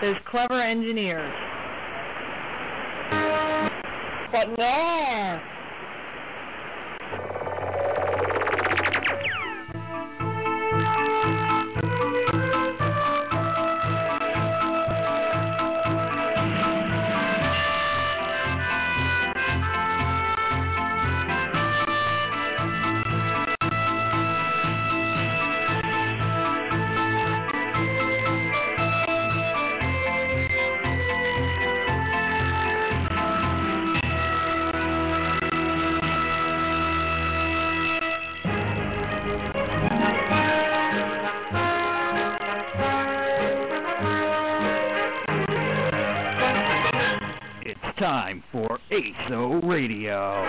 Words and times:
those 0.00 0.16
clever 0.30 0.62
engineers. 0.62 1.32
But 4.32 4.58
no. 4.58 5.40
ASO 48.96 49.62
Radio. 49.68 50.42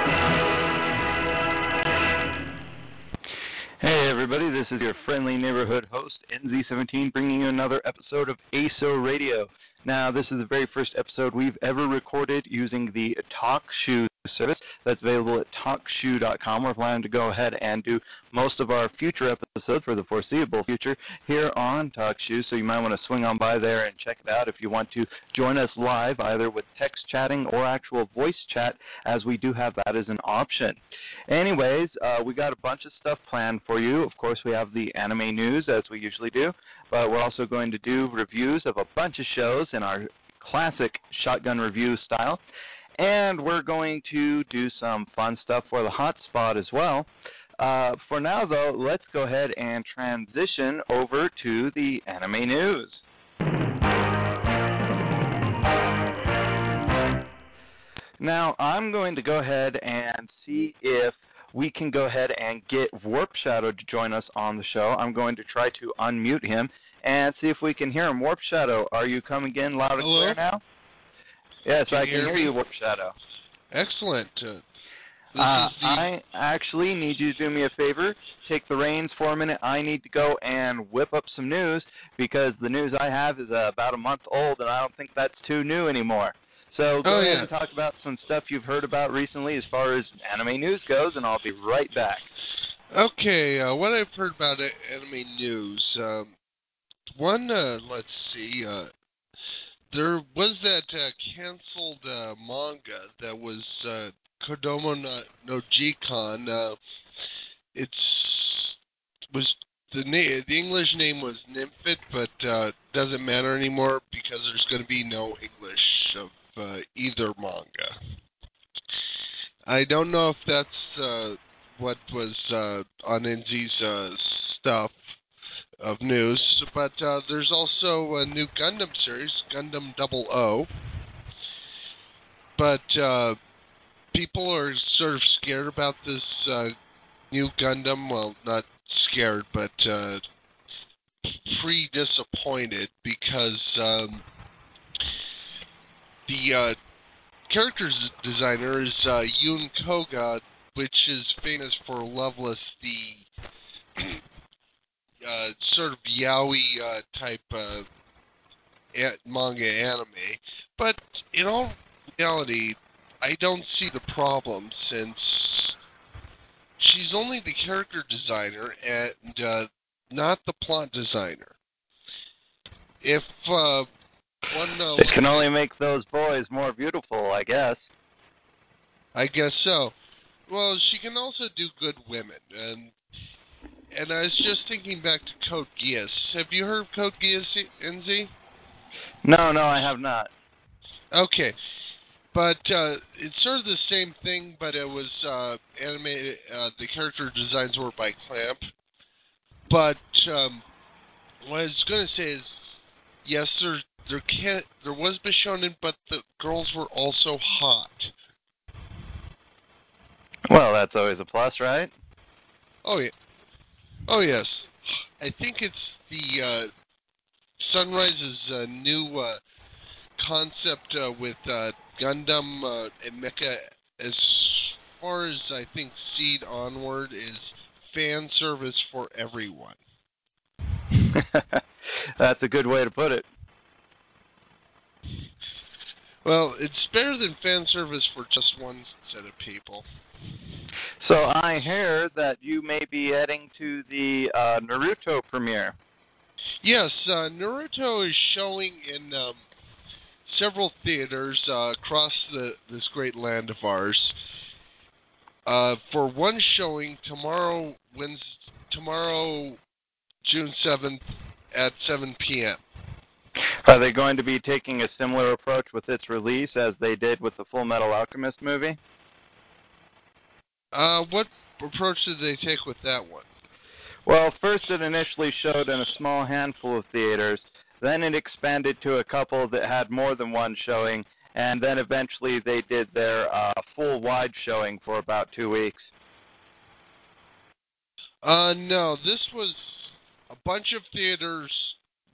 Hey 3.82 4.08
everybody, 4.10 4.50
this 4.50 4.66
is 4.72 4.80
your 4.80 4.94
friendly 5.04 5.36
neighborhood 5.36 5.86
host 5.92 6.16
NZ17 6.46 7.12
bringing 7.12 7.42
you 7.42 7.50
another 7.50 7.82
episode 7.84 8.30
of 8.30 8.38
ASO 8.54 9.04
Radio. 9.04 9.48
Now, 9.84 10.12
this 10.12 10.26
is 10.32 10.38
the 10.38 10.46
very 10.46 10.68
first 10.74 10.92
episode 10.98 11.36
we've 11.36 11.58
ever 11.62 11.88
recorded 11.88 12.46
using 12.50 12.90
the 12.94 13.18
TalkShoe 13.42 14.07
service 14.38 14.58
that's 14.86 15.02
available 15.02 15.40
at 15.40 15.48
talkshoe.com. 15.64 16.64
We're 16.64 16.74
planning 16.74 17.04
to 17.04 17.10
go 17.10 17.30
ahead 17.30 17.56
and 17.62 17.84
do 17.84 18.00
most 18.32 18.60
of 18.60 18.72
our 18.72 18.90
future 19.00 19.30
episodes 19.30 19.84
for 19.86 19.96
the 19.96 20.04
foreseeable 20.04 20.64
future 20.64 20.96
here 21.26 21.52
on 21.56 21.92
TalkShoe, 21.92 22.44
so 22.50 22.56
you 22.56 22.64
might 22.64 22.80
want 22.80 22.94
to 22.94 23.08
swing 23.08 23.26
on 23.26 23.38
by 23.38 23.58
there 23.58 23.86
and 23.86 23.98
check 23.98 24.18
it 24.24 24.30
out 24.30 24.48
if 24.48 24.56
you 24.60 24.70
want 24.70 24.92
to 24.92 25.06
join 25.36 25.58
us 25.58 25.70
live, 25.76 26.20
either 26.20 26.50
with 26.50 26.66
text 26.78 27.04
chatting 27.10 27.46
or 27.48 27.66
actual 27.66 28.10
voice 28.16 28.36
chat, 28.54 28.76
as 29.06 29.26
we 29.26 29.38
do 29.38 29.54
have 29.54 29.74
that 29.76 29.96
as 29.96 30.06
an 30.08 30.18
option. 30.24 30.74
Anyways, 31.30 31.90
uh, 32.04 32.18
we 32.24 32.34
got 32.34 32.54
a 32.54 32.58
bunch 32.58 32.86
of 32.86 32.92
stuff 33.00 33.20
planned 33.30 33.62
for 33.66 33.80
you. 33.80 34.04
Of 34.04 34.16
course, 34.18 34.40
we 34.46 34.52
have 34.52 34.74
the 34.74 34.94
anime 34.96 35.36
news, 35.36 35.66
as 35.68 35.84
we 35.90 36.00
usually 36.00 36.30
do, 36.30 36.52
but 36.92 37.10
we're 37.10 37.22
also 37.22 37.46
going 37.46 37.72
to 37.72 37.78
do 37.80 38.10
reviews 38.14 38.62
of 38.66 38.78
a 38.78 38.86
bunch 38.96 39.20
of 39.20 39.26
shows 39.36 39.68
in 39.74 39.84
our 39.84 40.08
classic 40.50 40.92
shotgun 41.24 41.60
review 41.60 41.96
style. 42.06 42.40
And 42.98 43.40
we're 43.40 43.62
going 43.62 44.02
to 44.12 44.44
do 44.46 44.70
some 44.80 45.06
fun 45.16 45.38
stuff 45.44 45.64
for 45.70 45.84
the 45.84 45.90
hotspot 45.90 46.58
as 46.58 46.66
well. 46.74 47.06
Uh, 47.60 47.96
for 48.08 48.20
now, 48.20 48.46
though, 48.46 48.74
let's 48.76 49.04
go 49.14 49.22
ahead 49.22 49.52
and 49.58 49.84
transition 49.86 50.82
over 50.90 51.30
to 51.44 51.72
the 51.76 52.02
anime 52.08 52.48
news. 52.48 52.90
Now, 58.20 58.56
I'm 58.58 58.92
going 58.92 59.16
to 59.16 59.22
go 59.22 59.40
ahead 59.40 59.78
and 59.84 60.30
see 60.46 60.74
if 60.82 61.14
we 61.54 61.70
can 61.70 61.92
go 61.92 62.06
ahead 62.06 62.32
and 62.40 62.62
get 62.68 62.90
Warp 63.06 63.30
Shadow 63.44 63.72
to 63.72 63.84
join 63.90 64.12
us 64.12 64.24
on 64.36 64.58
the 64.58 64.64
show. 64.74 64.96
I'm 64.98 65.14
going 65.14 65.36
to 65.36 65.44
try 65.44 65.70
to 65.70 65.94
unmute 66.00 66.44
him 66.44 66.70
and 67.04 67.34
see 67.40 67.48
if 67.48 67.58
we 67.62 67.74
can 67.74 67.92
hear 67.92 68.08
him. 68.08 68.20
Warp 68.20 68.40
Shadow, 68.50 68.88
are 68.92 69.06
you 69.06 69.22
coming 69.22 69.56
in 69.56 69.76
loud 69.76 69.94
and 69.94 70.02
Hello? 70.02 70.22
clear 70.22 70.36
now? 70.36 70.62
Yes, 71.68 71.86
Can 71.90 71.98
I 71.98 72.06
can 72.06 72.14
hear 72.14 72.38
you, 72.38 72.54
Warp 72.54 72.68
Shadow. 72.80 73.12
Excellent. 73.74 74.30
Uh, 74.42 74.60
Uh, 75.38 75.70
I 75.84 76.24
actually 76.34 76.96
need 76.96 77.20
you 77.20 77.34
to 77.34 77.38
do 77.38 77.50
me 77.50 77.66
a 77.66 77.70
favor. 77.78 78.16
Take 78.48 78.68
the 78.70 78.76
reins 78.76 79.12
for 79.18 79.34
a 79.34 79.36
minute. 79.36 79.60
I 79.62 79.82
need 79.82 80.02
to 80.04 80.10
go 80.10 80.36
and 80.42 80.90
whip 80.92 81.14
up 81.14 81.26
some 81.36 81.48
news 81.50 81.84
because 82.18 82.54
the 82.62 82.70
news 82.70 82.94
I 83.00 83.08
have 83.08 83.40
is 83.40 83.52
uh, 83.52 83.68
about 83.68 83.94
a 83.94 83.98
month 83.98 84.22
old, 84.32 84.62
and 84.62 84.70
I 84.70 84.80
don't 84.80 84.96
think 84.96 85.12
that's 85.16 85.34
too 85.46 85.64
new 85.66 85.90
anymore. 85.90 86.34
So 86.78 87.02
go 87.04 87.18
Oh, 87.18 87.20
ahead 87.20 87.34
yeah. 87.34 87.40
and 87.42 87.50
talk 87.50 87.70
about 87.74 87.94
some 88.04 88.18
stuff 88.26 88.46
you've 88.50 88.64
heard 88.64 88.84
about 88.86 89.12
recently 89.12 89.58
as 89.58 89.64
far 89.70 89.96
as 89.98 90.06
anime 90.34 90.60
news 90.62 90.82
goes, 90.88 91.12
and 91.18 91.26
I'll 91.26 91.42
be 91.44 91.52
right 91.52 91.94
back. 91.94 92.18
okay, 92.96 93.60
uh, 93.60 93.76
what 93.76 93.92
I've 93.94 94.08
heard 94.16 94.34
about 94.36 94.58
anime 94.60 95.26
news. 95.38 95.84
Um, 95.98 96.28
one, 97.18 97.52
uh, 97.52 97.80
let's 97.90 98.08
see. 98.34 98.66
There 99.94 100.22
was 100.36 100.56
that 100.64 100.84
uh, 100.94 101.10
canceled 101.36 102.00
uh, 102.06 102.36
manga 102.46 103.08
that 103.22 103.38
was 103.38 103.64
uh, 103.88 104.10
Kodomo 104.46 105.02
no, 105.02 105.22
no. 105.46 105.58
Uh, 105.58 106.76
it's 107.74 107.92
was 109.34 109.56
the 109.94 110.04
na- 110.04 110.44
the 110.48 110.60
English 110.60 110.94
name 110.96 111.22
was 111.22 111.36
Nymphet, 111.50 111.98
but 112.12 112.48
uh, 112.48 112.72
doesn't 112.94 113.26
matter 113.26 113.58
anymore 113.58 114.02
because 114.12 114.40
there's 114.46 114.66
going 114.70 114.82
to 114.82 114.88
be 114.88 115.04
no 115.04 115.36
English 115.42 116.16
of 116.18 116.30
uh, 116.58 116.78
either 116.96 117.34
manga. 117.40 118.18
I 119.66 119.86
don't 119.86 120.12
know 120.12 120.30
if 120.30 120.38
that's 120.46 121.02
uh, 121.02 121.36
what 121.78 121.98
was 122.14 122.36
uh, 122.50 122.84
on 123.10 123.24
NZ's 123.24 123.82
uh, 123.82 124.10
stuff 124.60 124.92
of 125.80 126.02
news, 126.02 126.64
but 126.74 126.92
uh, 127.02 127.22
there's 127.30 127.52
also 127.52 128.16
a 128.16 128.26
new 128.26 128.48
Gundam 128.60 128.90
series, 129.06 129.32
Gundam 129.54 129.96
Double 129.96 130.26
O. 130.32 130.66
But 132.58 132.98
uh, 133.00 133.36
people 134.14 134.52
are 134.52 134.74
sort 134.98 135.16
of 135.16 135.22
scared 135.40 135.68
about 135.68 135.96
this 136.06 136.24
uh, 136.50 136.70
new 137.32 137.50
Gundam. 137.60 138.10
Well, 138.10 138.36
not 138.46 138.66
scared, 139.12 139.46
but 139.54 139.72
uh, 139.88 140.20
pretty 141.62 141.90
disappointed 141.94 142.90
because 143.04 143.62
um, 143.80 144.22
the 146.28 146.54
uh, 146.54 146.74
character 147.54 147.92
designer 148.24 148.82
is 148.82 148.94
uh, 149.06 149.22
Yun 149.42 149.70
Koga, 149.86 150.42
which 150.74 150.96
is 151.08 151.24
famous 151.44 151.74
for 151.86 152.04
Loveless, 152.04 152.60
the 152.82 154.04
uh, 155.28 155.50
sort 155.74 155.94
of 155.94 156.00
yaoi 156.20 156.62
uh, 156.82 157.02
type 157.20 157.42
uh, 157.52 157.82
manga 159.26 159.66
anime. 159.66 160.08
But 160.78 160.96
in 161.34 161.48
all 161.48 161.72
reality, 162.18 162.76
I 163.22 163.36
don't 163.40 163.64
see 163.80 163.90
the 163.94 164.14
problem 164.14 164.70
since 164.90 165.16
she's 166.80 167.14
only 167.14 167.42
the 167.46 167.54
character 167.66 168.04
designer 168.10 168.74
and 168.88 169.46
uh, 169.46 169.68
not 170.12 170.40
the 170.46 170.54
plot 170.64 170.92
designer. 170.92 171.56
If 173.02 173.24
uh, 173.48 173.84
one 174.56 174.82
uh, 174.82 174.96
It 174.96 175.08
can 175.14 175.26
only 175.26 175.50
make 175.50 175.78
those 175.78 176.04
boys 176.06 176.46
more 176.50 176.74
beautiful, 176.74 177.32
I 177.32 177.44
guess. 177.44 177.76
I 179.16 179.28
guess 179.28 179.52
so. 179.64 179.92
Well, 180.52 180.80
she 180.92 181.00
can 181.00 181.18
also 181.18 181.46
do 181.56 181.68
good 181.80 181.96
women, 182.08 182.38
and 182.56 182.92
and 183.96 184.12
I 184.12 184.22
was 184.22 184.36
just 184.38 184.62
thinking 184.68 185.02
back 185.02 185.22
to 185.22 185.50
Code 185.50 185.68
Geass. 185.84 186.10
Have 186.34 186.48
you 186.52 186.66
heard 186.66 186.82
of 186.82 186.88
Code 186.96 187.14
Geass, 187.22 187.44
NZ? 187.84 188.28
No, 189.24 189.52
no, 189.52 189.64
I 189.64 189.80
have 189.80 190.00
not. 190.00 190.30
Okay, 191.14 191.54
but 192.34 192.58
uh, 192.70 192.98
it's 193.18 193.44
sort 193.44 193.60
of 193.60 193.66
the 193.66 193.78
same 193.90 194.14
thing, 194.24 194.58
but 194.60 194.76
it 194.76 194.86
was 194.86 195.10
uh, 195.26 195.58
animated. 195.84 196.38
Uh, 196.54 196.70
the 196.80 196.88
character 196.88 197.32
designs 197.36 197.78
were 197.78 197.92
by 197.98 198.12
Clamp. 198.28 198.60
But 199.70 199.98
um, 200.32 200.62
what 201.48 201.62
I 201.62 201.64
was 201.64 201.86
going 201.90 202.08
to 202.08 202.14
say 202.16 202.34
is, 202.34 202.42
yes, 203.26 203.48
there 203.62 203.82
there 204.10 204.22
can 204.22 204.62
there 204.84 204.94
was 204.94 205.20
Bishonen, 205.26 205.76
but 205.82 205.96
the 206.10 206.20
girls 206.40 206.68
were 206.76 206.88
also 206.88 207.38
hot. 207.42 207.90
Well, 210.50 210.74
that's 210.74 210.94
always 210.96 211.20
a 211.20 211.26
plus, 211.26 211.54
right? 211.60 211.92
Oh 212.86 213.00
yeah. 213.00 213.10
Oh 214.08 214.20
yes. 214.20 214.46
I 215.22 215.34
think 215.40 215.58
it's 215.62 215.76
the 216.10 216.42
uh, 216.42 216.68
Sunrise's 217.74 218.38
uh, 218.52 218.66
new 218.70 219.20
uh, 219.20 219.38
concept 220.28 220.96
uh, 220.96 221.12
with 221.20 221.38
uh, 221.46 221.72
Gundam 222.02 222.64
uh, 222.64 222.90
and 223.06 223.22
Mecha. 223.22 223.58
As 224.00 224.14
far 225.02 225.28
as 225.28 225.40
I 225.50 225.66
think 225.74 225.92
Seed 226.16 226.44
onward 226.44 227.12
is 227.14 227.36
fan 227.94 228.30
service 228.38 228.76
for 228.92 229.10
everyone. 229.18 229.76
that's 232.20 232.42
a 232.44 232.48
good 232.48 232.68
way 232.68 232.84
to 232.84 232.92
put 232.92 233.12
it. 233.12 233.26
Well, 236.28 236.56
it's 236.60 236.74
better 236.92 237.18
than 237.18 237.38
fan 237.42 237.66
service 237.72 238.04
for 238.14 238.26
just 238.34 238.60
one 238.60 238.84
set 239.14 239.26
of 239.26 239.32
people. 239.46 239.86
So 241.08 241.14
I 241.16 241.62
hear 241.64 242.10
that 242.18 242.38
you 242.42 242.62
may 242.62 242.82
be 242.92 243.12
heading 243.12 243.50
to 243.58 243.82
the 243.90 244.30
uh, 244.34 244.60
Naruto 244.60 245.22
premiere. 245.32 245.74
Yes, 246.64 246.92
uh, 247.08 247.30
Naruto 247.30 248.06
is 248.06 248.14
showing 248.36 248.74
in 248.94 249.14
um, 249.14 249.36
several 250.38 250.74
theaters 250.84 251.42
uh, 251.48 251.72
across 251.72 252.12
the 252.34 252.52
this 252.70 252.84
great 252.94 253.16
land 253.16 253.50
of 253.50 253.56
ours. 253.64 253.98
Uh, 255.46 255.76
for 255.94 256.12
one 256.12 256.42
showing 256.58 256.98
tomorrow, 257.08 257.74
Wednesday, 257.98 258.26
tomorrow, 258.74 259.56
June 260.30 260.54
seventh 260.62 261.02
at 261.56 261.72
seven 261.88 262.18
p.m. 262.20 262.58
Are 263.68 263.80
they 263.80 263.92
going 263.92 264.16
to 264.16 264.24
be 264.24 264.40
taking 264.40 264.82
a 264.82 264.88
similar 264.98 265.34
approach 265.34 265.68
with 265.74 265.88
its 265.90 266.10
release 266.10 266.50
as 266.56 266.74
they 266.80 266.96
did 266.96 267.20
with 267.20 267.36
the 267.36 267.44
Full 267.52 267.66
Metal 267.66 267.92
Alchemist 267.92 268.42
movie? 268.42 268.78
Uh, 270.72 271.04
what 271.10 271.28
approach 271.62 271.98
did 272.06 272.18
they 272.22 272.38
take 272.46 272.66
with 272.66 272.78
that 272.86 273.06
one? 273.06 273.24
Well, 274.06 274.34
first 274.40 274.64
it 274.70 274.82
initially 274.82 275.34
showed 275.44 275.68
in 275.68 275.82
a 275.82 275.86
small 275.98 276.26
handful 276.26 276.80
of 276.80 276.86
theaters, 276.94 277.42
then 277.82 278.04
it 278.04 278.16
expanded 278.16 278.78
to 278.84 279.00
a 279.00 279.04
couple 279.04 279.50
that 279.50 279.70
had 279.70 279.92
more 279.92 280.16
than 280.16 280.32
one 280.32 280.56
showing, 280.66 281.04
and 281.36 281.62
then 281.62 281.78
eventually 281.78 282.40
they 282.46 282.64
did 282.70 282.88
their 282.94 283.34
uh, 283.36 283.52
full 283.76 284.00
wide 284.00 284.32
showing 284.46 284.80
for 284.86 284.98
about 284.98 285.28
two 285.36 285.50
weeks. 285.50 285.82
Uh, 288.24 288.54
no, 288.54 288.96
this 289.04 289.20
was 289.34 289.54
a 290.30 290.36
bunch 290.46 290.68
of 290.74 290.82
theaters 290.94 291.52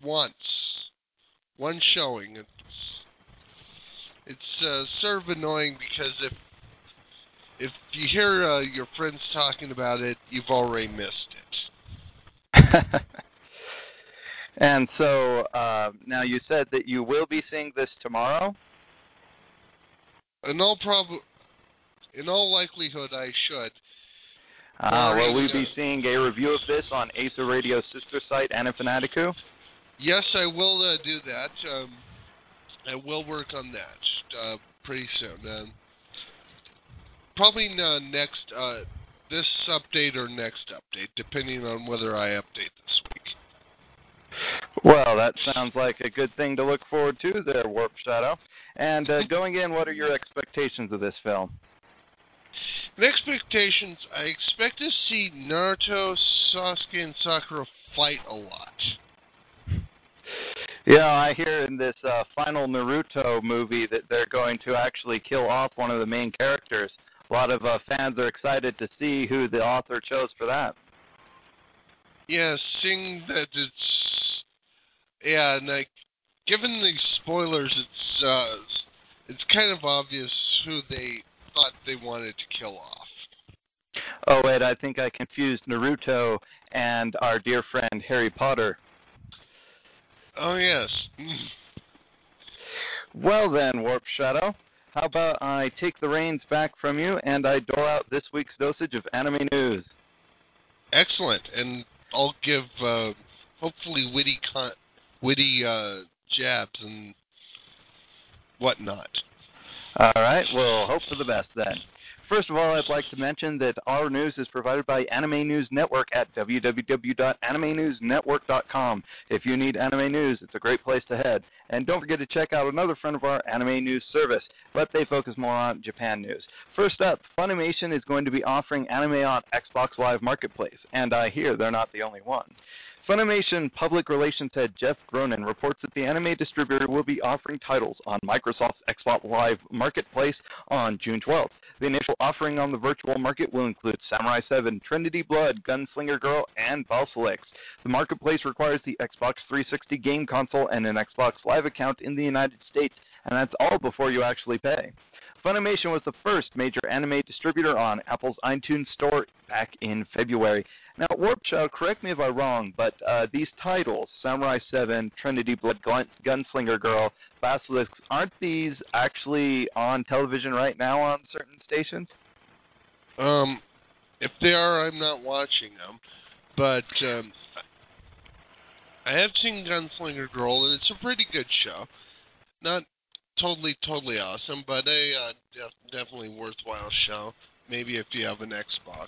once, 0.03 0.33
one 1.57 1.79
showing. 1.93 2.37
It's 2.37 2.47
it's 4.25 4.65
uh, 4.65 4.83
sort 5.01 5.23
of 5.23 5.29
annoying 5.29 5.77
because 5.77 6.13
if 6.21 6.33
if 7.59 7.71
you 7.91 8.07
hear 8.11 8.49
uh, 8.49 8.59
your 8.61 8.87
friends 8.97 9.19
talking 9.33 9.71
about 9.71 10.01
it, 10.01 10.17
you've 10.29 10.49
already 10.49 10.87
missed 10.87 11.13
it. 12.53 13.01
and 14.57 14.87
so 14.97 15.41
uh, 15.53 15.91
now 16.05 16.23
you 16.23 16.39
said 16.47 16.67
that 16.71 16.87
you 16.87 17.03
will 17.03 17.25
be 17.25 17.43
seeing 17.51 17.71
this 17.75 17.89
tomorrow. 18.01 18.55
In 20.45 20.59
all 20.59 20.77
prob, 20.77 21.07
in 22.13 22.27
all 22.27 22.51
likelihood, 22.51 23.11
I 23.13 23.31
should. 23.47 23.71
Uh, 24.79 25.13
will 25.15 25.35
we 25.35 25.47
be 25.53 25.65
seeing 25.75 26.03
a 26.05 26.15
review 26.15 26.53
of 26.53 26.61
this 26.67 26.83
on 26.91 27.09
ASO 27.17 27.47
Radio's 27.47 27.83
sister 27.93 28.19
site, 28.27 28.49
Anafanaticoo? 28.51 29.33
Yes, 30.03 30.23
I 30.33 30.45
will 30.45 30.81
uh, 30.83 30.97
do 31.01 31.19
that. 31.25 31.51
Um, 31.71 31.93
I 32.91 32.95
will 32.95 33.25
work 33.25 33.53
on 33.53 33.71
that 33.71 34.37
uh, 34.37 34.57
pretty 34.83 35.07
soon. 35.17 35.49
Um, 35.49 35.71
probably 37.37 37.69
uh, 37.79 37.99
next 37.99 38.51
uh, 38.55 38.79
this 39.29 39.45
update 39.69 40.17
or 40.17 40.27
next 40.27 40.73
update, 40.73 41.07
depending 41.15 41.65
on 41.65 41.85
whether 41.85 42.17
I 42.17 42.31
update 42.31 42.73
this 42.85 43.01
week. 43.13 43.23
Well, 44.83 45.15
that 45.15 45.35
sounds 45.53 45.73
like 45.73 46.01
a 46.01 46.09
good 46.09 46.35
thing 46.35 46.57
to 46.57 46.65
look 46.65 46.81
forward 46.89 47.17
to 47.21 47.41
there, 47.45 47.63
Warp 47.65 47.93
Shadow. 48.03 48.35
And 48.75 49.09
uh, 49.09 49.23
going 49.29 49.55
in, 49.55 49.71
what 49.71 49.87
are 49.87 49.93
your 49.93 50.11
expectations 50.11 50.91
of 50.91 50.99
this 50.99 51.15
film? 51.23 51.49
In 52.97 53.05
expectations, 53.05 53.97
I 54.13 54.23
expect 54.23 54.79
to 54.79 54.89
see 55.07 55.31
Naruto, 55.33 56.17
Sasuke, 56.53 57.03
and 57.03 57.15
Sakura 57.23 57.65
fight 57.95 58.19
a 58.29 58.35
lot. 58.35 58.73
Yeah, 60.85 61.07
I 61.07 61.33
hear 61.33 61.63
in 61.63 61.77
this 61.77 61.95
uh, 62.03 62.23
final 62.35 62.67
Naruto 62.67 63.41
movie 63.41 63.87
that 63.87 64.01
they're 64.09 64.25
going 64.25 64.59
to 64.65 64.75
actually 64.75 65.21
kill 65.21 65.47
off 65.49 65.71
one 65.75 65.91
of 65.91 65.99
the 65.99 66.05
main 66.05 66.31
characters. 66.31 66.91
A 67.29 67.33
lot 67.33 67.51
of 67.51 67.63
uh, 67.63 67.79
fans 67.87 68.19
are 68.19 68.27
excited 68.27 68.77
to 68.79 68.89
see 68.99 69.25
who 69.25 69.47
the 69.47 69.63
author 69.63 70.01
chose 70.01 70.29
for 70.37 70.45
that. 70.45 70.75
Yeah, 72.27 72.55
seeing 72.81 73.23
that 73.27 73.47
it's 73.53 74.43
yeah, 75.23 75.57
and 75.57 75.67
like 75.67 75.87
given 76.47 76.81
the 76.81 76.91
spoilers, 77.21 77.73
it's 77.77 78.23
uh, 78.23 78.55
it's 79.29 79.43
kind 79.53 79.71
of 79.71 79.83
obvious 79.83 80.31
who 80.65 80.81
they 80.89 81.23
thought 81.53 81.71
they 81.85 81.95
wanted 81.95 82.35
to 82.37 82.59
kill 82.59 82.77
off. 82.77 82.97
Oh, 84.27 84.41
wait, 84.43 84.61
I 84.61 84.73
think 84.75 84.99
I 84.99 85.09
confused 85.09 85.63
Naruto 85.67 86.37
and 86.71 87.15
our 87.21 87.39
dear 87.39 87.63
friend 87.71 88.03
Harry 88.07 88.29
Potter. 88.29 88.77
Oh 90.39 90.55
yes. 90.55 90.89
Well, 93.15 93.51
then, 93.51 93.83
Warp 93.83 94.01
Shadow, 94.17 94.55
how 94.93 95.05
about 95.05 95.37
I 95.41 95.69
take 95.79 95.99
the 95.99 96.09
reins 96.09 96.41
back 96.49 96.71
from 96.81 96.97
you 96.97 97.17
and 97.23 97.45
I 97.45 97.59
dole 97.59 97.85
out 97.85 98.05
this 98.09 98.23
week's 98.33 98.53
dosage 98.59 98.95
of 98.95 99.05
anime 99.13 99.47
news? 99.51 99.85
Excellent, 100.91 101.43
and 101.55 101.85
I'll 102.13 102.35
give 102.43 102.63
uh, 102.83 103.11
hopefully 103.59 104.11
witty 104.13 104.39
con- 104.51 104.71
witty 105.21 105.63
uh, 105.65 106.01
jabs 106.35 106.79
and 106.81 107.13
whatnot. 108.59 109.09
All 109.97 110.11
right, 110.15 110.45
we'll 110.53 110.87
hope 110.87 111.01
for 111.07 111.15
the 111.15 111.25
best 111.25 111.49
then. 111.55 111.75
First 112.33 112.49
of 112.49 112.55
all, 112.55 112.73
I'd 112.73 112.89
like 112.89 113.07
to 113.11 113.15
mention 113.15 113.59
that 113.59 113.75
our 113.85 114.09
news 114.09 114.33
is 114.39 114.47
provided 114.47 114.87
by 114.87 115.01
Anime 115.11 115.47
News 115.47 115.67
Network 115.69 116.07
at 116.15 116.33
www.animenewsnetwork.com. 116.33 119.03
If 119.29 119.45
you 119.45 119.55
need 119.55 119.77
anime 119.77 120.11
news, 120.11 120.39
it's 120.41 120.55
a 120.55 120.59
great 120.59 120.83
place 120.83 121.03
to 121.09 121.17
head. 121.17 121.43
And 121.69 121.85
don't 121.85 121.99
forget 121.99 122.17
to 122.17 122.25
check 122.25 122.51
out 122.51 122.67
another 122.67 122.95
friend 122.95 123.15
of 123.15 123.23
our 123.23 123.39
anime 123.47 123.83
news 123.83 124.03
service, 124.11 124.41
but 124.73 124.89
they 124.93 125.05
focus 125.05 125.35
more 125.37 125.53
on 125.53 125.83
Japan 125.83 126.23
news. 126.23 126.43
First 126.75 127.01
up, 127.01 127.19
Funimation 127.37 127.95
is 127.95 128.03
going 128.05 128.25
to 128.25 128.31
be 128.31 128.43
offering 128.43 128.89
anime 128.89 129.23
on 129.23 129.43
Xbox 129.53 129.99
Live 129.99 130.23
Marketplace, 130.23 130.79
and 130.91 131.13
I 131.13 131.29
hear 131.29 131.55
they're 131.55 131.69
not 131.69 131.91
the 131.93 132.01
only 132.01 132.21
one. 132.21 132.49
Funimation 133.07 133.69
public 133.73 134.07
relations 134.07 134.49
head 134.53 134.71
Jeff 134.79 134.95
Gronin 135.11 135.45
reports 135.45 135.77
that 135.81 135.93
the 135.93 136.05
anime 136.05 136.35
distributor 136.37 136.87
will 136.87 137.03
be 137.03 137.19
offering 137.19 137.59
titles 137.59 137.97
on 138.07 138.17
Microsoft's 138.23 138.79
Xbox 138.87 139.25
Live 139.25 139.57
Marketplace 139.71 140.35
on 140.69 140.97
June 141.03 141.19
12th. 141.19 141.49
The 141.81 141.87
initial 141.87 142.13
offering 142.21 142.59
on 142.59 142.71
the 142.71 142.77
virtual 142.77 143.17
market 143.17 143.53
will 143.53 143.65
include 143.65 143.97
Samurai 144.09 144.39
7, 144.47 144.79
Trinity 144.87 145.21
Blood, 145.21 145.61
Gunslinger 145.67 146.17
Girl, 146.17 146.45
and 146.55 146.87
Basilisk. 146.87 147.43
The 147.83 147.89
marketplace 147.89 148.39
requires 148.45 148.79
the 148.85 148.95
Xbox 149.01 149.33
360 149.49 149.97
game 149.97 150.25
console 150.25 150.69
and 150.69 150.87
an 150.87 150.95
Xbox 150.95 151.33
Live 151.43 151.65
account 151.65 151.99
in 151.99 152.15
the 152.15 152.23
United 152.23 152.59
States, 152.71 152.95
and 153.25 153.35
that's 153.35 153.53
all 153.59 153.79
before 153.79 154.11
you 154.11 154.23
actually 154.23 154.59
pay. 154.59 154.93
Funimation 155.45 155.91
was 155.91 156.01
the 156.05 156.13
first 156.23 156.47
major 156.55 156.79
anime 156.89 157.21
distributor 157.27 157.77
on 157.77 158.01
Apple's 158.07 158.37
iTunes 158.45 158.85
Store 158.93 159.25
back 159.49 159.71
in 159.81 160.05
February. 160.15 160.65
Now, 160.97 161.07
Warp 161.17 161.39
Child, 161.43 161.71
correct 161.71 162.03
me 162.03 162.11
if 162.11 162.19
I'm 162.19 162.35
wrong, 162.35 162.71
but 162.77 162.93
uh, 163.07 163.27
these 163.33 163.47
titles, 163.61 164.07
Samurai 164.21 164.59
7, 164.71 165.11
Trinity 165.21 165.55
Blood, 165.55 165.81
Gun- 165.83 166.07
Gunslinger 166.25 166.79
Girl, 166.79 167.11
Basilisk, 167.41 167.91
aren't 168.09 168.31
these 168.39 168.73
actually 168.93 169.67
on 169.75 170.03
television 170.05 170.53
right 170.53 170.77
now 170.77 171.01
on 171.01 171.19
certain 171.31 171.57
stations? 171.65 172.07
Um, 173.17 173.59
if 174.21 174.31
they 174.39 174.53
are, 174.53 174.87
I'm 174.87 174.99
not 174.99 175.21
watching 175.23 175.71
them, 175.75 175.99
but 176.55 177.05
um, 177.05 177.33
I 179.05 179.13
have 179.13 179.31
seen 179.41 179.65
Gunslinger 179.65 180.31
Girl, 180.31 180.65
and 180.65 180.75
it's 180.75 180.91
a 180.91 181.03
pretty 181.03 181.25
good 181.33 181.47
show. 181.65 181.85
Not 182.61 182.83
totally, 183.39 183.75
totally 183.85 184.19
awesome, 184.19 184.63
but 184.67 184.87
a 184.87 185.13
uh, 185.15 185.33
def- 185.53 185.91
definitely 185.91 186.29
worthwhile 186.29 186.89
show. 187.07 187.33
Maybe 187.69 187.97
if 187.97 188.05
you 188.11 188.25
have 188.25 188.41
an 188.41 188.49
Xbox. 188.49 189.07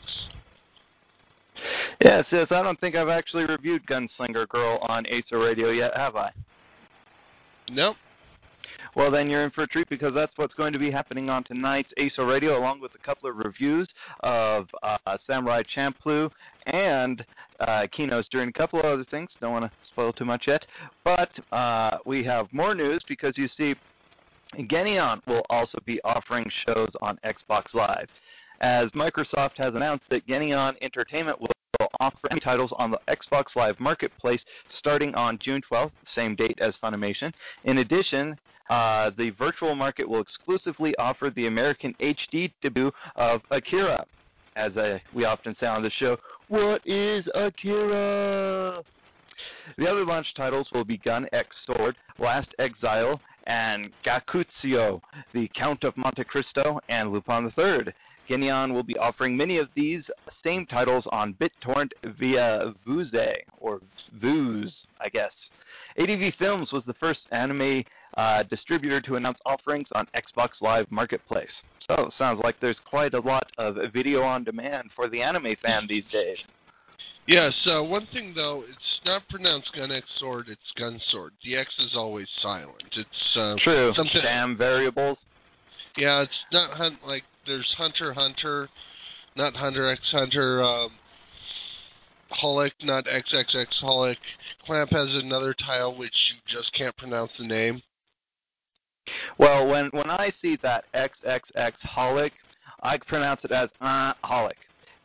Yes, 2.03 2.25
yes, 2.31 2.47
I 2.51 2.61
don't 2.61 2.79
think 2.79 2.95
I've 2.95 3.09
actually 3.09 3.45
reviewed 3.45 3.85
Gunslinger 3.87 4.47
Girl 4.49 4.79
on 4.87 5.05
ASO 5.05 5.43
Radio 5.45 5.69
yet, 5.71 5.95
have 5.95 6.15
I? 6.15 6.31
Nope. 7.69 7.95
Well, 8.95 9.11
then 9.11 9.29
you're 9.29 9.43
in 9.43 9.51
for 9.51 9.63
a 9.63 9.67
treat 9.67 9.89
because 9.89 10.13
that's 10.15 10.31
what's 10.37 10.53
going 10.53 10.71
to 10.71 10.79
be 10.79 10.89
happening 10.89 11.29
on 11.29 11.43
tonight's 11.43 11.89
ASO 11.99 12.29
Radio, 12.29 12.57
along 12.57 12.79
with 12.79 12.91
a 12.95 13.05
couple 13.05 13.29
of 13.29 13.35
reviews 13.37 13.89
of 14.21 14.67
uh, 14.83 15.17
Samurai 15.27 15.63
Champloo 15.75 16.29
and 16.65 17.23
uh, 17.59 17.87
Kino's 17.95 18.25
doing 18.31 18.49
a 18.49 18.53
couple 18.53 18.79
of 18.79 18.85
other 18.85 19.05
things. 19.11 19.29
Don't 19.41 19.51
want 19.51 19.65
to 19.65 19.71
spoil 19.91 20.13
too 20.13 20.23
much 20.23 20.43
yet. 20.47 20.63
But 21.03 21.29
uh, 21.53 21.97
we 22.05 22.23
have 22.23 22.47
more 22.53 22.73
news 22.73 23.03
because 23.09 23.33
you 23.35 23.49
see, 23.57 23.73
Geneon 24.57 25.21
will 25.27 25.43
also 25.49 25.77
be 25.85 25.99
offering 26.03 26.45
shows 26.65 26.89
on 27.01 27.19
Xbox 27.25 27.63
Live. 27.73 28.07
As 28.61 28.89
Microsoft 28.91 29.57
has 29.57 29.75
announced 29.75 30.05
that 30.09 30.25
Geneon 30.27 30.73
Entertainment 30.81 31.39
will 31.39 31.49
offer 31.99 32.29
titles 32.43 32.71
on 32.77 32.91
the 32.91 32.99
Xbox 33.09 33.45
Live 33.55 33.79
Marketplace 33.79 34.39
starting 34.79 35.13
on 35.15 35.37
June 35.43 35.61
12th, 35.69 35.91
same 36.15 36.35
date 36.35 36.57
as 36.61 36.73
Funimation. 36.81 37.31
In 37.65 37.79
addition, 37.79 38.37
uh, 38.69 39.11
the 39.17 39.31
virtual 39.37 39.75
market 39.75 40.07
will 40.07 40.21
exclusively 40.21 40.95
offer 40.97 41.31
the 41.35 41.47
American 41.47 41.93
HD 42.01 42.51
debut 42.61 42.91
of 43.15 43.41
Akira. 43.51 44.05
As 44.55 44.71
we 45.13 45.25
often 45.25 45.55
say 45.59 45.67
on 45.67 45.83
the 45.83 45.91
show, 45.99 46.15
what 46.47 46.81
is 46.87 47.25
Akira? 47.35 48.81
The 49.77 49.87
other 49.87 50.05
launch 50.05 50.27
titles 50.37 50.67
will 50.73 50.85
be 50.85 50.97
Gun 50.97 51.27
X 51.33 51.49
Sword, 51.65 51.95
Last 52.19 52.47
Exile, 52.59 53.19
and 53.45 53.91
Gankutsuou, 54.05 55.01
The 55.33 55.49
Count 55.57 55.83
of 55.83 55.95
Monte 55.97 56.23
Cristo, 56.23 56.79
and 56.89 57.11
Lupin 57.11 57.51
III. 57.57 57.93
Geneon 58.29 58.73
will 58.73 58.83
be 58.83 58.97
offering 58.97 59.37
many 59.37 59.57
of 59.57 59.67
these 59.75 60.01
same 60.43 60.65
titles 60.65 61.03
on 61.11 61.35
BitTorrent 61.35 61.91
via 62.17 62.73
Vuze, 62.87 63.33
or 63.59 63.81
Vooz, 64.19 64.71
I 64.99 65.09
guess. 65.09 65.31
ADV 65.97 66.33
Films 66.39 66.69
was 66.73 66.83
the 66.87 66.95
first 66.95 67.21
anime 67.31 67.83
uh, 68.17 68.43
distributor 68.43 68.99
to 69.01 69.15
announce 69.15 69.37
offerings 69.45 69.87
on 69.93 70.07
Xbox 70.15 70.49
Live 70.61 70.89
Marketplace. 70.91 71.49
So, 71.87 72.09
sounds 72.17 72.41
like 72.43 72.55
there's 72.59 72.77
quite 72.89 73.13
a 73.13 73.19
lot 73.19 73.47
of 73.57 73.75
video 73.93 74.23
on 74.23 74.43
demand 74.43 74.89
for 74.95 75.07
the 75.07 75.21
anime 75.21 75.55
fan 75.61 75.85
these 75.87 76.03
days. 76.11 76.37
Yes, 77.27 77.53
uh, 77.65 77.83
one 77.83 78.07
thing 78.13 78.33
though, 78.35 78.63
it's 78.69 78.94
not 79.05 79.27
pronounced 79.29 79.71
Gun 79.75 79.91
X 79.91 80.05
Sword, 80.19 80.47
it's 80.49 80.61
Gun 80.77 80.99
Sword. 81.11 81.33
The 81.43 81.55
X 81.55 81.69
is 81.79 81.91
always 81.95 82.27
silent. 82.41 82.83
It's 82.97 83.37
uh, 83.37 83.55
True. 83.63 83.93
Something, 83.95 84.21
Sham 84.21 84.57
variables. 84.57 85.17
Yeah, 85.97 86.21
it's 86.21 86.31
not 86.51 86.75
hunt 86.75 86.95
like 87.05 87.23
there's 87.45 87.71
Hunter 87.77 88.13
Hunter, 88.13 88.69
not 89.35 89.55
Hunter 89.55 89.89
X 89.89 90.01
Hunter. 90.11 90.63
Um, 90.63 90.89
Holic, 92.41 92.71
not 92.83 93.05
XXX 93.05 93.67
Holic. 93.81 94.17
Clamp 94.65 94.91
has 94.91 95.07
another 95.11 95.55
tile 95.65 95.95
which 95.95 96.11
you 96.31 96.57
just 96.59 96.73
can't 96.75 96.95
pronounce 96.97 97.31
the 97.39 97.47
name. 97.47 97.81
Well, 99.37 99.67
when 99.67 99.89
when 99.91 100.09
I 100.09 100.33
see 100.41 100.57
that 100.63 100.85
XXX 100.95 101.71
Holic, 101.95 102.31
I 102.81 102.97
pronounce 103.07 103.41
it 103.43 103.51
as 103.51 103.69
uh, 103.79 104.13
Holic 104.23 104.55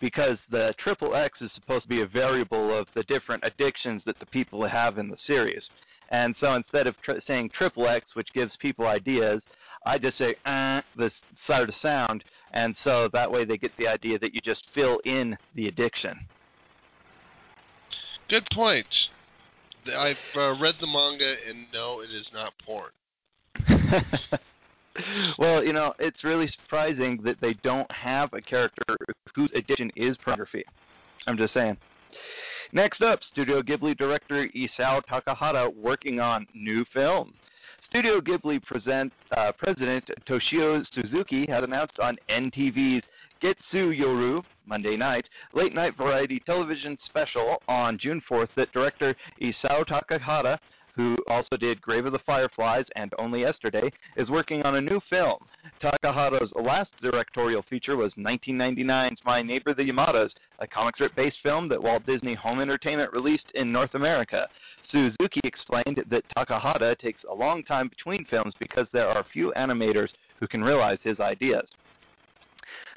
because 0.01 0.39
the 0.51 0.75
triple 0.83 1.15
X 1.15 1.39
is 1.41 1.51
supposed 1.55 1.85
to 1.85 1.89
be 1.89 2.03
a 2.03 2.07
variable 2.07 2.77
of 2.77 2.87
the 2.95 3.03
different 3.05 3.45
addictions 3.45 4.03
that 4.07 4.19
the 4.19 4.27
people 4.27 4.67
have 4.67 4.99
in 4.99 5.09
the 5.09 5.17
series. 5.27 5.63
And 6.11 6.35
so 6.41 6.55
instead 6.55 6.87
of 6.87 6.95
tr- 7.03 7.13
saying 7.27 7.51
triple 7.57 7.87
X, 7.87 8.07
which 8.15 8.29
gives 8.35 8.51
people 8.61 8.87
ideas, 8.87 9.41
I 9.87 9.99
just 9.99 10.19
say 10.19 10.35
uh, 10.45 10.81
this 10.97 11.13
sort 11.47 11.69
of 11.69 11.75
sound, 11.81 12.25
and 12.53 12.75
so 12.85 13.09
that 13.13 13.31
way 13.31 13.45
they 13.45 13.57
get 13.57 13.71
the 13.79 13.87
idea 13.87 14.19
that 14.19 14.35
you 14.35 14.41
just 14.45 14.63
fill 14.75 14.99
in 15.05 15.37
the 15.55 15.69
addiction. 15.69 16.19
Good 18.29 18.47
point. 18.53 18.87
I've 19.87 20.17
uh, 20.37 20.61
read 20.61 20.75
the 20.81 20.87
manga, 20.87 21.35
and 21.49 21.67
no, 21.73 22.01
it 22.01 22.11
is 22.15 22.27
not 22.35 22.53
porn. 22.65 22.91
well, 25.39 25.65
you 25.65 25.73
know, 25.73 25.93
it's 25.99 26.25
really 26.25 26.51
surprising 26.63 27.21
that 27.25 27.37
they 27.41 27.55
don't 27.63 27.91
have 27.91 28.33
a 28.33 28.41
character 28.41 28.97
whose 29.35 29.51
addiction 29.55 29.91
is 29.97 30.17
pornography. 30.25 30.65
I'm 31.27 31.37
just 31.37 31.55
saying. 31.55 31.77
Next 32.73 33.03
up, 33.03 33.19
Studio 33.33 33.63
Ghibli 33.63 33.97
director 33.97 34.49
Isao 34.55 35.01
Takahata 35.11 35.75
working 35.75 36.21
on 36.21 36.47
new 36.55 36.85
film. 36.95 37.35
Studio 37.89 38.21
Ghibli 38.21 38.63
present, 38.63 39.13
uh, 39.37 39.51
president 39.59 40.05
Toshio 40.29 40.85
Suzuki 40.95 41.47
has 41.49 41.65
announced 41.65 41.99
on 42.01 42.17
NTV's 42.31 43.03
Getsu 43.43 43.99
Yoru, 43.99 44.43
Monday 44.67 44.97
night, 44.97 45.25
late 45.55 45.75
night 45.75 45.97
variety 45.97 46.41
television 46.47 46.97
special 47.07 47.57
on 47.67 47.99
June 48.01 48.23
4th 48.31 48.49
that 48.57 48.71
director 48.73 49.17
Isao 49.43 49.85
Takahata 49.87 50.59
who 51.01 51.17
also 51.29 51.57
did 51.57 51.81
Grave 51.81 52.05
of 52.05 52.13
the 52.13 52.19
Fireflies 52.27 52.85
and 52.95 53.11
Only 53.19 53.41
Yesterday, 53.41 53.91
is 54.19 54.29
working 54.29 54.63
on 54.63 54.75
a 54.75 54.81
new 54.83 55.01
film. 55.09 55.39
Takahata's 55.83 56.51
last 56.55 56.91
directorial 57.01 57.65
feature 57.71 57.97
was 57.97 58.13
1999's 58.19 59.21
My 59.25 59.41
Neighbor 59.41 59.73
the 59.73 59.83
Yamadas, 59.83 60.29
a 60.59 60.67
comic 60.67 60.97
strip 60.97 61.17
based 61.17 61.39
film 61.43 61.71
that 61.71 61.83
Walt 61.83 62.05
Disney 62.05 62.35
Home 62.35 62.61
Entertainment 62.61 63.15
released 63.15 63.47
in 63.55 63.73
North 63.73 63.95
America. 63.95 64.47
Suzuki 64.93 65.41
explained 65.45 66.05
that 66.11 66.25
Takahata 66.37 66.99
takes 66.99 67.21
a 67.31 67.35
long 67.35 67.63
time 67.63 67.89
between 67.89 68.27
films 68.27 68.53
because 68.59 68.87
there 68.93 69.09
are 69.09 69.25
few 69.33 69.55
animators 69.57 70.09
who 70.39 70.47
can 70.47 70.63
realize 70.63 70.99
his 71.03 71.19
ideas. 71.19 71.67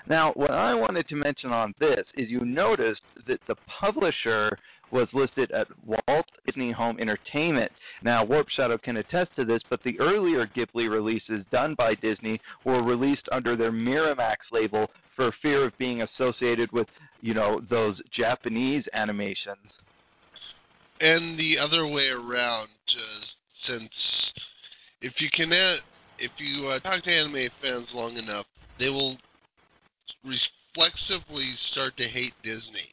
Now, 0.10 0.34
what 0.34 0.52
I 0.52 0.74
wanted 0.74 1.08
to 1.08 1.16
mention 1.16 1.52
on 1.52 1.74
this 1.80 2.06
is 2.18 2.30
you 2.30 2.42
noticed 2.42 3.02
that 3.28 3.40
the 3.48 3.56
publisher 3.80 4.58
was 4.94 5.08
listed 5.12 5.52
at 5.52 5.68
Walt 5.86 6.26
Disney 6.46 6.72
Home 6.72 6.98
Entertainment. 7.00 7.72
Now, 8.04 8.24
Warp 8.24 8.48
Shadow 8.50 8.78
can 8.78 8.98
attest 8.98 9.32
to 9.36 9.44
this, 9.44 9.62
but 9.70 9.82
the 9.84 10.00
earlier 10.00 10.48
Ghibli 10.56 10.90
releases 10.90 11.44
done 11.52 11.76
by 11.78 11.96
Disney 11.96 12.40
were 12.64 12.84
released 12.84 13.28
under 13.32 13.58
their 13.58 13.72
Miramax 13.72 14.36
label 14.52 14.90
for 15.16 15.34
fear 15.42 15.66
of 15.66 15.78
being 15.78 16.04
associated 16.04 16.72
with, 16.72 16.88
you 17.22 17.34
know, 17.34 17.62
those 17.70 18.00
Japanese 18.16 18.84
animations. 18.94 19.58
And 21.02 21.38
the 21.38 21.58
other 21.58 21.88
way 21.88 22.08
around, 22.08 22.70
uh, 22.90 23.68
since 23.68 23.90
if 25.02 25.14
you 25.20 25.30
can, 25.36 25.52
uh, 25.52 25.78
if 26.20 26.32
you 26.38 26.68
uh, 26.68 26.80
talk 26.80 27.04
to 27.04 27.12
anime 27.12 27.50
fans 27.62 27.88
long 27.94 28.16
enough, 28.18 28.46
they 28.80 28.90
will 28.90 29.18
reflexively 30.24 31.54
start 31.72 31.98
to 31.98 32.08
hate 32.08 32.34
Disney, 32.44 32.90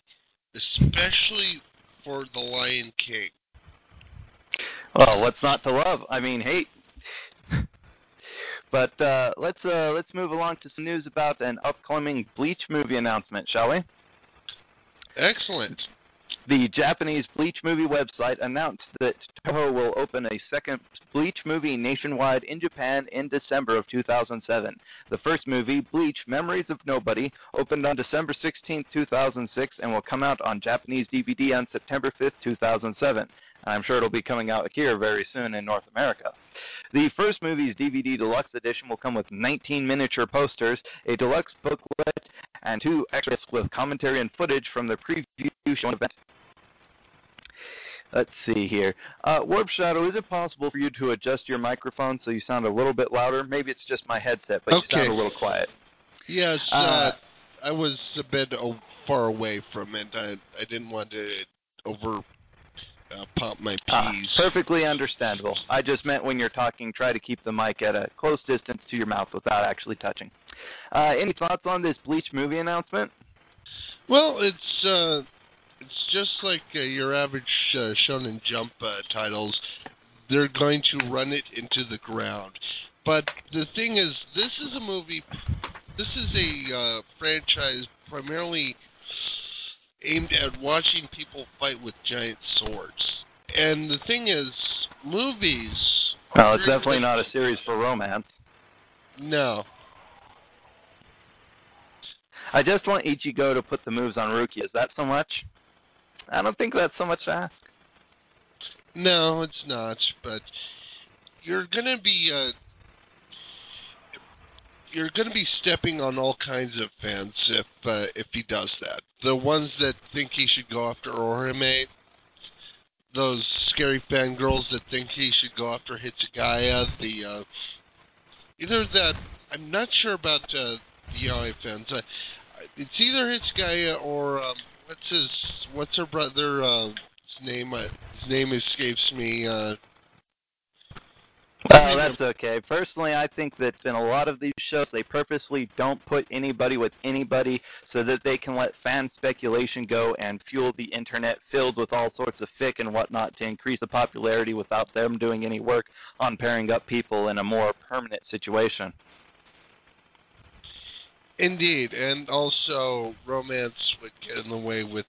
especially 0.55 1.63
for 2.05 2.25
The 2.33 2.41
Lion 2.41 2.93
King. 3.07 3.29
Well, 4.95 5.21
what's 5.21 5.37
not 5.43 5.63
to 5.65 5.73
love? 5.73 6.01
I 6.11 6.21
mean, 6.21 6.41
hate. 6.41 6.67
but 8.73 9.01
uh, 9.01 9.33
let's 9.37 9.59
uh, 9.65 9.91
let's 9.91 10.13
move 10.15 10.33
along 10.33 10.57
to 10.63 10.71
some 10.75 10.85
news 10.85 11.05
about 11.07 11.41
an 11.41 11.59
upcoming 11.65 12.27
Bleach 12.37 12.61
movie 12.69 12.97
announcement, 12.97 13.49
shall 13.49 13.71
we? 13.71 13.83
Excellent. 15.17 15.81
The 16.49 16.69
Japanese 16.69 17.27
Bleach 17.37 17.59
movie 17.63 17.87
website 17.87 18.39
announced 18.41 18.83
that 18.99 19.15
Toho 19.47 19.73
will 19.73 19.93
open 19.97 20.27
a 20.27 20.41
second 20.51 20.81
Bleach 21.13 21.39
movie 21.45 21.77
nationwide 21.77 22.45
in 22.45 22.59
Japan 22.59 23.07
in 23.13 23.29
December 23.29 23.77
of 23.77 23.87
2007. 23.89 24.75
The 25.11 25.19
first 25.19 25.47
movie, 25.47 25.81
Bleach 25.93 26.17
Memories 26.27 26.65
of 26.71 26.79
Nobody, 26.87 27.31
opened 27.55 27.85
on 27.85 27.95
December 27.95 28.35
16, 28.41 28.85
2006, 28.93 29.77
and 29.81 29.93
will 29.93 30.01
come 30.01 30.23
out 30.23 30.41
on 30.41 30.61
Japanese 30.61 31.07
DVD 31.13 31.57
on 31.57 31.67
September 31.73 32.11
5, 32.19 32.33
2007. 32.43 33.29
I'm 33.65 33.83
sure 33.83 33.97
it'll 33.97 34.11
be 34.11 34.23
coming 34.23 34.51
out 34.51 34.71
here 34.75 34.97
very 34.97 35.27
soon 35.33 35.55
in 35.55 35.65
North 35.65 35.85
America. 35.95 36.31
The 36.93 37.09
first 37.17 37.43
movie's 37.43 37.75
DVD 37.77 38.19
deluxe 38.19 38.51
edition 38.55 38.89
will 38.89 38.97
come 38.97 39.15
with 39.15 39.27
19 39.31 39.87
miniature 39.87 40.27
posters, 40.27 40.79
a 41.07 41.17
deluxe 41.17 41.53
booklet, 41.63 42.29
and 42.63 42.81
two 42.83 43.07
extras 43.13 43.39
with 43.53 43.71
commentary 43.71 44.21
and 44.21 44.31
footage 44.37 44.65
from 44.73 44.89
the 44.89 44.97
preview 44.97 45.77
show 45.77 45.91
event. 45.91 46.13
Let's 48.13 48.31
see 48.45 48.67
here. 48.67 48.95
Uh, 49.23 49.39
Warp 49.45 49.69
Shadow, 49.77 50.09
is 50.09 50.17
it 50.17 50.29
possible 50.29 50.69
for 50.71 50.79
you 50.79 50.91
to 50.99 51.13
adjust 51.13 51.49
your 51.49 51.59
microphone 51.59 52.19
so 52.25 52.33
you 52.33 52.41
sound 52.45 52.67
a 52.67 52.71
little 52.71 52.93
bit 52.93 53.13
louder? 53.13 53.45
Maybe 53.45 53.71
it's 53.71 53.81
just 53.89 54.03
my 54.09 54.19
headset, 54.19 54.63
but 54.65 54.75
okay. 54.75 54.87
you 54.91 54.99
sound 54.99 55.13
a 55.13 55.15
little 55.15 55.31
quiet. 55.39 55.69
Yes, 56.29 56.59
uh, 56.73 56.75
uh, 56.75 57.13
I 57.63 57.71
was 57.71 57.97
a 58.19 58.25
bit 58.25 58.53
far 59.07 59.27
away 59.27 59.63
from 59.73 59.95
it. 59.95 60.09
I 60.15 60.33
I 60.61 60.65
didn't 60.69 60.91
want 60.91 61.11
to 61.13 61.29
over 61.87 62.21
uh, 63.15 63.25
pump 63.39 63.61
my 63.61 63.77
uh, 63.89 64.13
peas. 64.13 64.29
perfectly 64.37 64.85
understandable. 64.85 65.57
I 65.69 65.83
just 65.83 66.05
meant 66.05 66.25
when 66.25 66.39
you're 66.39 66.49
talking, 66.49 66.93
try 66.93 67.13
to 67.13 67.21
keep 67.21 67.43
the 67.45 67.53
mic 67.53 67.83
at 67.83 67.95
a 67.95 68.09
close 68.17 68.39
distance 68.47 68.81
to 68.91 68.97
your 68.97 69.07
mouth 69.07 69.29
without 69.33 69.65
actually 69.65 69.97
touching. 69.97 70.31
Uh, 70.95 71.15
any 71.21 71.33
thoughts 71.33 71.63
on 71.65 71.83
this 71.83 71.97
Bleach 72.05 72.27
movie 72.33 72.59
announcement? 72.59 73.11
Well, 74.09 74.39
it's 74.41 74.85
uh, 74.85 75.23
it's 75.81 76.07
just 76.13 76.31
like 76.43 76.63
uh, 76.75 76.81
your 76.81 77.15
average 77.15 77.43
uh, 77.75 77.95
Shonen 78.07 78.41
Jump 78.51 78.73
uh, 78.83 78.99
titles. 79.13 79.59
They're 80.29 80.49
going 80.49 80.83
to 80.93 81.11
run 81.11 81.33
it 81.33 81.45
into 81.57 81.89
the 81.89 81.99
ground. 81.99 82.53
But 83.05 83.25
the 83.53 83.65
thing 83.75 83.97
is, 83.97 84.13
this 84.35 84.51
is 84.67 84.77
a 84.77 84.81
movie. 84.81 85.23
This 85.97 86.07
is 86.17 86.27
a 86.35 86.77
uh, 86.77 87.03
franchise 87.19 87.87
primarily 88.09 88.77
aimed 90.05 90.33
at 90.33 90.61
watching 90.61 91.09
people 91.15 91.47
fight 91.59 91.81
with 91.83 91.95
giant 92.09 92.39
swords. 92.59 93.25
And 93.57 93.91
the 93.91 93.99
thing 94.07 94.29
is, 94.29 94.49
movies. 95.05 95.71
No, 96.37 96.55
it's 96.55 96.67
definitely 96.67 97.01
not 97.01 97.19
a 97.19 97.25
series 97.33 97.59
for 97.65 97.77
romance. 97.77 98.25
No. 99.21 99.65
I 102.53 102.63
just 102.63 102.87
want 102.87 103.05
Ichigo 103.05 103.55
to 103.55 103.63
put 103.63 103.81
the 103.85 103.91
moves 103.91 104.17
on 104.17 104.31
Rukia. 104.31 104.65
Is 104.65 104.71
that 104.75 104.91
so 104.97 105.05
much? 105.05 105.29
I 106.29 106.43
don't 106.43 106.57
think 106.59 106.75
that's 106.75 106.93
so 106.99 107.05
much 107.05 107.25
to 107.25 107.31
ask. 107.31 107.53
No, 108.95 109.43
it's 109.43 109.65
not. 109.67 109.97
But 110.23 110.43
you're 111.43 111.67
gonna 111.73 111.99
be 112.03 112.31
uh, 112.33 112.51
you're 114.93 115.11
gonna 115.17 115.33
be 115.33 115.47
stepping 115.61 116.01
on 116.01 116.19
all 116.19 116.37
kinds 116.45 116.73
of 116.81 116.89
fans 117.01 117.33
if 117.49 117.67
uh, 117.85 118.07
if 118.15 118.27
he 118.33 118.43
does 118.49 118.71
that. 118.81 119.03
The 119.23 119.35
ones 119.35 119.71
that 119.81 119.95
think 120.13 120.31
he 120.33 120.47
should 120.47 120.69
go 120.71 120.91
after 120.91 121.11
Orihime, 121.11 121.85
those 123.15 123.45
scary 123.71 124.03
fangirls 124.11 124.65
that 124.73 124.83
think 124.91 125.09
he 125.11 125.33
should 125.41 125.55
go 125.57 125.75
after 125.75 125.99
Hitsugaya, 125.99 126.87
the 127.01 127.25
uh, 127.25 127.45
either 128.59 128.87
that 128.93 129.15
I'm 129.53 129.71
not 129.71 129.89
sure 130.03 130.15
about 130.15 130.43
uh, 130.55 130.77
the 131.13 131.27
Yaoi 131.27 131.53
fans. 131.63 131.87
Uh, 131.91 132.01
it's 132.77 132.91
either 132.99 133.27
Hitsugaya 133.27 134.01
or 134.03 134.43
um, 134.43 134.55
what's 134.87 135.09
his 135.09 135.29
what's 135.73 135.97
her 135.97 136.07
brother 136.07 136.63
uh, 136.65 136.89
his 136.89 137.47
name 137.47 137.73
uh, 137.73 137.83
his 137.83 138.29
name 138.29 138.53
escapes 138.53 139.13
me 139.17 139.47
uh 139.47 139.75
Oh, 141.69 141.95
that's 141.95 142.21
okay. 142.21 142.59
Personally, 142.67 143.15
I 143.15 143.29
think 143.37 143.55
that 143.59 143.75
in 143.85 143.95
a 143.95 144.03
lot 144.03 144.29
of 144.29 144.41
these 144.41 144.53
shows, 144.71 144.87
they 144.93 145.03
purposely 145.03 145.69
don't 145.77 146.05
put 146.07 146.27
anybody 146.31 146.79
with 146.79 146.93
anybody 147.05 147.61
so 147.93 148.03
that 148.03 148.21
they 148.25 148.39
can 148.39 148.57
let 148.57 148.73
fan 148.83 149.11
speculation 149.17 149.85
go 149.85 150.15
and 150.19 150.41
fuel 150.49 150.73
the 150.79 150.85
internet 150.85 151.37
filled 151.53 151.77
with 151.77 151.93
all 151.93 152.11
sorts 152.17 152.41
of 152.41 152.49
fic 152.59 152.75
and 152.79 152.93
whatnot 152.93 153.37
to 153.37 153.45
increase 153.45 153.79
the 153.81 153.87
popularity 153.87 154.55
without 154.55 154.93
them 154.95 155.19
doing 155.19 155.45
any 155.45 155.61
work 155.61 155.85
on 156.19 156.37
pairing 156.37 156.71
up 156.71 156.87
people 156.87 157.29
in 157.29 157.39
a 157.39 157.45
more 157.45 157.75
permanent 157.89 158.23
situation. 158.31 158.91
Indeed, 161.39 161.93
and 161.93 162.29
also 162.31 163.15
romance 163.27 163.75
would 164.01 164.13
get 164.27 164.45
in 164.45 164.51
the 164.51 164.57
way 164.57 164.83
with 164.83 165.07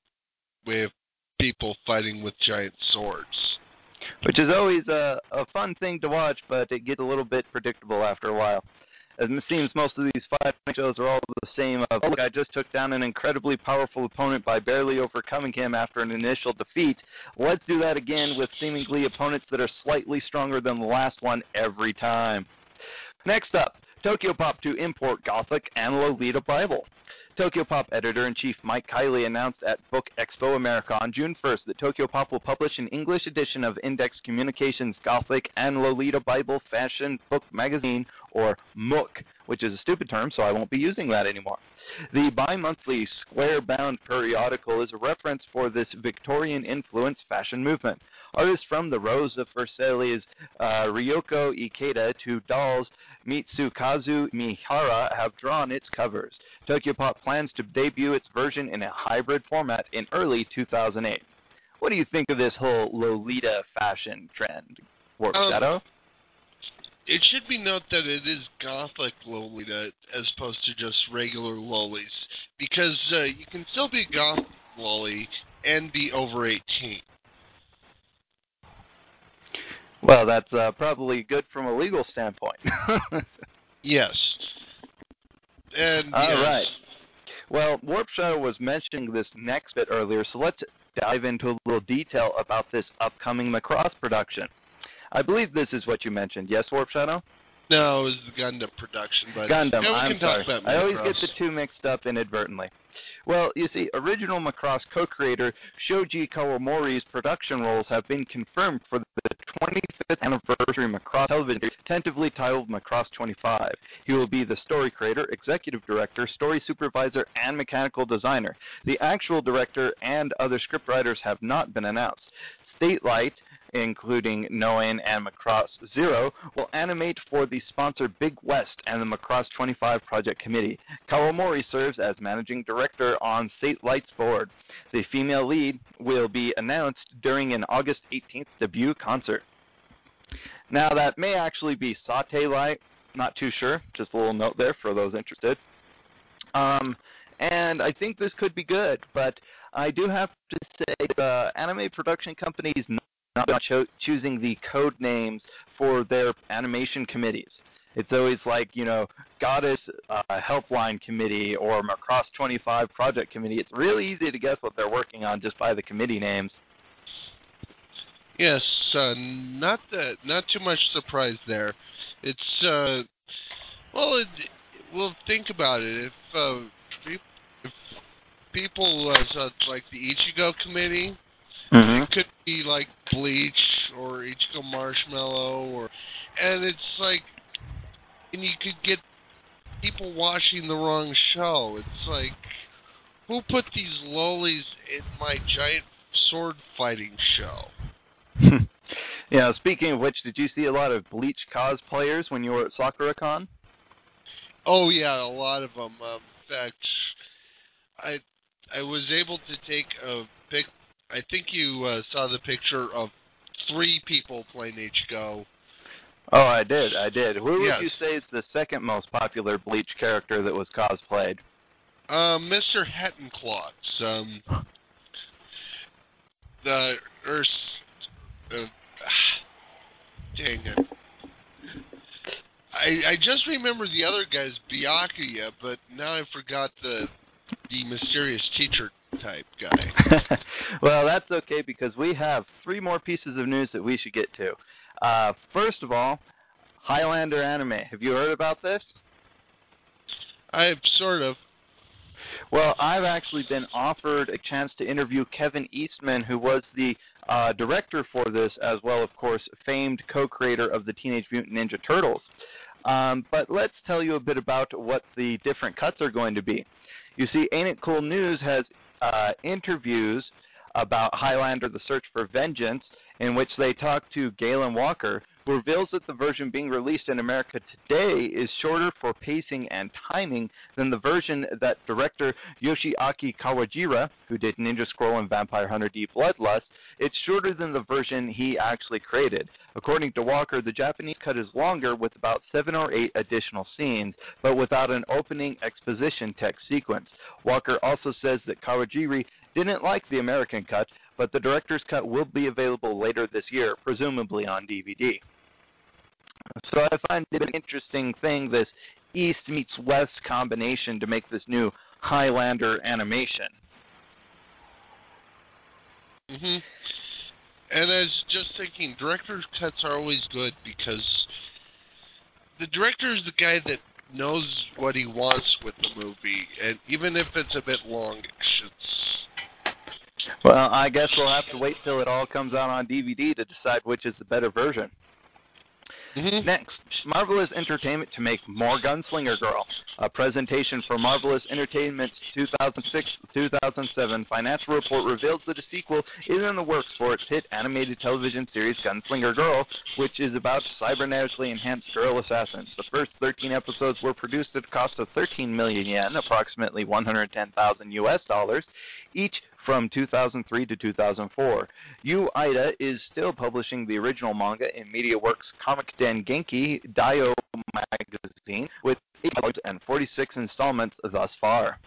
with 0.65 0.91
people 1.39 1.75
fighting 1.87 2.21
with 2.21 2.33
giant 2.45 2.73
swords. 2.91 3.27
Which 4.23 4.37
is 4.37 4.49
always 4.55 4.87
a, 4.87 5.19
a 5.31 5.45
fun 5.47 5.73
thing 5.75 5.99
to 6.01 6.09
watch, 6.09 6.39
but 6.47 6.71
it 6.71 6.85
gets 6.85 6.99
a 6.99 7.03
little 7.03 7.25
bit 7.25 7.45
predictable 7.51 8.03
after 8.03 8.27
a 8.27 8.33
while. 8.33 8.63
As 9.19 9.29
it 9.29 9.43
seems, 9.49 9.69
most 9.75 9.97
of 9.97 10.05
these 10.05 10.23
fight 10.29 10.55
shows 10.75 10.95
are 10.97 11.07
all 11.07 11.19
the 11.41 11.47
same. 11.55 11.85
Oh, 11.91 11.99
look, 12.09 12.19
I 12.19 12.29
just 12.29 12.53
took 12.53 12.71
down 12.71 12.93
an 12.93 13.03
incredibly 13.03 13.57
powerful 13.57 14.05
opponent 14.05 14.45
by 14.45 14.59
barely 14.59 14.99
overcoming 14.99 15.53
him 15.53 15.75
after 15.75 16.01
an 16.01 16.11
initial 16.11 16.53
defeat. 16.53 16.97
Let's 17.37 17.61
do 17.67 17.79
that 17.81 17.97
again 17.97 18.35
with 18.37 18.49
seemingly 18.59 19.05
opponents 19.05 19.45
that 19.51 19.59
are 19.59 19.69
slightly 19.83 20.21
stronger 20.27 20.61
than 20.61 20.79
the 20.79 20.85
last 20.85 21.21
one 21.21 21.43
every 21.55 21.93
time. 21.93 22.45
Next 23.25 23.53
up, 23.53 23.75
Tokyo 24.03 24.33
Pop 24.33 24.61
to 24.61 24.75
import 24.75 25.23
Gothic 25.23 25.69
and 25.75 25.95
Lolita 25.95 26.41
Bible. 26.41 26.85
Tokyo 27.37 27.63
Pop 27.63 27.87
editor 27.93 28.27
in 28.27 28.35
chief 28.35 28.55
Mike 28.61 28.85
Kiley 28.87 29.25
announced 29.25 29.59
at 29.65 29.79
Book 29.89 30.05
Expo 30.19 30.57
America 30.57 30.97
on 31.01 31.13
June 31.13 31.35
1st 31.43 31.59
that 31.67 31.79
Tokyo 31.79 32.05
Pop 32.05 32.31
will 32.31 32.41
publish 32.41 32.73
an 32.77 32.87
English 32.89 33.25
edition 33.25 33.63
of 33.63 33.79
Index 33.83 34.17
Communications 34.25 34.95
Gothic 35.05 35.49
and 35.55 35.81
Lolita 35.81 36.19
Bible 36.19 36.61
Fashion 36.69 37.17
Book 37.29 37.43
Magazine, 37.53 38.05
or 38.33 38.57
MOOC, 38.77 39.23
which 39.45 39.63
is 39.63 39.73
a 39.73 39.77
stupid 39.77 40.09
term, 40.09 40.29
so 40.35 40.43
I 40.43 40.51
won't 40.51 40.69
be 40.69 40.77
using 40.77 41.07
that 41.09 41.25
anymore. 41.25 41.57
The 42.13 42.29
bi 42.35 42.55
monthly 42.55 43.07
square 43.21 43.61
bound 43.61 43.99
periodical 44.07 44.81
is 44.81 44.89
a 44.93 44.97
reference 44.97 45.43
for 45.51 45.69
this 45.69 45.87
Victorian 46.01 46.65
influenced 46.65 47.21
fashion 47.29 47.63
movement. 47.63 48.01
Artists 48.33 48.65
from 48.69 48.89
the 48.89 48.99
Rose 48.99 49.37
of 49.37 49.47
Versailles, 49.53 50.21
uh, 50.59 50.85
Ryoko 50.87 51.53
Ikeda, 51.53 52.13
to 52.23 52.39
Dolls 52.41 52.87
Mitsukazu 53.27 54.31
Mihara 54.33 55.13
have 55.15 55.35
drawn 55.37 55.71
its 55.71 55.85
covers. 55.95 56.33
Tokyo 56.67 56.93
Pop 56.93 57.21
plans 57.23 57.51
to 57.57 57.63
debut 57.63 58.13
its 58.13 58.27
version 58.33 58.69
in 58.73 58.83
a 58.83 58.91
hybrid 58.93 59.43
format 59.49 59.85
in 59.93 60.07
early 60.11 60.47
2008. 60.55 61.21
What 61.79 61.89
do 61.89 61.95
you 61.95 62.05
think 62.11 62.29
of 62.29 62.37
this 62.37 62.53
whole 62.57 62.89
Lolita 62.93 63.63
fashion 63.77 64.29
trend, 64.35 64.77
Warp 65.17 65.35
Um, 65.35 65.51
Shadow? 65.51 65.81
It 67.11 67.21
should 67.29 67.45
be 67.49 67.57
noted 67.57 67.83
that 67.91 68.05
it 68.05 68.25
is 68.25 68.39
gothic 68.63 69.13
Lolita 69.25 69.89
as 70.17 70.25
opposed 70.37 70.59
to 70.63 70.73
just 70.75 70.95
regular 71.11 71.55
lollies, 71.55 72.05
because 72.57 72.97
uh, 73.11 73.23
you 73.23 73.45
can 73.51 73.65
still 73.73 73.89
be 73.89 74.07
a 74.09 74.13
goth 74.13 74.39
lolly 74.77 75.27
and 75.65 75.91
be 75.91 76.09
over 76.13 76.47
18. 76.47 76.61
Well, 80.03 80.25
that's 80.25 80.51
uh, 80.53 80.71
probably 80.71 81.23
good 81.23 81.43
from 81.51 81.65
a 81.67 81.77
legal 81.77 82.05
standpoint. 82.11 82.59
Yes. 83.83 84.15
And 85.75 86.13
All 86.13 86.29
yes. 86.29 86.37
right. 86.43 86.67
Well, 87.49 87.79
Warp 87.81 88.05
Shadow 88.15 88.37
was 88.37 88.55
mentioning 88.59 89.11
this 89.11 89.25
next 89.35 89.73
bit 89.73 89.87
earlier, 89.89 90.23
so 90.31 90.37
let's 90.37 90.59
dive 90.99 91.25
into 91.25 91.49
a 91.49 91.57
little 91.65 91.81
detail 91.81 92.31
about 92.39 92.67
this 92.71 92.85
upcoming 92.99 93.47
Macross 93.47 93.89
production. 93.99 94.47
I 95.11 95.21
believe 95.21 95.53
this 95.53 95.67
is 95.73 95.85
what 95.87 96.05
you 96.05 96.11
mentioned. 96.11 96.49
Yes, 96.49 96.65
Warp 96.71 96.89
Shadow? 96.89 97.21
No, 97.69 98.01
it 98.01 98.03
was 98.03 98.15
the 98.25 98.41
Gundam 98.41 98.67
production, 98.77 99.29
but 99.33 99.49
Gundam. 99.49 99.83
yeah, 99.83 99.91
I'm 99.91 100.19
sorry. 100.19 100.45
I 100.65 100.75
always 100.75 100.97
get 100.97 101.15
the 101.21 101.29
two 101.37 101.51
mixed 101.51 101.85
up 101.85 102.05
inadvertently. 102.05 102.67
Well, 103.25 103.51
you 103.55 103.69
see, 103.73 103.89
original 103.93 104.41
Macross 104.41 104.81
co-creator 104.93 105.53
Shoji 105.87 106.27
Kawamori's 106.27 107.03
production 107.11 107.61
roles 107.61 107.85
have 107.87 108.05
been 108.07 108.25
confirmed 108.25 108.81
for 108.89 108.99
the 108.99 109.29
25th 109.61 110.21
anniversary 110.21 110.91
Macross 110.91 111.27
television 111.27 111.59
series, 111.61 111.73
tentatively 111.87 112.29
titled 112.31 112.69
Macross 112.69 113.05
25. 113.15 113.71
He 114.05 114.13
will 114.13 114.27
be 114.27 114.43
the 114.43 114.57
story 114.65 114.91
creator, 114.91 115.27
executive 115.31 115.85
director, 115.85 116.27
story 116.33 116.61
supervisor, 116.65 117.25
and 117.41 117.55
mechanical 117.55 118.05
designer. 118.05 118.55
The 118.85 118.99
actual 118.99 119.41
director 119.41 119.93
and 120.01 120.33
other 120.39 120.59
scriptwriters 120.59 121.17
have 121.23 121.37
not 121.41 121.73
been 121.73 121.85
announced. 121.85 122.23
Satelight, 122.79 123.33
including 123.73 124.47
Noein 124.51 124.99
and 125.05 125.25
Macross 125.25 125.67
Zero, 125.93 126.31
will 126.55 126.69
animate 126.73 127.17
for 127.29 127.45
the 127.45 127.61
sponsor 127.69 128.07
Big 128.19 128.35
West 128.43 128.81
and 128.85 129.01
the 129.01 129.17
Macross 129.17 129.45
25 129.55 130.01
Project 130.05 130.41
Committee. 130.41 130.79
Kawamori 131.09 131.63
serves 131.71 131.99
as 131.99 132.15
managing 132.19 132.63
director 132.63 133.21
on 133.23 133.49
Satelight's 133.61 134.11
board. 134.17 134.49
The 134.91 135.03
female 135.11 135.47
lead 135.47 135.79
will 135.99 136.27
be 136.27 136.53
announced 136.57 136.99
during 137.23 137.53
an 137.53 137.63
August 137.69 138.01
18th 138.11 138.47
debut 138.59 138.93
concert. 138.95 139.43
Now, 140.69 140.89
that 140.89 141.17
may 141.17 141.35
actually 141.35 141.75
be 141.75 141.97
Saute 142.05 142.47
Light, 142.47 142.79
not 143.15 143.35
too 143.35 143.49
sure. 143.59 143.81
Just 143.95 144.13
a 144.13 144.17
little 144.17 144.33
note 144.33 144.55
there 144.57 144.75
for 144.81 144.93
those 144.93 145.13
interested. 145.13 145.57
Um, 146.53 146.95
and 147.39 147.81
I 147.81 147.91
think 147.91 148.17
this 148.17 148.31
could 148.37 148.55
be 148.55 148.63
good, 148.63 148.99
but 149.13 149.33
I 149.73 149.91
do 149.91 150.07
have 150.07 150.29
to 150.49 150.57
say 150.77 151.07
the 151.17 151.51
anime 151.55 151.89
production 151.93 152.35
companies 152.35 152.85
not 152.87 153.03
cho- 153.67 153.85
choosing 154.05 154.41
the 154.41 154.57
code 154.71 154.95
names 154.99 155.41
for 155.77 156.03
their 156.09 156.33
animation 156.49 157.05
committees. 157.05 157.49
It's 157.95 158.09
always 158.11 158.37
like, 158.45 158.69
you 158.73 158.85
know, 158.85 159.05
Goddess 159.41 159.79
uh, 160.09 160.21
Helpline 160.31 161.01
Committee 161.01 161.55
or 161.57 161.81
Macross 161.81 162.23
25 162.37 162.89
Project 162.93 163.31
Committee. 163.31 163.59
It's 163.59 163.71
really 163.73 164.07
easy 164.07 164.31
to 164.31 164.39
guess 164.39 164.55
what 164.61 164.73
they're 164.77 164.89
working 164.89 165.25
on 165.25 165.41
just 165.41 165.57
by 165.59 165.73
the 165.73 165.81
committee 165.81 166.19
names. 166.19 166.51
Yes, 168.39 168.61
uh, 168.93 169.13
not 169.17 169.79
that, 169.91 170.15
not 170.25 170.45
too 170.51 170.61
much 170.61 170.79
surprise 170.93 171.35
there. 171.47 171.73
It's 172.23 172.63
uh, 172.63 173.03
well, 173.93 174.15
it, 174.15 174.27
well, 174.95 175.13
think 175.27 175.47
about 175.49 175.81
it. 175.81 176.05
If 176.05 176.13
uh, 176.33 176.65
if 177.07 177.21
people 178.53 179.13
uh, 179.13 179.49
like 179.69 179.83
the 179.91 179.97
Ichigo 179.97 180.53
committee, 180.63 181.17
Mm-hmm. 181.71 182.03
it 182.03 182.11
could 182.11 182.25
be 182.45 182.63
like 182.65 182.87
Bleach 183.11 183.53
or 183.97 184.19
Ichigo 184.19 184.63
Marshmallow, 184.63 185.69
or 185.69 185.89
and 186.41 186.63
it's 186.63 186.77
like, 186.99 187.21
and 188.33 188.43
you 188.43 188.51
could 188.61 188.75
get 188.83 188.99
people 189.81 190.13
watching 190.13 190.67
the 190.67 190.75
wrong 190.75 191.15
show. 191.33 191.77
It's 191.79 192.07
like, 192.07 192.31
who 193.27 193.41
put 193.49 193.65
these 193.73 193.99
lollies 194.03 194.63
in 194.95 195.03
my 195.19 195.35
giant 195.55 195.85
sword 196.29 196.55
fighting 196.77 197.15
show? 197.37 197.67
yeah, 199.31 199.53
speaking 199.55 199.93
of 199.93 199.99
which, 199.99 200.17
did 200.23 200.37
you 200.37 200.47
see 200.53 200.65
a 200.65 200.71
lot 200.71 200.91
of 200.91 201.09
Bleach 201.09 201.39
cosplayers 201.53 202.25
when 202.29 202.43
you 202.43 202.51
were 202.51 202.65
at 202.65 202.71
SakuraCon? 202.77 203.47
Oh 204.65 204.89
yeah, 204.89 205.21
a 205.21 205.25
lot 205.25 205.63
of 205.63 205.71
them. 205.73 205.93
Um, 206.01 206.19
in 206.49 206.55
fact, 206.55 206.75
I 207.97 208.19
I 208.75 208.81
was 208.81 209.03
able 209.11 209.37
to 209.37 209.55
take 209.67 209.87
a 210.05 210.23
pic. 210.49 210.65
I 211.13 211.21
think 211.29 211.47
you 211.51 211.85
uh, 211.85 212.01
saw 212.11 212.27
the 212.27 212.39
picture 212.39 212.87
of 212.93 213.09
three 213.69 214.01
people 214.05 214.45
playing 214.51 214.75
Ichigo. 214.75 215.45
Oh, 216.31 216.41
I 216.41 216.63
did, 216.63 216.95
I 216.95 217.09
did. 217.09 217.35
Who 217.35 217.61
would 217.61 217.81
you 217.81 217.89
say 217.99 218.15
is 218.15 218.23
the 218.31 218.43
second 218.53 218.83
most 218.83 219.11
popular 219.11 219.57
Bleach 219.57 219.89
character 219.99 220.41
that 220.43 220.53
was 220.53 220.67
cosplayed? 220.75 221.37
Um, 222.09 222.49
Mr. 222.49 222.85
Hettenclots. 222.85 224.01
Um, 224.01 224.41
the 226.63 226.95
Urs. 227.27 227.45
Uh, 228.51 228.55
dang 230.37 230.65
it. 230.65 230.79
I 232.73 233.11
I 233.11 233.15
just 233.17 233.45
remember 233.47 233.85
the 233.87 234.05
other 234.05 234.25
guy's 234.31 234.53
Byakuya, 234.71 235.51
but 235.61 235.77
now 235.95 236.15
I 236.15 236.23
forgot 236.31 236.71
the 236.81 237.07
the 237.69 237.83
mysterious 237.85 238.41
teacher 238.57 238.91
type 239.21 239.45
guy. 239.59 240.37
well, 240.81 241.05
that's 241.05 241.29
okay 241.31 241.61
because 241.61 241.95
we 241.97 242.13
have 242.13 242.45
three 242.63 242.79
more 242.79 242.99
pieces 242.99 243.37
of 243.37 243.47
news 243.47 243.69
that 243.73 243.83
we 243.83 243.97
should 243.97 244.13
get 244.13 244.27
to. 244.35 244.51
Uh, 245.05 245.33
first 245.53 245.83
of 245.83 245.91
all, 245.91 246.19
Highlander 246.83 247.41
anime. 247.41 247.79
Have 247.89 248.01
you 248.01 248.11
heard 248.11 248.31
about 248.31 248.61
this? 248.61 248.81
I 250.53 250.65
have 250.65 250.77
sort 250.97 251.21
of. 251.21 251.35
Well, 252.51 252.75
I've 252.79 253.03
actually 253.03 253.45
been 253.49 253.65
offered 253.73 254.29
a 254.29 254.37
chance 254.49 254.71
to 254.77 254.85
interview 254.85 255.25
Kevin 255.37 255.67
Eastman, 255.71 256.23
who 256.23 256.37
was 256.37 256.63
the 256.75 256.95
uh, 257.29 257.53
director 257.53 258.05
for 258.11 258.25
this, 258.25 258.51
as 258.61 258.79
well, 258.83 259.03
of 259.03 259.15
course, 259.15 259.41
famed 259.65 260.01
co-creator 260.11 260.67
of 260.67 260.85
the 260.85 260.93
Teenage 260.93 261.25
Mutant 261.31 261.55
Ninja 261.55 261.79
Turtles. 261.85 262.21
Um, 262.83 263.25
but 263.31 263.49
let's 263.49 263.73
tell 263.85 264.01
you 264.01 264.15
a 264.15 264.19
bit 264.19 264.37
about 264.37 264.77
what 264.77 265.03
the 265.15 265.37
different 265.43 265.77
cuts 265.77 266.01
are 266.01 266.11
going 266.11 266.35
to 266.35 266.41
be. 266.41 266.65
You 267.15 267.27
see, 267.31 267.47
Ain't 267.51 267.67
It 267.67 267.81
Cool 267.81 268.01
News 268.01 268.39
has 268.41 268.65
uh, 269.01 269.31
interviews 269.43 270.23
about 270.75 271.13
Highlander: 271.13 271.69
The 271.69 271.79
Search 271.87 272.05
for 272.13 272.27
Vengeance, 272.31 272.83
in 273.19 273.35
which 273.35 273.49
they 273.57 273.73
talk 273.73 274.03
to 274.13 274.31
Galen 274.31 274.73
Walker, 274.73 275.21
reveals 275.47 275.89
that 275.91 276.05
the 276.07 276.13
version 276.13 276.49
being 276.49 276.69
released 276.69 277.09
in 277.09 277.19
America 277.19 277.59
today 277.87 278.25
is 278.25 278.49
shorter 278.61 278.91
for 278.99 279.13
pacing 279.13 279.67
and 279.69 279.89
timing 280.11 280.49
than 280.75 280.89
the 280.89 280.99
version 280.99 281.45
that 281.59 281.77
director 281.87 282.33
Yoshiaki 282.61 283.35
Kawajiri, 283.37 284.09
who 284.27 284.37
did 284.37 284.55
Ninja 284.57 284.87
Scroll 284.87 285.19
and 285.19 285.29
Vampire 285.29 285.67
Hunter 285.67 285.89
D 285.89 286.07
Bloodlust, 286.15 286.61
it's 287.01 287.15
shorter 287.25 287.55
than 287.55 287.73
the 287.73 287.81
version 287.81 288.29
he 288.29 288.59
actually 288.59 288.99
created. 288.99 289.49
According 289.75 290.13
to 290.13 290.21
Walker, 290.21 290.61
the 290.61 290.71
Japanese 290.71 291.15
cut 291.23 291.35
is 291.35 291.47
longer 291.55 291.95
with 291.95 292.15
about 292.15 292.43
seven 292.51 292.75
or 292.75 292.93
eight 292.93 293.11
additional 293.15 293.65
scenes, 293.75 294.13
but 294.43 294.55
without 294.55 294.91
an 294.91 295.03
opening 295.09 295.57
exposition 295.65 296.35
text 296.39 296.61
sequence. 296.69 297.07
Walker 297.43 297.79
also 297.81 298.13
says 298.21 298.39
that 298.45 298.61
Kawajiri 298.61 299.25
didn't 299.55 299.83
like 299.83 300.03
the 300.11 300.19
American 300.19 300.63
cut, 300.63 300.87
but 301.17 301.31
the 301.31 301.39
director's 301.39 301.83
cut 301.89 302.07
will 302.07 302.25
be 302.25 302.45
available 302.45 303.01
later 303.01 303.27
this 303.33 303.45
year, 303.49 303.75
presumably 303.83 304.45
on 304.45 304.67
DVD. 304.67 305.19
So 306.71 306.81
I 306.81 306.97
find 307.07 307.25
it 307.31 307.41
an 307.41 307.49
interesting 307.55 308.13
thing, 308.21 308.51
this 308.51 308.67
East 309.15 309.39
meets 309.47 309.71
West 309.85 310.11
combination 310.27 310.99
to 310.99 311.07
make 311.07 311.27
this 311.31 311.41
new 311.47 311.71
Highlander 312.01 312.79
animation. 312.85 313.47
Hmm 316.31 316.57
And 317.71 317.91
I 317.91 317.99
was 317.99 318.23
just 318.29 318.57
thinking, 318.57 318.95
director's 318.99 319.45
cuts 319.59 319.77
are 319.83 319.97
always 319.97 320.21
good 320.31 320.53
because 320.63 321.05
the 322.59 322.67
director 322.67 323.13
is 323.13 323.21
the 323.25 323.33
guy 323.43 323.59
that 323.65 323.79
knows 324.13 324.45
what 324.77 324.95
he 324.95 325.05
wants 325.05 325.47
with 325.63 325.75
the 325.81 325.89
movie, 325.95 326.47
and 326.63 326.77
even 326.87 327.15
if 327.15 327.27
it's 327.35 327.55
a 327.55 327.61
bit 327.65 327.79
long, 327.85 328.17
it's 328.17 329.71
Well, 330.43 330.69
I 330.71 330.89
guess 330.89 331.09
we'll 331.17 331.29
have 331.29 331.49
to 331.51 331.57
wait 331.57 331.75
till 331.83 332.01
it 332.01 332.07
all 332.07 332.25
comes 332.25 332.53
out 332.53 332.69
on 332.69 332.87
DVD 332.87 333.35
to 333.35 333.45
decide 333.45 333.81
which 333.83 334.05
is 334.05 334.13
the 334.19 334.25
better 334.25 334.51
version. 334.51 334.89
Mhm. 336.15 336.43
Next, 336.45 336.77
Marvelous 337.05 337.49
Entertainment 337.55 338.11
to 338.13 338.21
make 338.21 338.45
more 338.47 338.79
Gunslinger 338.79 339.39
Girl. 339.39 339.65
A 339.99 340.09
presentation 340.09 340.81
for 340.87 340.97
Marvelous 340.97 341.43
Entertainment's 341.49 342.15
2006-2007 342.35 344.25
financial 344.27 344.73
report 344.75 345.05
reveals 345.05 345.41
that 345.47 345.57
a 345.57 345.63
sequel 345.71 346.03
is 346.27 346.41
in 346.41 346.55
the 346.55 346.63
works 346.63 346.89
for 346.97 347.13
its 347.13 347.23
hit 347.29 347.45
animated 347.51 347.99
television 348.01 348.47
series 348.51 348.77
Gunslinger 348.83 349.35
Girl, 349.35 349.65
which 349.97 350.19
is 350.19 350.35
about 350.35 350.63
cybernetically 350.79 351.51
enhanced 351.51 351.93
girl 351.93 352.19
assassins. 352.19 352.69
The 352.75 352.83
first 352.91 353.11
13 353.19 353.51
episodes 353.51 354.01
were 354.01 354.13
produced 354.13 354.55
at 354.55 354.65
a 354.65 354.67
cost 354.67 354.99
of 354.99 355.07
13 355.15 355.55
million 355.55 355.85
yen, 355.85 356.15
approximately 356.15 356.83
110,000 356.83 357.91
US 357.91 358.21
dollars, 358.27 358.65
each 359.13 359.35
from 359.65 359.89
2003 359.93 360.65
to 360.65 360.75
2004. 360.75 361.67
Yu 362.03 362.29
Aida 362.35 362.71
is 362.79 362.99
still 363.11 363.33
publishing 363.33 363.85
the 363.85 363.97
original 363.97 364.33
manga 364.33 364.65
in 364.75 364.87
MediaWorks 364.87 365.47
Comic 365.63 365.87
Den 365.97 366.23
Genki 366.23 366.81
Dio 366.93 367.33
magazine 367.91 368.67
with 368.83 368.97
8 369.23 369.31
and 369.65 369.79
46 369.85 370.35
installments 370.35 370.95
thus 371.11 371.29
far. 371.39 371.79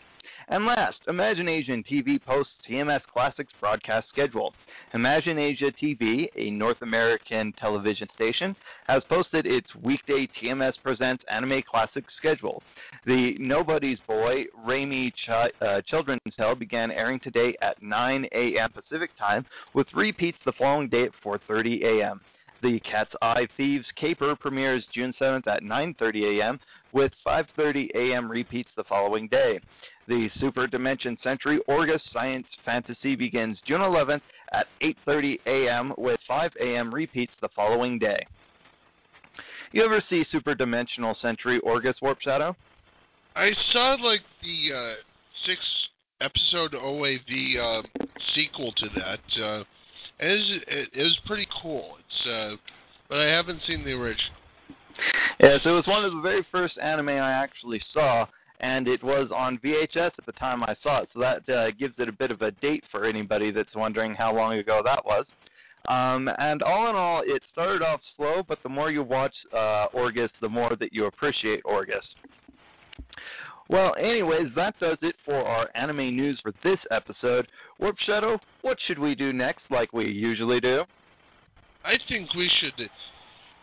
And 0.49 0.67
last, 0.67 0.97
ImaginAsian 1.09 1.85
TV 1.87 2.23
posts 2.23 2.53
TMS 2.69 3.01
Classics 3.13 3.53
broadcast 3.61 4.09
schedule. 4.09 4.55
Imagine 4.95 5.39
Asia 5.39 5.73
TV, 5.83 6.29
a 6.37 6.51
North 6.51 6.81
American 6.83 7.53
television 7.61 8.09
station, 8.15 8.55
has 8.87 9.03
posted 9.09 9.47
its 9.47 9.67
weekday 9.83 10.29
TMS 10.41 10.75
Presents 10.83 11.25
Anime 11.31 11.63
Classics 11.69 12.13
schedule. 12.19 12.63
The 13.07 13.35
Nobody's 13.39 13.99
Boy, 14.07 14.45
Remi 14.65 15.11
Ch- 15.11 15.53
uh, 15.61 15.81
Children's 15.89 16.21
Tale 16.37 16.55
began 16.55 16.91
airing 16.91 17.21
today 17.21 17.57
at 17.61 17.83
9 17.83 18.27
a.m. 18.33 18.71
Pacific 18.73 19.11
Time, 19.19 19.45
with 19.75 19.87
repeats 19.95 20.39
the 20.45 20.53
following 20.59 20.89
day 20.89 21.05
at 21.05 21.13
4:30 21.25 21.83
a.m. 21.83 22.21
The 22.63 22.81
Cat's 22.81 23.13
Eye 23.21 23.47
Thieves 23.57 23.85
Caper 24.01 24.35
premieres 24.37 24.85
June 24.95 25.13
7th 25.21 25.47
at 25.47 25.63
9:30 25.63 26.41
a.m. 26.41 26.61
with 26.95 27.13
5:30 27.27 27.91
a.m. 27.95 28.31
repeats 28.31 28.71
the 28.77 28.85
following 28.85 29.29
day. 29.29 29.61
The 30.07 30.29
Super 30.41 30.67
Dimension 30.67 31.19
Century 31.23 31.61
Orgus 31.69 32.01
Science 32.13 32.47
Fantasy 32.65 33.17
begins 33.17 33.59
June 33.67 33.81
11th 33.81 34.23
at 34.53 34.67
8:30 34.81 35.39
a.m. 35.47 35.93
with 35.99 36.21
5 36.27 36.53
a.m. 36.61 36.95
repeats 36.95 37.33
the 37.41 37.49
following 37.55 37.99
day. 37.99 38.25
You 39.73 39.85
ever 39.85 40.03
see 40.09 40.25
Super 40.31 40.55
Dimensional 40.55 41.17
Century 41.21 41.61
Orgus 41.67 42.01
Warp 42.01 42.21
Shadow? 42.21 42.57
I 43.35 43.51
saw 43.73 43.97
like 44.01 44.21
the 44.41 44.73
uh, 44.73 44.95
six 45.45 45.61
episode 46.21 46.73
OAV 46.73 47.59
uh, 47.59 47.83
sequel 48.37 48.73
to 48.73 48.89
that. 48.95 49.43
Uh, 49.43 49.65
it 50.21 50.97
was 50.97 51.19
pretty 51.27 51.49
cool. 51.61 51.97
It's 51.99 52.29
uh, 52.29 52.57
but 53.09 53.19
I 53.19 53.27
haven't 53.27 53.61
seen 53.67 53.85
the 53.85 53.93
original. 53.93 54.33
Yes, 55.41 55.61
it 55.65 55.71
was 55.71 55.87
one 55.87 56.05
of 56.05 56.13
the 56.13 56.21
very 56.21 56.47
first 56.51 56.79
anime 56.79 57.09
I 57.09 57.33
actually 57.33 57.81
saw, 57.93 58.27
and 58.61 58.87
it 58.89 59.03
was 59.03 59.31
on 59.35 59.59
VHS 59.59 60.13
at 60.19 60.27
the 60.27 60.33
time 60.33 60.63
I 60.63 60.75
saw 60.83 61.03
it. 61.03 61.09
So 61.13 61.21
that 61.21 61.49
uh, 61.53 61.71
gives 61.79 61.95
it 61.99 62.09
a 62.09 62.13
bit 62.13 62.31
of 62.31 62.43
a 62.43 62.51
date 62.53 62.85
for 62.91 63.05
anybody 63.05 63.51
that's 63.51 63.75
wondering 63.75 64.15
how 64.15 64.35
long 64.35 64.59
ago 64.59 64.81
that 64.85 65.05
was. 65.05 65.27
Um, 65.89 66.31
and 66.39 66.63
all 66.63 66.89
in 66.89 66.97
all, 66.97 67.23
it 67.27 67.43
started 67.53 67.83
off 67.83 68.01
slow, 68.17 68.43
but 68.47 68.59
the 68.63 68.69
more 68.69 68.91
you 68.91 69.03
watch 69.03 69.35
uh, 69.53 69.87
Orgus, 69.95 70.31
the 70.41 70.49
more 70.49 70.77
that 70.81 70.93
you 70.93 71.07
appreciate 71.07 71.63
Orgus. 71.65 72.05
Well, 73.69 73.95
anyways, 73.99 74.49
that 74.57 74.79
does 74.79 74.99
it 75.03 75.15
for 75.25 75.43
our 75.45 75.69
anime 75.75 76.17
news 76.17 76.39
for 76.43 76.53
this 76.63 76.79
episode. 76.91 77.49
Warp 77.79 77.97
Shadow, 78.07 78.39
what 78.63 78.79
should 78.87 78.99
we 78.99 79.15
do 79.15 79.33
next, 79.33 79.63
like 79.71 79.93
we 79.93 80.07
usually 80.07 80.61
do? 80.61 80.85
I 81.85 81.95
think 82.09 82.33
we 82.35 82.51
should 82.61 82.89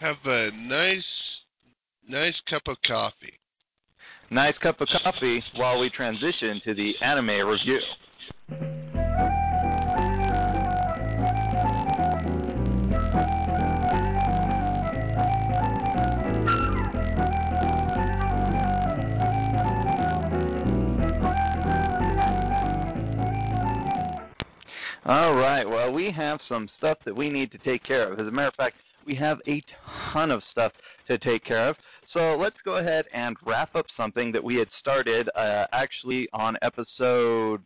have 0.02 0.16
a 0.26 0.50
nice, 0.56 1.04
nice 2.10 2.34
cup 2.50 2.64
of 2.66 2.76
coffee. 2.88 3.34
Nice 4.32 4.56
cup 4.64 4.82
of 4.82 4.88
coffee 5.04 5.44
while 5.56 5.80
we 5.80 5.92
transition 5.92 6.60
to 6.66 6.74
the 6.74 6.94
anime 7.04 7.48
review. 7.48 7.80
All 25.06 25.36
right. 25.36 25.64
Well, 25.64 25.92
we 25.92 26.10
have 26.12 26.40
some 26.50 26.68
stuff 26.80 26.98
that 27.06 27.16
we 27.16 27.30
need 27.30 27.52
to 27.52 27.60
take 27.60 27.84
care 27.84 28.12
of. 28.12 28.20
As 28.20 28.26
a 28.26 28.32
matter 28.32 28.48
of 28.48 28.56
fact, 28.56 28.78
we 29.06 29.16
have 29.16 29.40
a 29.48 29.64
ton 30.12 30.32
of 30.32 30.42
stuff 30.52 30.72
to 31.08 31.18
take 31.18 31.44
care 31.44 31.70
of. 31.70 31.76
So 32.14 32.36
let's 32.36 32.58
go 32.66 32.78
ahead 32.78 33.06
and 33.14 33.38
wrap 33.46 33.76
up 33.76 33.86
something 33.96 34.32
that 34.34 34.44
we 34.44 34.56
had 34.56 34.68
started 34.80 35.30
uh, 35.36 35.66
actually 35.72 36.28
on 36.34 36.58
episode. 36.62 37.62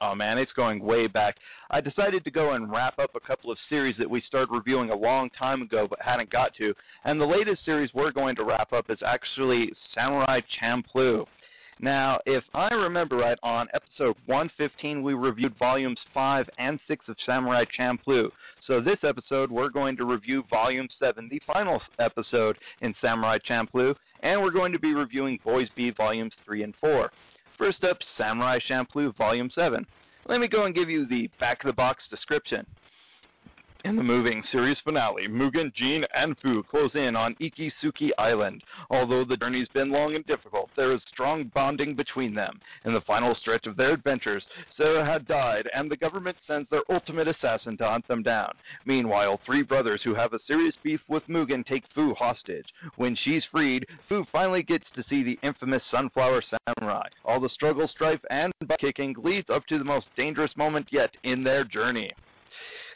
Oh 0.00 0.14
man, 0.14 0.38
it's 0.38 0.52
going 0.52 0.82
way 0.82 1.06
back. 1.06 1.36
I 1.70 1.80
decided 1.80 2.24
to 2.24 2.30
go 2.30 2.52
and 2.52 2.70
wrap 2.70 2.98
up 2.98 3.10
a 3.14 3.20
couple 3.20 3.50
of 3.50 3.58
series 3.68 3.96
that 3.98 4.08
we 4.08 4.22
started 4.26 4.50
reviewing 4.52 4.90
a 4.90 4.96
long 4.96 5.28
time 5.38 5.60
ago 5.60 5.86
but 5.88 6.00
hadn't 6.00 6.30
got 6.30 6.54
to. 6.56 6.72
And 7.04 7.20
the 7.20 7.26
latest 7.26 7.64
series 7.64 7.90
we're 7.94 8.12
going 8.12 8.36
to 8.36 8.44
wrap 8.44 8.72
up 8.72 8.86
is 8.90 8.98
actually 9.04 9.72
Samurai 9.94 10.40
Champloo. 10.60 11.26
Now, 11.82 12.18
if 12.26 12.44
I 12.52 12.68
remember 12.74 13.16
right, 13.16 13.38
on 13.42 13.66
episode 13.72 14.14
115, 14.26 15.02
we 15.02 15.14
reviewed 15.14 15.56
volumes 15.58 15.98
5 16.12 16.46
and 16.58 16.78
6 16.86 17.06
of 17.08 17.16
Samurai 17.24 17.64
Champloo. 17.78 18.28
So, 18.66 18.82
this 18.82 18.98
episode, 19.02 19.50
we're 19.50 19.70
going 19.70 19.96
to 19.96 20.04
review 20.04 20.44
volume 20.50 20.88
7, 20.98 21.28
the 21.30 21.40
final 21.46 21.80
episode 21.98 22.58
in 22.82 22.94
Samurai 23.00 23.38
Champloo, 23.48 23.94
and 24.22 24.42
we're 24.42 24.50
going 24.50 24.72
to 24.72 24.78
be 24.78 24.92
reviewing 24.92 25.38
Boys 25.42 25.68
Be 25.74 25.90
volumes 25.90 26.32
3 26.44 26.64
and 26.64 26.74
4. 26.82 27.10
First 27.56 27.82
up, 27.82 27.96
Samurai 28.18 28.58
Champloo 28.68 29.16
volume 29.16 29.50
7. 29.54 29.86
Let 30.26 30.38
me 30.38 30.48
go 30.48 30.66
and 30.66 30.74
give 30.74 30.90
you 30.90 31.06
the 31.06 31.30
back 31.40 31.64
of 31.64 31.68
the 31.68 31.72
box 31.72 32.02
description. 32.10 32.66
In 33.82 33.96
the 33.96 34.02
moving 34.02 34.42
series 34.52 34.76
finale, 34.84 35.26
Mugen, 35.26 35.72
Jean, 35.74 36.04
and 36.14 36.36
Fu 36.42 36.62
close 36.64 36.90
in 36.94 37.16
on 37.16 37.34
Ikisuki 37.36 38.10
Island. 38.18 38.62
Although 38.90 39.24
the 39.24 39.38
journey's 39.38 39.68
been 39.68 39.90
long 39.90 40.14
and 40.14 40.26
difficult, 40.26 40.68
there 40.76 40.92
is 40.92 41.00
strong 41.10 41.50
bonding 41.54 41.94
between 41.94 42.34
them. 42.34 42.60
In 42.84 42.92
the 42.92 43.00
final 43.00 43.34
stretch 43.36 43.66
of 43.66 43.78
their 43.78 43.94
adventures, 43.94 44.44
Sarah 44.76 45.02
had 45.02 45.26
died, 45.26 45.66
and 45.74 45.90
the 45.90 45.96
government 45.96 46.36
sends 46.46 46.68
their 46.68 46.82
ultimate 46.90 47.26
assassin 47.26 47.78
to 47.78 47.88
hunt 47.88 48.06
them 48.06 48.22
down. 48.22 48.52
Meanwhile, 48.84 49.40
three 49.46 49.62
brothers 49.62 50.02
who 50.04 50.14
have 50.14 50.34
a 50.34 50.40
serious 50.46 50.74
beef 50.82 51.00
with 51.08 51.26
Mugen 51.26 51.64
take 51.64 51.84
Fu 51.94 52.12
hostage. 52.14 52.66
When 52.96 53.16
she's 53.16 53.44
freed, 53.50 53.86
Fu 54.10 54.26
finally 54.30 54.62
gets 54.62 54.90
to 54.94 55.04
see 55.08 55.22
the 55.22 55.38
infamous 55.42 55.82
Sunflower 55.90 56.42
Samurai. 56.68 57.08
All 57.24 57.40
the 57.40 57.48
struggle, 57.48 57.88
strife, 57.88 58.20
and 58.28 58.52
butt 58.66 58.78
kicking 58.80 59.14
leads 59.16 59.48
up 59.48 59.64
to 59.68 59.78
the 59.78 59.84
most 59.84 60.06
dangerous 60.18 60.54
moment 60.54 60.88
yet 60.90 61.10
in 61.24 61.42
their 61.42 61.64
journey. 61.64 62.12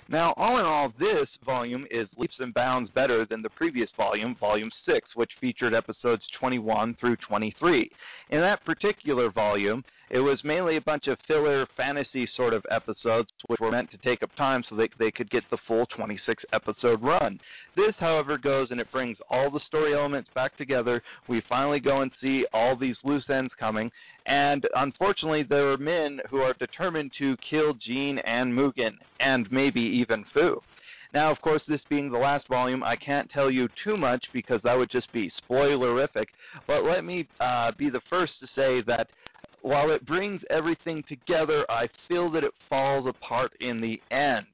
Now, 0.08 0.34
all 0.36 0.58
in 0.58 0.64
all, 0.64 0.92
this 0.98 1.28
volume 1.44 1.86
is 1.90 2.06
leaps 2.16 2.34
and 2.38 2.52
bounds 2.52 2.90
better 2.94 3.24
than 3.24 3.40
the 3.40 3.48
previous 3.50 3.88
volume, 3.96 4.36
Volume 4.38 4.70
6, 4.86 5.08
which 5.14 5.30
featured 5.40 5.74
episodes 5.74 6.22
21 6.38 6.96
through 7.00 7.16
23. 7.26 7.90
In 8.30 8.40
that 8.40 8.64
particular 8.64 9.30
volume, 9.30 9.82
It 10.10 10.20
was 10.20 10.38
mainly 10.44 10.76
a 10.76 10.82
bunch 10.82 11.06
of 11.06 11.18
filler 11.26 11.66
fantasy 11.76 12.28
sort 12.36 12.52
of 12.52 12.64
episodes, 12.70 13.28
which 13.46 13.60
were 13.60 13.70
meant 13.70 13.90
to 13.90 13.96
take 13.98 14.22
up 14.22 14.34
time 14.36 14.62
so 14.68 14.76
that 14.76 14.90
they 14.98 15.10
could 15.10 15.30
get 15.30 15.44
the 15.50 15.58
full 15.66 15.86
26 15.86 16.44
episode 16.52 17.02
run. 17.02 17.40
This, 17.74 17.94
however, 17.98 18.36
goes 18.36 18.68
and 18.70 18.80
it 18.80 18.92
brings 18.92 19.16
all 19.30 19.50
the 19.50 19.60
story 19.66 19.94
elements 19.94 20.30
back 20.34 20.56
together. 20.56 21.02
We 21.28 21.42
finally 21.48 21.80
go 21.80 22.02
and 22.02 22.10
see 22.20 22.44
all 22.52 22.76
these 22.76 22.96
loose 23.02 23.28
ends 23.30 23.52
coming, 23.58 23.90
and 24.26 24.66
unfortunately, 24.76 25.42
there 25.42 25.70
are 25.72 25.78
men 25.78 26.20
who 26.30 26.38
are 26.38 26.54
determined 26.54 27.12
to 27.18 27.36
kill 27.48 27.74
Jean 27.74 28.18
and 28.20 28.52
Mugen, 28.52 28.96
and 29.20 29.50
maybe 29.50 29.80
even 29.80 30.24
Fu. 30.32 30.60
Now, 31.14 31.30
of 31.30 31.40
course, 31.40 31.62
this 31.68 31.80
being 31.88 32.10
the 32.10 32.18
last 32.18 32.48
volume, 32.48 32.82
I 32.82 32.96
can't 32.96 33.30
tell 33.30 33.48
you 33.48 33.68
too 33.84 33.96
much 33.96 34.24
because 34.32 34.60
that 34.64 34.76
would 34.76 34.90
just 34.90 35.12
be 35.12 35.30
spoilerific. 35.48 36.26
But 36.66 36.82
let 36.84 37.04
me 37.04 37.28
uh, 37.38 37.70
be 37.78 37.88
the 37.88 38.00
first 38.10 38.32
to 38.40 38.46
say 38.56 38.82
that 38.88 39.08
while 39.64 39.90
it 39.90 40.04
brings 40.04 40.42
everything 40.50 41.02
together, 41.08 41.64
I 41.70 41.88
feel 42.06 42.30
that 42.32 42.44
it 42.44 42.52
falls 42.68 43.06
apart 43.08 43.52
in 43.60 43.80
the 43.80 43.98
end. 44.14 44.44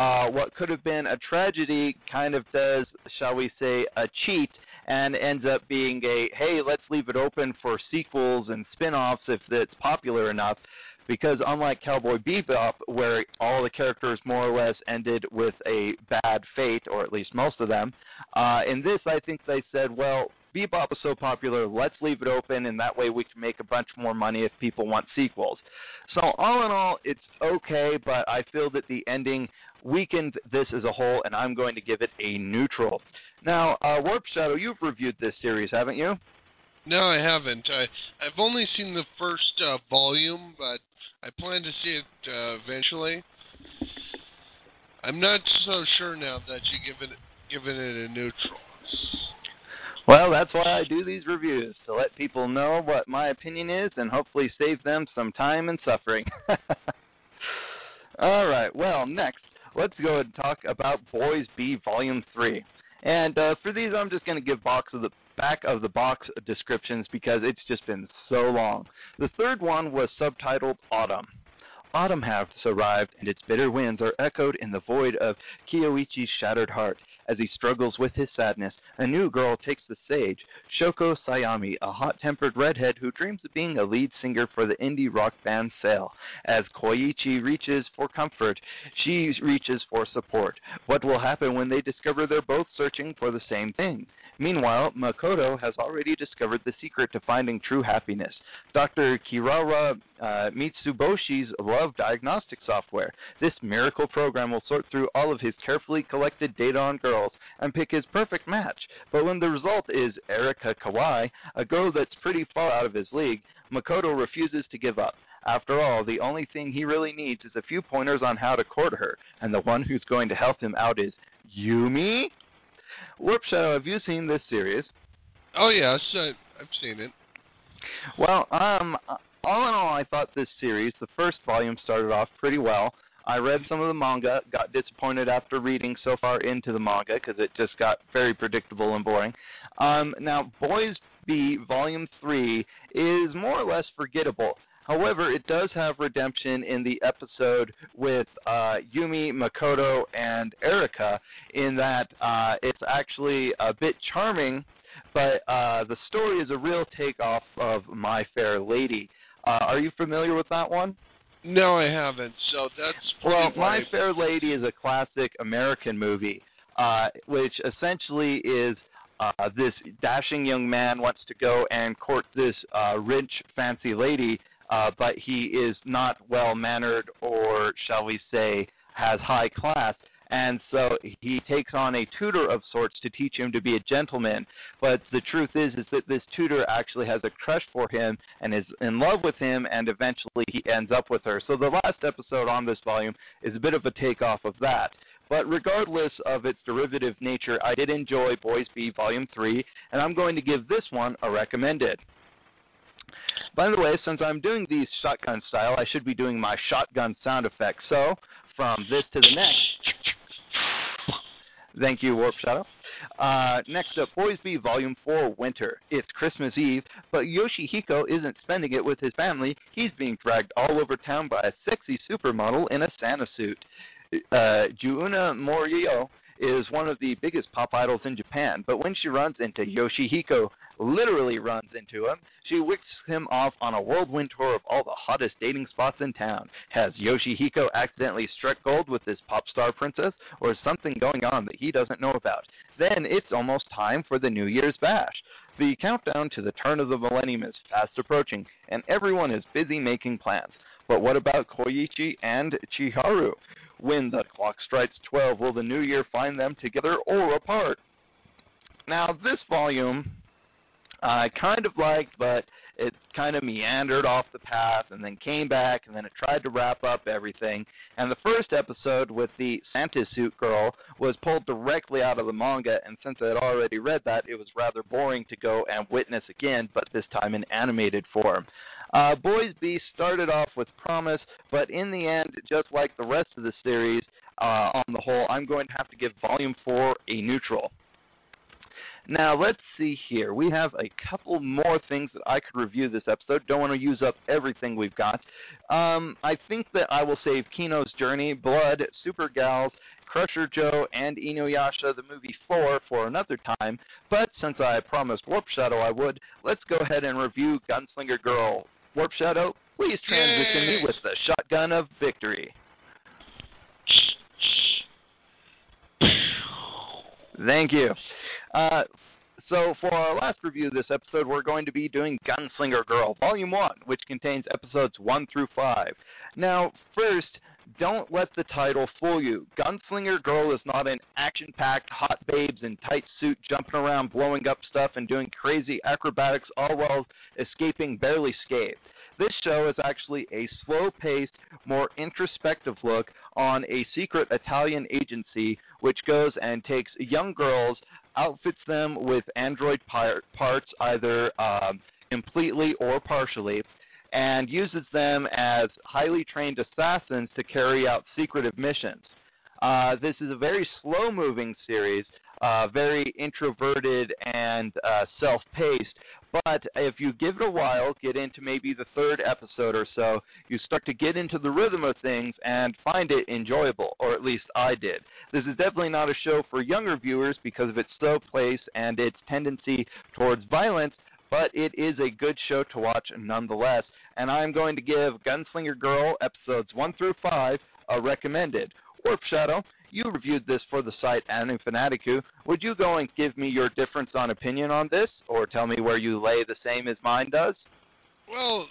Uh, 0.00 0.26
what 0.26 0.54
could 0.56 0.68
have 0.68 0.82
been 0.82 1.06
a 1.06 1.16
tragedy 1.18 1.96
kind 2.10 2.34
of 2.34 2.44
does, 2.52 2.84
shall 3.18 3.36
we 3.36 3.48
say, 3.60 3.86
a 3.96 4.08
cheat 4.24 4.50
and 4.88 5.14
ends 5.14 5.44
up 5.48 5.66
being 5.68 6.02
a 6.04 6.28
hey, 6.36 6.60
let's 6.66 6.82
leave 6.90 7.08
it 7.08 7.14
open 7.14 7.54
for 7.62 7.78
sequels 7.92 8.48
and 8.48 8.66
spin 8.72 8.92
offs 8.92 9.22
if 9.28 9.40
it's 9.50 9.72
popular 9.80 10.30
enough 10.30 10.58
because 11.06 11.38
unlike 11.46 11.80
Cowboy 11.80 12.18
Bebop, 12.18 12.72
where 12.86 13.24
all 13.38 13.62
the 13.62 13.70
characters 13.70 14.18
more 14.24 14.48
or 14.48 14.56
less 14.56 14.74
ended 14.88 15.24
with 15.30 15.54
a 15.66 15.92
bad 16.10 16.42
fate, 16.56 16.82
or 16.90 17.04
at 17.04 17.12
least 17.12 17.32
most 17.34 17.60
of 17.60 17.68
them, 17.68 17.92
uh, 18.34 18.62
in 18.68 18.82
this 18.82 18.98
I 19.06 19.20
think 19.20 19.40
they 19.46 19.62
said, 19.70 19.96
well, 19.96 20.32
Bebop 20.56 20.90
is 20.90 20.98
so 21.02 21.14
popular, 21.14 21.66
let's 21.66 21.94
leave 22.00 22.22
it 22.22 22.28
open, 22.28 22.64
and 22.66 22.80
that 22.80 22.96
way 22.96 23.10
we 23.10 23.24
can 23.24 23.40
make 23.40 23.60
a 23.60 23.64
bunch 23.64 23.88
more 23.98 24.14
money 24.14 24.44
if 24.44 24.52
people 24.58 24.86
want 24.86 25.04
sequels. 25.14 25.58
So 26.14 26.20
all 26.38 26.64
in 26.64 26.70
all, 26.70 26.98
it's 27.04 27.20
okay, 27.42 27.98
but 28.02 28.26
I 28.26 28.42
feel 28.52 28.70
that 28.70 28.84
the 28.88 29.04
ending 29.06 29.48
weakened 29.84 30.34
this 30.50 30.66
as 30.74 30.84
a 30.84 30.92
whole, 30.92 31.22
and 31.26 31.34
I'm 31.34 31.54
going 31.54 31.74
to 31.74 31.82
give 31.82 32.00
it 32.00 32.10
a 32.20 32.38
neutral. 32.38 33.02
Now, 33.44 33.76
uh, 33.82 34.00
Warp 34.02 34.24
Shadow, 34.32 34.54
you've 34.54 34.78
reviewed 34.80 35.16
this 35.20 35.34
series, 35.42 35.68
haven't 35.70 35.96
you? 35.96 36.14
No, 36.86 37.00
I 37.00 37.18
haven't. 37.18 37.68
I 37.68 37.82
I've 38.24 38.38
only 38.38 38.66
seen 38.76 38.94
the 38.94 39.04
first 39.18 39.60
uh, 39.62 39.76
volume, 39.90 40.54
but 40.56 40.78
I 41.22 41.30
plan 41.38 41.62
to 41.62 41.70
see 41.82 41.98
it 42.00 42.04
uh, 42.28 42.58
eventually. 42.64 43.22
I'm 45.02 45.20
not 45.20 45.40
so 45.66 45.84
sure 45.98 46.16
now 46.16 46.38
that 46.48 46.60
you 46.64 46.92
give 46.92 47.02
it 47.02 47.16
given 47.50 47.76
it 47.76 48.10
a 48.10 48.12
neutral. 48.12 48.58
Well, 50.06 50.30
that's 50.30 50.54
why 50.54 50.62
I 50.62 50.84
do 50.88 51.04
these 51.04 51.26
reviews 51.26 51.74
to 51.86 51.94
let 51.94 52.14
people 52.14 52.46
know 52.46 52.80
what 52.84 53.08
my 53.08 53.28
opinion 53.28 53.70
is 53.70 53.90
and 53.96 54.08
hopefully 54.08 54.50
save 54.56 54.80
them 54.84 55.04
some 55.14 55.32
time 55.32 55.68
and 55.68 55.80
suffering. 55.84 56.24
All 58.20 58.46
right. 58.46 58.74
Well, 58.74 59.04
next, 59.04 59.40
let's 59.74 59.94
go 60.00 60.20
and 60.20 60.32
talk 60.36 60.58
about 60.66 61.00
Boys 61.10 61.46
Be 61.56 61.80
Volume 61.84 62.22
Three. 62.32 62.64
And 63.02 63.36
uh, 63.36 63.56
for 63.62 63.72
these, 63.72 63.92
I'm 63.96 64.08
just 64.08 64.24
going 64.24 64.38
to 64.38 64.44
give 64.44 64.62
box 64.62 64.94
of 64.94 65.02
the 65.02 65.10
back 65.36 65.62
of 65.64 65.82
the 65.82 65.88
box 65.88 66.28
descriptions 66.46 67.06
because 67.10 67.40
it's 67.42 67.60
just 67.68 67.84
been 67.86 68.08
so 68.28 68.42
long. 68.42 68.86
The 69.18 69.30
third 69.36 69.60
one 69.60 69.92
was 69.92 70.08
subtitled 70.20 70.76
Autumn. 70.90 71.26
Autumn 71.94 72.22
has 72.22 72.46
arrived, 72.64 73.10
and 73.20 73.28
its 73.28 73.40
bitter 73.48 73.70
winds 73.70 74.00
are 74.00 74.14
echoed 74.18 74.56
in 74.56 74.70
the 74.70 74.80
void 74.86 75.16
of 75.16 75.36
Koichi's 75.72 76.28
shattered 76.40 76.70
heart. 76.70 76.98
As 77.28 77.38
he 77.38 77.48
struggles 77.48 77.98
with 77.98 78.14
his 78.14 78.28
sadness, 78.36 78.72
a 78.98 79.06
new 79.06 79.30
girl 79.30 79.56
takes 79.56 79.82
the 79.88 79.96
stage, 80.04 80.38
Shoko 80.78 81.16
Sayami, 81.26 81.76
a 81.82 81.90
hot-tempered 81.90 82.56
redhead 82.56 82.98
who 82.98 83.10
dreams 83.10 83.40
of 83.44 83.52
being 83.52 83.78
a 83.78 83.84
lead 83.84 84.12
singer 84.22 84.46
for 84.54 84.64
the 84.64 84.76
indie 84.76 85.12
rock 85.12 85.34
band 85.42 85.72
Sail. 85.82 86.12
As 86.44 86.64
Koichi 86.74 87.42
reaches 87.42 87.84
for 87.96 88.06
comfort, 88.08 88.60
she 89.02 89.34
reaches 89.42 89.82
for 89.90 90.06
support. 90.12 90.60
What 90.86 91.04
will 91.04 91.18
happen 91.18 91.54
when 91.54 91.68
they 91.68 91.80
discover 91.80 92.26
they're 92.26 92.42
both 92.42 92.68
searching 92.76 93.14
for 93.18 93.30
the 93.30 93.40
same 93.48 93.72
thing? 93.72 94.06
Meanwhile, 94.38 94.92
Makoto 94.92 95.58
has 95.60 95.74
already 95.78 96.14
discovered 96.14 96.60
the 96.64 96.74
secret 96.80 97.10
to 97.12 97.20
finding 97.20 97.60
true 97.60 97.82
happiness. 97.82 98.34
Dr. 98.74 99.18
Kirawa 99.30 100.00
uh, 100.20 100.24
Mitsuboshi's 100.50 101.52
love 101.58 101.96
diagnostic 101.96 102.58
software. 102.66 103.12
This 103.40 103.52
miracle 103.62 104.06
program 104.06 104.50
will 104.50 104.62
sort 104.68 104.84
through 104.90 105.08
all 105.14 105.32
of 105.32 105.40
his 105.40 105.54
carefully 105.64 106.02
collected 106.02 106.56
data 106.56 106.78
on 106.78 106.98
girls 106.98 107.32
and 107.60 107.72
pick 107.72 107.90
his 107.90 108.04
perfect 108.12 108.46
match. 108.46 108.78
But 109.10 109.24
when 109.24 109.40
the 109.40 109.48
result 109.48 109.86
is 109.88 110.12
Erika 110.28 110.74
Kawai, 110.74 111.30
a 111.54 111.64
girl 111.64 111.90
that's 111.92 112.14
pretty 112.22 112.46
far 112.52 112.70
out 112.72 112.86
of 112.86 112.94
his 112.94 113.08
league, 113.12 113.42
Makoto 113.72 114.18
refuses 114.18 114.64
to 114.70 114.78
give 114.78 114.98
up. 114.98 115.14
After 115.46 115.80
all, 115.80 116.04
the 116.04 116.20
only 116.20 116.46
thing 116.52 116.72
he 116.72 116.84
really 116.84 117.12
needs 117.12 117.44
is 117.44 117.52
a 117.54 117.62
few 117.62 117.80
pointers 117.80 118.20
on 118.22 118.36
how 118.36 118.56
to 118.56 118.64
court 118.64 118.94
her, 118.94 119.16
and 119.40 119.54
the 119.54 119.60
one 119.60 119.82
who's 119.82 120.04
going 120.08 120.28
to 120.28 120.34
help 120.34 120.60
him 120.60 120.74
out 120.76 120.98
is 120.98 121.12
Yumi? 121.56 122.26
Warp 123.18 123.42
Shadow, 123.48 123.72
have 123.72 123.86
you 123.86 123.98
seen 124.06 124.26
this 124.26 124.42
series? 124.50 124.84
Oh 125.56 125.70
yes, 125.70 126.00
I, 126.14 126.32
I've 126.60 126.68
seen 126.82 127.00
it. 127.00 127.10
Well, 128.18 128.46
um, 128.50 128.96
all 129.42 129.68
in 129.68 129.74
all, 129.74 129.94
I 129.94 130.04
thought 130.04 130.30
this 130.34 130.48
series, 130.60 130.92
the 131.00 131.06
first 131.16 131.38
volume, 131.46 131.76
started 131.82 132.12
off 132.12 132.28
pretty 132.38 132.58
well. 132.58 132.92
I 133.26 133.38
read 133.38 133.62
some 133.68 133.80
of 133.80 133.88
the 133.88 133.94
manga, 133.94 134.40
got 134.52 134.72
disappointed 134.72 135.28
after 135.28 135.58
reading 135.58 135.96
so 136.04 136.16
far 136.20 136.40
into 136.42 136.72
the 136.72 136.78
manga 136.78 137.14
because 137.14 137.36
it 137.38 137.50
just 137.56 137.76
got 137.78 137.98
very 138.12 138.34
predictable 138.34 138.94
and 138.94 139.04
boring. 139.04 139.32
Um, 139.78 140.14
now, 140.20 140.52
Boys 140.60 140.94
Be 141.26 141.58
Volume 141.66 142.06
3 142.20 142.60
is 142.94 143.34
more 143.34 143.60
or 143.60 143.64
less 143.64 143.84
forgettable. 143.96 144.58
However, 144.86 145.32
it 145.32 145.46
does 145.46 145.70
have 145.74 145.96
redemption 145.98 146.62
in 146.62 146.84
the 146.84 147.00
episode 147.02 147.72
with 147.96 148.28
uh, 148.46 148.76
Yumi, 148.94 149.32
Makoto, 149.32 150.04
and 150.14 150.54
Erika, 150.62 151.20
in 151.54 151.74
that 151.76 152.08
uh, 152.20 152.54
it's 152.62 152.78
actually 152.88 153.52
a 153.58 153.74
bit 153.74 153.96
charming, 154.12 154.64
but 155.12 155.42
uh, 155.48 155.84
the 155.84 155.96
story 156.06 156.38
is 156.38 156.50
a 156.50 156.56
real 156.56 156.84
takeoff 156.96 157.42
of 157.56 157.82
My 157.88 158.24
Fair 158.34 158.60
Lady. 158.60 159.10
Uh, 159.44 159.58
are 159.62 159.80
you 159.80 159.90
familiar 159.96 160.34
with 160.34 160.48
that 160.50 160.70
one? 160.70 160.94
No, 161.42 161.78
I 161.78 161.84
haven't. 161.84 162.34
So 162.52 162.68
that's 162.78 162.96
well, 163.24 163.52
My 163.56 163.80
Fair 163.90 164.12
Lady 164.14 164.52
is 164.52 164.62
a 164.62 164.72
classic 164.72 165.32
American 165.40 165.98
movie, 165.98 166.42
uh, 166.78 167.08
which 167.26 167.52
essentially 167.64 168.36
is 168.38 168.76
uh, 169.18 169.48
this 169.56 169.72
dashing 170.02 170.44
young 170.44 170.68
man 170.68 171.00
wants 171.00 171.20
to 171.26 171.34
go 171.34 171.66
and 171.70 171.98
court 171.98 172.24
this 172.34 172.54
uh, 172.74 172.98
rich, 172.98 173.30
fancy 173.54 173.94
lady, 173.94 174.38
uh, 174.70 174.90
but 174.98 175.16
he 175.16 175.44
is 175.44 175.76
not 175.84 176.16
well 176.28 176.54
mannered, 176.54 177.10
or 177.20 177.72
shall 177.86 178.04
we 178.04 178.20
say, 178.30 178.66
has 178.94 179.20
high 179.20 179.48
class. 179.48 179.94
And 180.30 180.60
so 180.72 180.98
he 181.20 181.40
takes 181.48 181.72
on 181.72 181.94
a 181.94 182.06
tutor 182.18 182.50
of 182.50 182.62
sorts 182.72 182.96
to 183.02 183.10
teach 183.10 183.36
him 183.36 183.52
to 183.52 183.60
be 183.60 183.76
a 183.76 183.80
gentleman. 183.80 184.44
But 184.80 185.00
the 185.12 185.20
truth 185.30 185.50
is, 185.54 185.72
is 185.74 185.86
that 185.92 186.08
this 186.08 186.22
tutor 186.34 186.68
actually 186.68 187.06
has 187.06 187.20
a 187.22 187.30
crush 187.30 187.62
for 187.72 187.88
him 187.90 188.18
and 188.40 188.52
is 188.52 188.64
in 188.80 188.98
love 188.98 189.20
with 189.22 189.36
him, 189.36 189.68
and 189.70 189.88
eventually 189.88 190.44
he 190.48 190.64
ends 190.68 190.90
up 190.90 191.10
with 191.10 191.22
her. 191.24 191.40
So 191.46 191.56
the 191.56 191.78
last 191.84 192.02
episode 192.02 192.48
on 192.48 192.66
this 192.66 192.78
volume 192.84 193.14
is 193.42 193.54
a 193.54 193.60
bit 193.60 193.74
of 193.74 193.86
a 193.86 193.92
takeoff 193.92 194.44
of 194.44 194.54
that. 194.60 194.90
But 195.28 195.48
regardless 195.48 196.12
of 196.24 196.44
its 196.44 196.58
derivative 196.64 197.16
nature, 197.20 197.58
I 197.64 197.74
did 197.74 197.90
enjoy 197.90 198.36
Boys 198.36 198.66
Be 198.74 198.90
Volume 198.90 199.26
3, 199.34 199.64
and 199.92 200.00
I'm 200.00 200.14
going 200.14 200.36
to 200.36 200.42
give 200.42 200.68
this 200.68 200.84
one 200.90 201.16
a 201.22 201.30
recommended. 201.30 201.98
By 203.56 203.70
the 203.70 203.80
way, 203.80 203.98
since 204.04 204.20
I'm 204.22 204.40
doing 204.40 204.66
these 204.68 204.86
shotgun 205.00 205.40
style, 205.48 205.76
I 205.78 205.86
should 205.90 206.04
be 206.04 206.14
doing 206.14 206.38
my 206.38 206.56
shotgun 206.68 207.16
sound 207.24 207.46
effects. 207.46 207.82
So, 207.88 208.14
from 208.54 208.86
this 208.90 209.04
to 209.14 209.20
the 209.20 209.34
next. 209.34 209.56
Thank 211.80 212.02
you, 212.02 212.16
Warp 212.16 212.34
Shadow. 212.42 212.64
Uh, 213.18 213.60
next 213.68 213.98
up, 213.98 214.08
Boys 214.16 214.38
Be 214.42 214.56
Volume 214.56 214.94
4 215.04 215.34
Winter. 215.38 215.78
It's 215.90 216.08
Christmas 216.12 216.56
Eve, 216.56 216.82
but 217.12 217.24
Yoshihiko 217.24 218.04
isn't 218.08 218.36
spending 218.42 218.72
it 218.72 218.84
with 218.84 218.98
his 219.00 219.12
family. 219.14 219.56
He's 219.72 219.90
being 219.98 220.16
dragged 220.22 220.52
all 220.56 220.80
over 220.80 220.96
town 220.96 221.28
by 221.28 221.40
a 221.40 221.52
sexy 221.68 221.98
supermodel 222.10 222.66
in 222.70 222.82
a 222.82 222.88
Santa 222.98 223.26
suit. 223.36 223.58
Uh, 224.32 224.68
Juuna 224.82 225.36
Morio 225.36 226.08
is 226.40 226.66
one 226.70 226.88
of 226.88 226.98
the 227.00 227.14
biggest 227.16 227.50
pop 227.52 227.72
idols 227.74 228.00
in 228.04 228.16
Japan, 228.16 228.64
but 228.66 228.82
when 228.82 228.94
she 228.94 229.08
runs 229.08 229.36
into 229.40 229.62
Yoshihiko, 229.62 230.48
literally 230.78 231.38
runs 231.38 231.70
into 231.74 232.06
him, 232.06 232.16
she 232.48 232.60
wicks 232.60 232.82
him 233.06 233.26
off 233.30 233.54
on 233.60 233.74
a 233.74 233.80
whirlwind 233.80 234.30
tour 234.36 234.54
of 234.54 234.60
all 234.68 234.84
the 234.84 234.90
hottest 234.94 235.34
dating 235.40 235.66
spots 235.70 235.96
in 236.00 236.12
town. 236.12 236.48
Has 236.68 236.92
Yoshihiko 236.94 237.68
accidentally 237.74 238.28
struck 238.36 238.62
gold 238.62 238.88
with 238.88 239.04
this 239.04 239.18
pop 239.28 239.48
star 239.48 239.72
princess, 239.72 240.12
or 240.40 240.52
is 240.52 240.58
something 240.62 240.96
going 241.00 241.24
on 241.24 241.44
that 241.46 241.56
he 241.56 241.72
doesn't 241.72 242.00
know 242.00 242.12
about? 242.12 242.44
Then 242.78 243.06
it's 243.06 243.32
almost 243.32 243.64
time 243.74 244.04
for 244.06 244.18
the 244.18 244.30
New 244.30 244.46
Year's 244.46 244.76
bash. 244.80 245.14
The 245.58 245.74
countdown 245.80 246.28
to 246.34 246.42
the 246.42 246.52
turn 246.52 246.80
of 246.80 246.88
the 246.88 246.98
millennium 246.98 247.42
is 247.42 247.54
fast 247.70 247.98
approaching, 247.98 248.46
and 248.68 248.82
everyone 248.88 249.30
is 249.30 249.44
busy 249.54 249.80
making 249.80 250.18
plans. 250.18 250.52
But 250.86 251.00
what 251.00 251.16
about 251.16 251.48
Koichi 251.48 252.16
and 252.22 252.56
Chiharu? 252.78 253.32
When 253.80 254.10
the 254.10 254.24
clock 254.34 254.56
strikes 254.64 254.94
12, 255.10 255.38
will 255.38 255.52
the 255.52 255.62
new 255.62 255.80
year 255.80 256.04
find 256.10 256.38
them 256.38 256.56
together 256.60 256.96
or 257.06 257.34
apart? 257.34 257.78
Now, 258.88 259.18
this 259.22 259.38
volume 259.48 260.10
I 261.02 261.28
kind 261.40 261.66
of 261.66 261.72
liked, 261.76 262.12
but 262.18 262.44
it 262.78 262.94
kind 263.14 263.36
of 263.36 263.42
meandered 263.42 264.04
off 264.04 264.26
the 264.32 264.38
path 264.38 264.86
and 264.90 265.02
then 265.02 265.16
came 265.16 265.48
back 265.48 265.82
and 265.86 265.96
then 265.96 266.04
it 266.04 266.12
tried 266.18 266.42
to 266.42 266.50
wrap 266.50 266.84
up 266.84 267.06
everything. 267.08 267.64
And 267.96 268.10
the 268.10 268.16
first 268.22 268.52
episode 268.52 269.10
with 269.10 269.30
the 269.38 269.62
Santa 269.72 270.04
suit 270.14 270.36
girl 270.38 270.74
was 270.98 271.16
pulled 271.22 271.46
directly 271.46 272.02
out 272.02 272.18
of 272.18 272.26
the 272.26 272.32
manga, 272.32 272.78
and 272.84 272.96
since 273.02 273.18
I 273.22 273.26
had 273.26 273.36
already 273.36 273.78
read 273.78 274.02
that, 274.04 274.24
it 274.28 274.34
was 274.34 274.46
rather 274.56 274.82
boring 274.82 275.24
to 275.30 275.36
go 275.36 275.64
and 275.70 275.86
witness 275.90 276.24
again, 276.28 276.68
but 276.74 276.84
this 276.92 277.04
time 277.12 277.34
in 277.34 277.44
animated 277.50 278.04
form. 278.12 278.46
Uh, 278.92 279.14
Boys 279.14 279.52
Beast 279.60 279.84
started 279.94 280.30
off 280.30 280.48
with 280.56 280.68
promise, 280.78 281.20
but 281.50 281.70
in 281.70 281.90
the 281.90 282.06
end, 282.06 282.32
just 282.48 282.68
like 282.72 282.96
the 282.96 283.06
rest 283.06 283.28
of 283.36 283.42
the 283.42 283.52
series, 283.64 284.02
uh, 284.40 284.70
on 284.74 284.84
the 284.92 285.00
whole, 285.00 285.26
I'm 285.30 285.46
going 285.46 285.66
to 285.66 285.72
have 285.76 285.88
to 285.88 285.96
give 285.96 286.12
Volume 286.20 286.54
4 286.64 286.94
a 287.08 287.22
neutral. 287.22 287.72
Now, 289.08 289.40
let's 289.40 289.58
see 289.78 289.96
here. 290.08 290.34
We 290.34 290.50
have 290.50 290.74
a 290.74 290.90
couple 291.08 291.38
more 291.40 291.80
things 291.88 292.10
that 292.14 292.22
I 292.26 292.40
could 292.40 292.58
review 292.58 292.88
this 292.88 293.04
episode. 293.08 293.46
Don't 293.46 293.60
want 293.60 293.72
to 293.72 293.78
use 293.78 294.02
up 294.02 294.16
everything 294.28 294.74
we've 294.74 294.94
got. 294.96 295.20
Um, 295.70 296.16
I 296.24 296.36
think 296.48 296.66
that 296.74 296.92
I 296.92 297.02
will 297.02 297.18
save 297.24 297.44
Kino's 297.56 297.92
Journey, 297.98 298.32
Blood, 298.32 298.84
Super 299.04 299.28
Gals, 299.28 299.72
Crusher 300.06 300.48
Joe, 300.52 300.86
and 300.92 301.16
Inuyasha 301.16 301.94
the 301.94 302.02
movie 302.10 302.34
4 302.48 302.80
for 302.88 303.06
another 303.06 303.38
time. 303.60 303.78
But 304.10 304.30
since 304.40 304.56
I 304.60 304.80
promised 304.80 305.26
Warp 305.28 305.44
Shadow 305.54 305.78
I 305.78 305.90
would, 305.90 306.18
let's 306.44 306.62
go 306.68 306.76
ahead 306.76 307.04
and 307.04 307.18
review 307.18 307.60
Gunslinger 307.68 308.20
Girl. 308.22 308.66
Warp 308.94 309.12
Shadow, 309.12 309.54
please 309.76 309.98
transition 310.08 310.62
Yay. 310.62 310.76
me 310.78 310.82
with 310.84 310.96
the 311.02 311.10
shotgun 311.26 311.70
of 311.70 311.86
victory. 312.00 312.52
Thank 317.44 317.72
you. 317.72 317.90
Uh, 318.54 318.82
so, 319.48 319.74
for 319.80 319.94
our 319.94 320.16
last 320.16 320.38
review 320.42 320.66
of 320.66 320.74
this 320.74 320.86
episode, 320.90 321.26
we're 321.26 321.42
going 321.42 321.64
to 321.66 321.72
be 321.72 321.88
doing 321.88 322.18
Gunslinger 322.26 322.84
Girl, 322.86 323.16
Volume 323.20 323.52
1, 323.52 323.70
which 323.84 324.00
contains 324.08 324.44
episodes 324.52 324.94
1 324.98 325.26
through 325.32 325.46
5. 325.54 325.88
Now, 326.34 326.72
first, 326.96 327.38
don't 327.78 328.12
let 328.12 328.28
the 328.36 328.44
title 328.44 328.88
fool 328.98 329.22
you. 329.22 329.46
Gunslinger 329.56 330.22
Girl 330.22 330.52
is 330.52 330.60
not 330.64 330.88
an 330.88 330.98
action 331.16 331.52
packed, 331.56 331.90
hot 331.90 332.18
babes 332.26 332.62
in 332.62 332.76
tight 332.88 333.04
suit 333.20 333.38
jumping 333.48 333.74
around, 333.74 334.12
blowing 334.12 334.48
up 334.48 334.58
stuff, 334.68 334.92
and 334.96 335.06
doing 335.06 335.30
crazy 335.40 335.78
acrobatics, 335.84 336.48
all 336.56 336.76
while 336.76 337.06
escaping 337.38 337.96
barely 337.96 338.34
scathed. 338.44 338.78
This 339.18 339.32
show 339.42 339.68
is 339.68 339.76
actually 339.82 340.26
a 340.32 340.48
slow 340.64 340.90
paced, 341.00 341.32
more 341.64 341.88
introspective 341.96 342.76
look 342.82 343.10
on 343.34 343.64
a 343.64 343.86
secret 343.94 344.28
Italian 344.30 344.86
agency 344.90 345.58
which 345.80 345.98
goes 346.06 346.32
and 346.42 346.64
takes 346.64 346.90
young 346.98 347.32
girls, 347.32 347.78
outfits 348.16 348.58
them 348.66 349.04
with 349.04 349.24
android 349.36 349.80
par- 349.86 350.22
parts, 350.34 350.66
either 350.80 351.30
um, 351.40 351.80
completely 352.10 352.74
or 352.80 353.00
partially, 353.00 353.62
and 354.12 354.48
uses 354.48 354.84
them 354.92 355.26
as 355.36 355.68
highly 355.84 356.24
trained 356.24 356.58
assassins 356.58 357.28
to 357.36 357.42
carry 357.42 357.86
out 357.86 358.04
secretive 358.16 358.56
missions. 358.56 359.02
Uh, 359.62 359.96
this 360.00 360.14
is 360.20 360.30
a 360.30 360.36
very 360.36 360.68
slow 360.82 361.10
moving 361.10 361.54
series, 361.66 362.04
uh, 362.42 362.68
very 362.68 363.14
introverted 363.18 364.12
and 364.24 364.72
uh, 364.84 365.04
self 365.20 365.42
paced. 365.54 365.94
But 366.44 366.64
if 366.74 366.96
you 366.98 367.12
give 367.14 367.36
it 367.36 367.46
a 367.46 367.50
while, 367.50 367.94
get 368.02 368.16
into 368.16 368.40
maybe 368.40 368.74
the 368.74 368.84
third 368.94 369.22
episode 369.24 369.74
or 369.74 369.86
so, 369.94 370.20
you 370.48 370.58
start 370.58 370.84
to 370.86 370.94
get 370.94 371.16
into 371.16 371.38
the 371.38 371.50
rhythm 371.50 371.84
of 371.84 371.96
things 372.02 372.34
and 372.44 372.76
find 372.84 373.10
it 373.10 373.28
enjoyable, 373.28 373.96
or 373.98 374.12
at 374.12 374.24
least 374.24 374.44
I 374.54 374.74
did. 374.74 375.02
This 375.32 375.44
is 375.44 375.56
definitely 375.56 375.88
not 375.88 376.10
a 376.10 376.14
show 376.24 376.42
for 376.50 376.62
younger 376.62 376.96
viewers 376.96 377.38
because 377.42 377.70
of 377.70 377.78
its 377.78 377.88
slow 377.98 378.18
pace 378.34 378.60
and 378.74 378.98
its 378.98 379.16
tendency 379.28 379.86
towards 380.14 380.44
violence, 380.50 380.94
but 381.30 381.50
it 381.54 381.72
is 381.78 381.98
a 382.00 382.10
good 382.10 382.36
show 382.48 382.64
to 382.64 382.78
watch 382.78 383.08
nonetheless. 383.16 383.84
And 384.16 384.30
I'm 384.30 384.52
going 384.52 384.76
to 384.76 384.82
give 384.82 385.14
Gunslinger 385.24 385.78
Girl 385.78 386.16
episodes 386.20 386.68
1 386.74 386.92
through 386.94 387.14
5 387.22 387.58
a 387.88 388.00
recommended. 388.00 388.72
Warp 389.04 389.20
Shadow, 389.30 389.62
you 389.90 390.04
reviewed 390.12 390.46
this 390.46 390.60
for 390.70 390.82
the 390.82 390.92
site 391.00 391.22
Anime 391.28 391.58
Fanaticu. 391.66 392.22
Would 392.46 392.62
you 392.62 392.74
go 392.74 392.98
and 392.98 393.08
give 393.16 393.36
me 393.36 393.48
your 393.48 393.68
difference 393.70 394.10
on 394.14 394.30
opinion 394.30 394.70
on 394.70 394.88
this, 394.90 395.10
or 395.28 395.46
tell 395.46 395.66
me 395.66 395.80
where 395.80 395.96
you 395.98 396.20
lay 396.20 396.44
the 396.44 396.56
same 396.64 396.88
as 396.88 396.96
mine 397.02 397.30
does? 397.30 397.54
Well, 398.30 398.66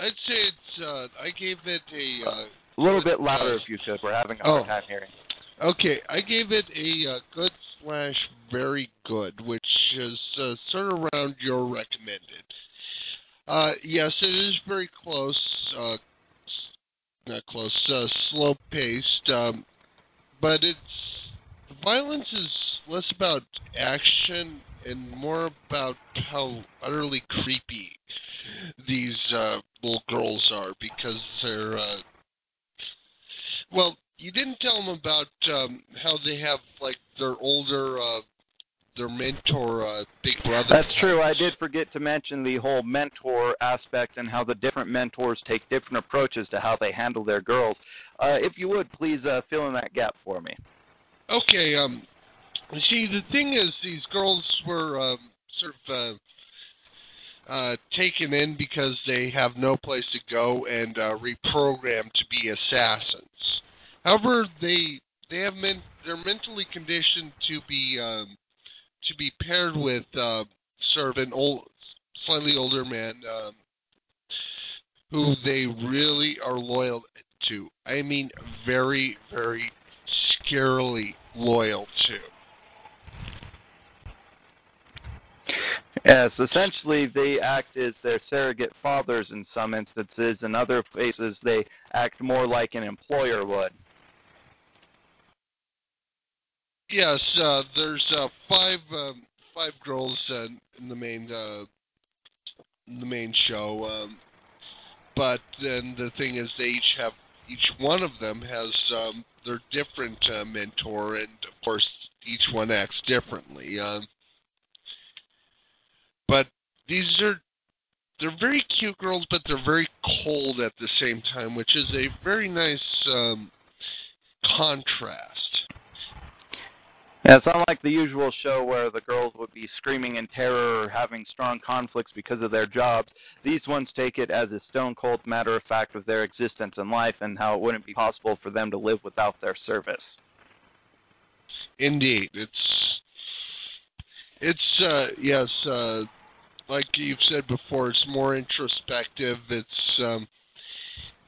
I'd 0.00 0.10
say 0.26 0.34
it's. 0.48 0.82
Uh, 0.82 1.06
I 1.22 1.30
gave 1.38 1.58
it 1.64 1.82
a. 1.94 2.28
Uh, 2.30 2.44
A 2.78 2.82
little 2.82 3.02
bit 3.02 3.20
louder 3.20 3.54
if 3.54 3.68
you 3.68 3.78
could. 3.84 3.98
We're 4.02 4.12
having 4.14 4.38
a 4.40 4.44
hard 4.44 4.62
Oh. 4.64 4.66
time 4.66 4.82
hearing. 4.88 5.10
okay, 5.62 6.00
I 6.08 6.20
gave 6.20 6.52
it 6.52 6.66
a 6.74 7.12
uh, 7.16 7.18
good 7.34 7.52
slash 7.82 8.16
very 8.50 8.90
good, 9.06 9.40
which 9.46 9.66
is 9.96 10.18
uh, 10.38 10.54
sort 10.70 10.92
of 10.92 10.98
around 11.04 11.36
your 11.40 11.64
recommended. 11.64 12.44
Uh, 13.48 13.72
yes, 13.82 14.12
it 14.20 14.34
is 14.34 14.54
very 14.68 14.90
close. 15.02 15.38
Uh, 15.78 15.96
not 17.28 17.46
close. 17.46 17.72
Uh, 17.88 18.06
slow 18.30 18.54
paced. 18.70 19.30
Um, 19.32 19.64
but 20.40 20.62
it's 20.62 20.78
the 21.68 21.74
violence 21.82 22.26
is 22.32 22.48
less 22.88 23.04
about 23.14 23.42
action 23.78 24.60
and 24.84 25.10
more 25.10 25.50
about 25.68 25.96
how 26.30 26.62
utterly 26.82 27.22
creepy 27.28 27.90
these 28.86 29.16
uh, 29.32 29.58
little 29.82 30.02
girls 30.08 30.50
are 30.52 30.72
because 30.80 31.20
they're 31.42 31.78
uh, 31.78 31.96
well 33.72 33.96
you 34.18 34.30
didn't 34.30 34.58
tell 34.60 34.76
them 34.76 34.88
about 34.88 35.26
um, 35.52 35.82
how 36.02 36.16
they 36.24 36.38
have 36.38 36.60
like 36.80 36.96
their 37.18 37.34
older 37.40 37.98
uh, 38.00 38.20
their 38.96 39.08
mentor 39.08 39.86
uh, 39.86 40.04
big 40.22 40.34
brother 40.44 40.68
That's 40.70 40.94
true. 41.00 41.22
I 41.22 41.34
did 41.34 41.54
forget 41.58 41.92
to 41.92 42.00
mention 42.00 42.42
the 42.42 42.56
whole 42.56 42.82
mentor 42.82 43.54
aspect 43.60 44.16
and 44.16 44.28
how 44.28 44.44
the 44.44 44.54
different 44.54 44.90
mentors 44.90 45.40
take 45.46 45.62
different 45.68 45.98
approaches 45.98 46.46
to 46.50 46.60
how 46.60 46.76
they 46.80 46.92
handle 46.92 47.24
their 47.24 47.40
girls. 47.40 47.76
Uh, 48.18 48.36
if 48.40 48.54
you 48.56 48.68
would, 48.68 48.90
please 48.92 49.24
uh, 49.24 49.40
fill 49.50 49.68
in 49.68 49.74
that 49.74 49.92
gap 49.94 50.14
for 50.24 50.40
me. 50.40 50.54
Okay, 51.28 51.74
um, 51.74 52.02
see, 52.88 53.06
the 53.06 53.20
thing 53.32 53.54
is, 53.54 53.72
these 53.82 54.02
girls 54.12 54.44
were 54.66 55.00
um, 55.00 55.18
sort 55.60 55.74
of 55.88 56.18
uh, 57.48 57.52
uh, 57.52 57.76
taken 57.96 58.32
in 58.32 58.56
because 58.56 58.96
they 59.06 59.30
have 59.30 59.52
no 59.56 59.76
place 59.76 60.04
to 60.12 60.18
go 60.30 60.66
and 60.66 60.98
uh, 60.98 61.16
reprogrammed 61.18 62.12
to 62.12 62.24
be 62.30 62.48
assassins. 62.48 63.22
However, 64.04 64.46
they 64.60 65.00
they 65.30 65.38
have 65.38 65.54
men, 65.54 65.82
they're 66.04 66.16
mentally 66.16 66.66
conditioned 66.72 67.32
to 67.48 67.60
be 67.68 67.98
um, 68.00 68.36
to 69.04 69.14
be 69.16 69.32
paired 69.42 69.76
with 69.76 70.04
uh, 70.16 70.44
sort 70.94 71.16
of 71.16 71.22
an 71.22 71.32
old, 71.32 71.68
slightly 72.24 72.56
older 72.56 72.84
man 72.84 73.14
um, 73.30 73.52
who 75.10 75.34
they 75.44 75.66
really 75.86 76.36
are 76.44 76.58
loyal 76.58 77.02
to. 77.48 77.68
I 77.86 78.02
mean, 78.02 78.30
very, 78.64 79.16
very 79.32 79.70
scarily 80.50 81.14
loyal 81.34 81.86
to. 82.06 82.18
Yes, 86.04 86.30
essentially 86.38 87.08
they 87.12 87.40
act 87.40 87.76
as 87.76 87.92
their 88.04 88.20
surrogate 88.30 88.72
fathers 88.80 89.26
in 89.30 89.44
some 89.52 89.74
instances. 89.74 90.38
In 90.42 90.54
other 90.54 90.84
cases, 90.94 91.36
they 91.42 91.64
act 91.94 92.20
more 92.22 92.46
like 92.46 92.74
an 92.74 92.84
employer 92.84 93.44
would. 93.44 93.72
Yes, 96.90 97.20
uh, 97.42 97.62
there's 97.74 98.04
uh, 98.16 98.28
five 98.48 98.78
um, 98.92 99.22
five 99.54 99.72
girls 99.84 100.16
uh, 100.30 100.46
in 100.78 100.88
the 100.88 100.94
main 100.94 101.30
uh, 101.32 101.64
the 103.00 103.06
main 103.06 103.34
show, 103.48 103.84
um, 103.84 104.18
but 105.16 105.40
then 105.60 105.96
the 105.98 106.10
thing 106.16 106.36
is, 106.36 106.48
they 106.58 106.64
each 106.64 106.94
have 106.98 107.12
each 107.48 107.72
one 107.80 108.02
of 108.02 108.10
them 108.20 108.40
has 108.40 108.72
um, 108.94 109.24
their 109.44 109.60
different 109.72 110.18
uh, 110.32 110.44
mentor, 110.44 111.16
and 111.16 111.28
of 111.44 111.64
course, 111.64 111.86
each 112.24 112.52
one 112.52 112.70
acts 112.70 113.00
differently. 113.06 113.80
Um, 113.80 114.06
but 116.28 116.46
these 116.88 117.20
are 117.20 117.40
they're 118.20 118.36
very 118.38 118.64
cute 118.78 118.96
girls, 118.98 119.26
but 119.28 119.42
they're 119.46 119.64
very 119.64 119.88
cold 120.22 120.60
at 120.60 120.72
the 120.78 120.88
same 121.00 121.20
time, 121.34 121.56
which 121.56 121.74
is 121.74 121.86
a 121.94 122.08
very 122.22 122.48
nice 122.48 122.78
um, 123.08 123.50
contrast. 124.56 125.55
Yeah, 127.26 127.38
it's 127.38 127.46
unlike 127.46 127.82
the 127.82 127.90
usual 127.90 128.32
show 128.44 128.62
where 128.62 128.88
the 128.88 129.00
girls 129.00 129.32
would 129.36 129.52
be 129.52 129.68
screaming 129.78 130.14
in 130.14 130.28
terror 130.28 130.82
or 130.82 130.88
having 130.88 131.24
strong 131.28 131.58
conflicts 131.66 132.12
because 132.14 132.40
of 132.40 132.52
their 132.52 132.66
jobs. 132.66 133.08
These 133.42 133.62
ones 133.66 133.88
take 133.96 134.18
it 134.18 134.30
as 134.30 134.48
a 134.52 134.60
stone 134.70 134.94
cold 134.94 135.20
matter 135.26 135.56
of 135.56 135.64
fact 135.64 135.96
of 135.96 136.06
their 136.06 136.22
existence 136.22 136.74
in 136.76 136.88
life 136.88 137.16
and 137.20 137.36
how 137.36 137.56
it 137.56 137.60
wouldn't 137.60 137.84
be 137.84 137.94
possible 137.94 138.38
for 138.44 138.50
them 138.50 138.70
to 138.70 138.78
live 138.78 139.00
without 139.02 139.34
their 139.40 139.56
service. 139.66 139.96
Indeed, 141.80 142.30
it's 142.32 143.00
it's 144.40 144.82
uh, 144.84 145.06
yes, 145.20 145.48
uh, 145.66 146.02
like 146.68 146.86
you've 146.94 147.18
said 147.28 147.44
before, 147.48 147.88
it's 147.90 148.04
more 148.08 148.36
introspective. 148.36 149.38
It's 149.50 149.98
um, 149.98 150.28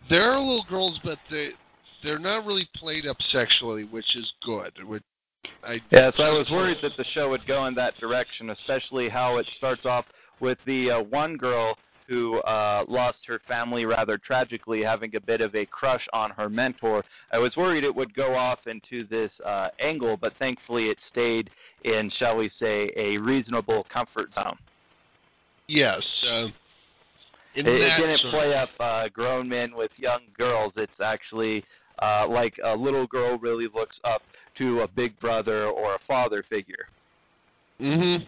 there 0.09 0.31
are 0.31 0.39
little 0.39 0.67
girls, 0.71 1.01
but 1.03 1.19
they 1.29 1.49
they're 2.05 2.21
not 2.21 2.47
really 2.47 2.69
played 2.77 3.05
up 3.05 3.17
sexually, 3.33 3.83
which 3.83 4.15
is 4.15 4.31
good. 4.45 4.73
Which 4.87 5.03
I 5.65 5.79
Yes, 5.91 6.13
I 6.19 6.31
was 6.31 6.47
worried 6.51 6.79
that 6.83 6.93
the 6.97 7.05
show 7.15 7.29
would 7.31 7.47
go 7.47 7.67
in 7.67 7.75
that 7.75 7.95
direction, 7.99 8.51
especially 8.51 9.09
how 9.09 9.39
it 9.39 9.47
starts 9.57 9.85
off 9.85 10.05
with 10.41 10.59
the 10.67 10.91
uh, 10.91 11.03
one 11.03 11.37
girl 11.37 11.77
who 12.09 12.39
uh, 12.41 12.85
lost 12.89 13.19
her 13.27 13.39
family 13.47 13.85
rather 13.85 14.17
tragically, 14.17 14.83
having 14.83 15.15
a 15.15 15.21
bit 15.21 15.43
of 15.43 15.55
a 15.55 15.67
crush 15.67 16.01
on 16.15 16.31
her 16.31 16.49
mentor. 16.49 17.05
I 17.33 17.39
was 17.39 17.55
worried 17.55 17.85
it 17.85 17.95
would 17.95 18.15
go 18.15 18.35
off 18.35 18.61
into 18.67 19.07
this 19.09 19.31
uh, 19.45 19.69
angle, 19.79 20.17
but 20.17 20.33
thankfully 20.39 20.87
it 20.87 20.97
stayed 21.13 21.51
in, 21.85 22.11
shall 22.19 22.37
we 22.37 22.51
say, 22.59 22.91
a 22.97 23.19
reasonable 23.19 23.87
comfort 23.93 24.31
zone. 24.35 24.57
Yes. 25.69 26.01
Uh, 26.27 26.47
it, 27.55 27.67
it 27.67 27.99
didn't 27.99 28.31
play 28.31 28.55
up 28.55 28.71
uh, 28.81 29.09
grown 29.13 29.47
men 29.47 29.75
with 29.75 29.91
young 29.99 30.21
girls. 30.37 30.73
It's 30.77 30.93
actually 31.05 31.63
uh, 32.01 32.27
like 32.27 32.55
a 32.65 32.75
little 32.75 33.07
girl 33.07 33.39
really 33.39 33.67
looks 33.75 33.97
up 34.05 34.23
to 34.59 34.81
a 34.83 34.89
big 34.89 35.19
brother 35.21 35.67
or 35.67 35.95
a 35.95 35.99
father 36.07 36.45
figure. 36.49 36.89
Mhm. 37.81 38.27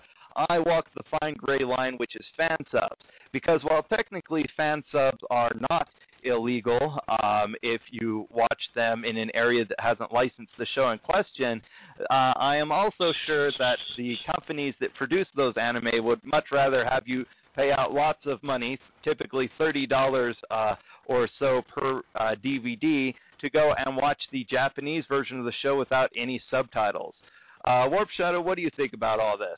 I 0.49 0.59
walk 0.59 0.85
the 0.95 1.03
fine 1.19 1.35
gray 1.37 1.63
line, 1.63 1.95
which 1.97 2.15
is 2.15 2.25
fan 2.35 2.57
subs. 2.71 3.01
Because 3.31 3.61
while 3.63 3.83
technically 3.83 4.45
fan 4.55 4.83
subs 4.91 5.19
are 5.29 5.51
not 5.69 5.87
illegal 6.23 6.99
um, 7.23 7.55
if 7.61 7.81
you 7.91 8.27
watch 8.31 8.61
them 8.75 9.05
in 9.05 9.17
an 9.17 9.29
area 9.33 9.65
that 9.65 9.79
hasn't 9.79 10.11
licensed 10.11 10.51
the 10.57 10.65
show 10.75 10.89
in 10.89 10.99
question, 10.99 11.61
uh, 12.09 12.33
I 12.35 12.57
am 12.57 12.71
also 12.71 13.13
sure 13.25 13.51
that 13.59 13.77
the 13.97 14.15
companies 14.25 14.73
that 14.81 14.93
produce 14.95 15.27
those 15.35 15.53
anime 15.57 16.03
would 16.03 16.23
much 16.25 16.45
rather 16.51 16.85
have 16.85 17.03
you 17.05 17.25
pay 17.57 17.71
out 17.71 17.91
lots 17.91 18.19
of 18.25 18.41
money, 18.43 18.79
typically 19.03 19.49
$30 19.59 20.33
uh, 20.51 20.75
or 21.07 21.27
so 21.39 21.61
per 21.73 22.01
uh, 22.15 22.35
DVD, 22.43 23.13
to 23.41 23.49
go 23.49 23.73
and 23.77 23.97
watch 23.97 24.19
the 24.31 24.45
Japanese 24.49 25.03
version 25.09 25.39
of 25.39 25.45
the 25.45 25.53
show 25.61 25.77
without 25.77 26.09
any 26.15 26.41
subtitles. 26.49 27.15
Uh, 27.65 27.87
Warp 27.89 28.09
Shadow, 28.15 28.39
what 28.39 28.55
do 28.55 28.61
you 28.61 28.71
think 28.77 28.93
about 28.93 29.19
all 29.19 29.37
this? 29.37 29.57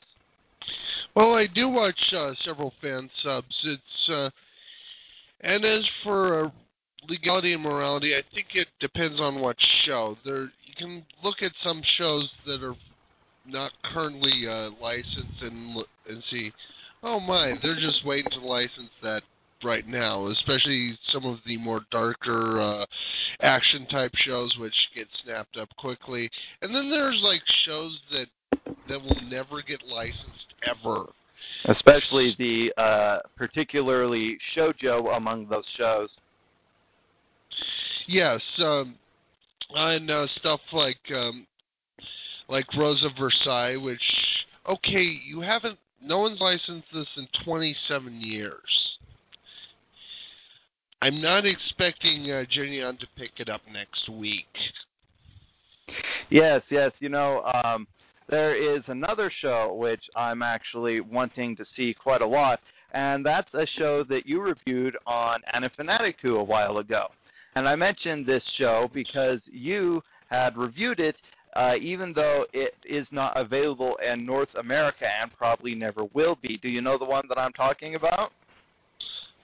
Well, 1.14 1.34
I 1.34 1.46
do 1.54 1.68
watch 1.68 1.98
uh, 2.16 2.32
several 2.44 2.72
fan 2.80 3.10
subs. 3.22 3.54
It's 3.64 4.08
uh, 4.08 4.30
and 5.42 5.64
as 5.64 5.84
for 6.04 6.46
uh, 6.46 6.50
legality 7.08 7.52
and 7.54 7.62
morality, 7.62 8.14
I 8.14 8.22
think 8.34 8.48
it 8.54 8.68
depends 8.80 9.20
on 9.20 9.40
what 9.40 9.56
show. 9.86 10.16
There, 10.24 10.42
you 10.42 10.74
can 10.76 11.02
look 11.24 11.36
at 11.42 11.52
some 11.64 11.82
shows 11.98 12.28
that 12.46 12.62
are 12.62 12.76
not 13.46 13.72
currently 13.92 14.46
uh, 14.46 14.70
licensed 14.80 15.42
and 15.42 15.76
and 16.08 16.22
see, 16.30 16.52
oh 17.02 17.20
my, 17.20 17.54
they're 17.62 17.80
just 17.80 18.04
waiting 18.04 18.30
to 18.32 18.40
license 18.46 18.90
that 19.02 19.22
right 19.62 19.86
now, 19.86 20.28
especially 20.28 20.98
some 21.12 21.24
of 21.24 21.38
the 21.46 21.56
more 21.56 21.82
darker 21.90 22.60
uh, 22.60 22.86
action 23.42 23.86
type 23.88 24.12
shows 24.24 24.54
which 24.58 24.74
get 24.94 25.06
snapped 25.24 25.56
up 25.56 25.68
quickly. 25.76 26.30
And 26.62 26.74
then 26.74 26.90
there's 26.90 27.20
like 27.22 27.42
shows 27.66 27.98
that 28.12 28.26
that 28.88 29.00
will 29.00 29.20
never 29.28 29.62
get 29.62 29.80
licensed 29.86 30.54
ever. 30.68 31.06
Especially 31.66 32.34
the 32.38 32.72
uh, 32.80 33.18
particularly 33.36 34.38
shojo 34.56 35.16
among 35.16 35.46
those 35.48 35.64
shows. 35.76 36.08
Yes, 38.06 38.40
um, 38.58 38.94
and 39.74 40.10
uh, 40.10 40.26
stuff 40.38 40.60
like 40.72 40.98
um, 41.14 41.46
like 42.48 42.66
Rose 42.76 43.04
of 43.04 43.12
Versailles, 43.18 43.76
which 43.76 44.02
okay, 44.68 45.18
you 45.26 45.40
haven't. 45.40 45.78
No 46.02 46.18
one's 46.18 46.40
licensed 46.40 46.88
this 46.94 47.06
in 47.16 47.28
27 47.44 48.20
years. 48.20 48.90
I'm 51.02 51.20
not 51.20 51.46
expecting 51.46 52.30
uh, 52.30 52.44
on 52.86 52.96
to 52.98 53.06
pick 53.16 53.32
it 53.38 53.48
up 53.48 53.62
next 53.72 54.08
week. 54.08 54.46
Yes, 56.30 56.62
yes. 56.70 56.92
You 57.00 57.08
know, 57.08 57.42
um, 57.64 57.86
there 58.28 58.54
is 58.54 58.82
another 58.86 59.32
show 59.40 59.74
which 59.74 60.02
I'm 60.14 60.42
actually 60.42 61.00
wanting 61.00 61.56
to 61.56 61.64
see 61.76 61.94
quite 62.00 62.22
a 62.22 62.26
lot, 62.26 62.60
and 62.92 63.24
that's 63.24 63.52
a 63.54 63.66
show 63.78 64.04
that 64.04 64.26
you 64.26 64.40
reviewed 64.40 64.96
on 65.06 65.40
Anifanatic 65.54 66.14
a 66.24 66.42
while 66.42 66.78
ago. 66.78 67.06
And 67.56 67.68
I 67.68 67.74
mentioned 67.76 68.26
this 68.26 68.42
show 68.58 68.88
because 68.94 69.40
you 69.46 70.02
had 70.28 70.56
reviewed 70.56 71.00
it, 71.00 71.16
uh, 71.54 71.74
even 71.80 72.12
though 72.12 72.44
it 72.52 72.74
is 72.88 73.06
not 73.10 73.38
available 73.38 73.96
in 74.06 74.24
North 74.24 74.48
America 74.58 75.06
and 75.20 75.30
probably 75.36 75.74
never 75.74 76.04
will 76.14 76.36
be. 76.40 76.58
Do 76.62 76.68
you 76.68 76.80
know 76.80 76.98
the 76.98 77.04
one 77.04 77.24
that 77.28 77.38
I'm 77.38 77.52
talking 77.52 77.94
about? 77.96 78.32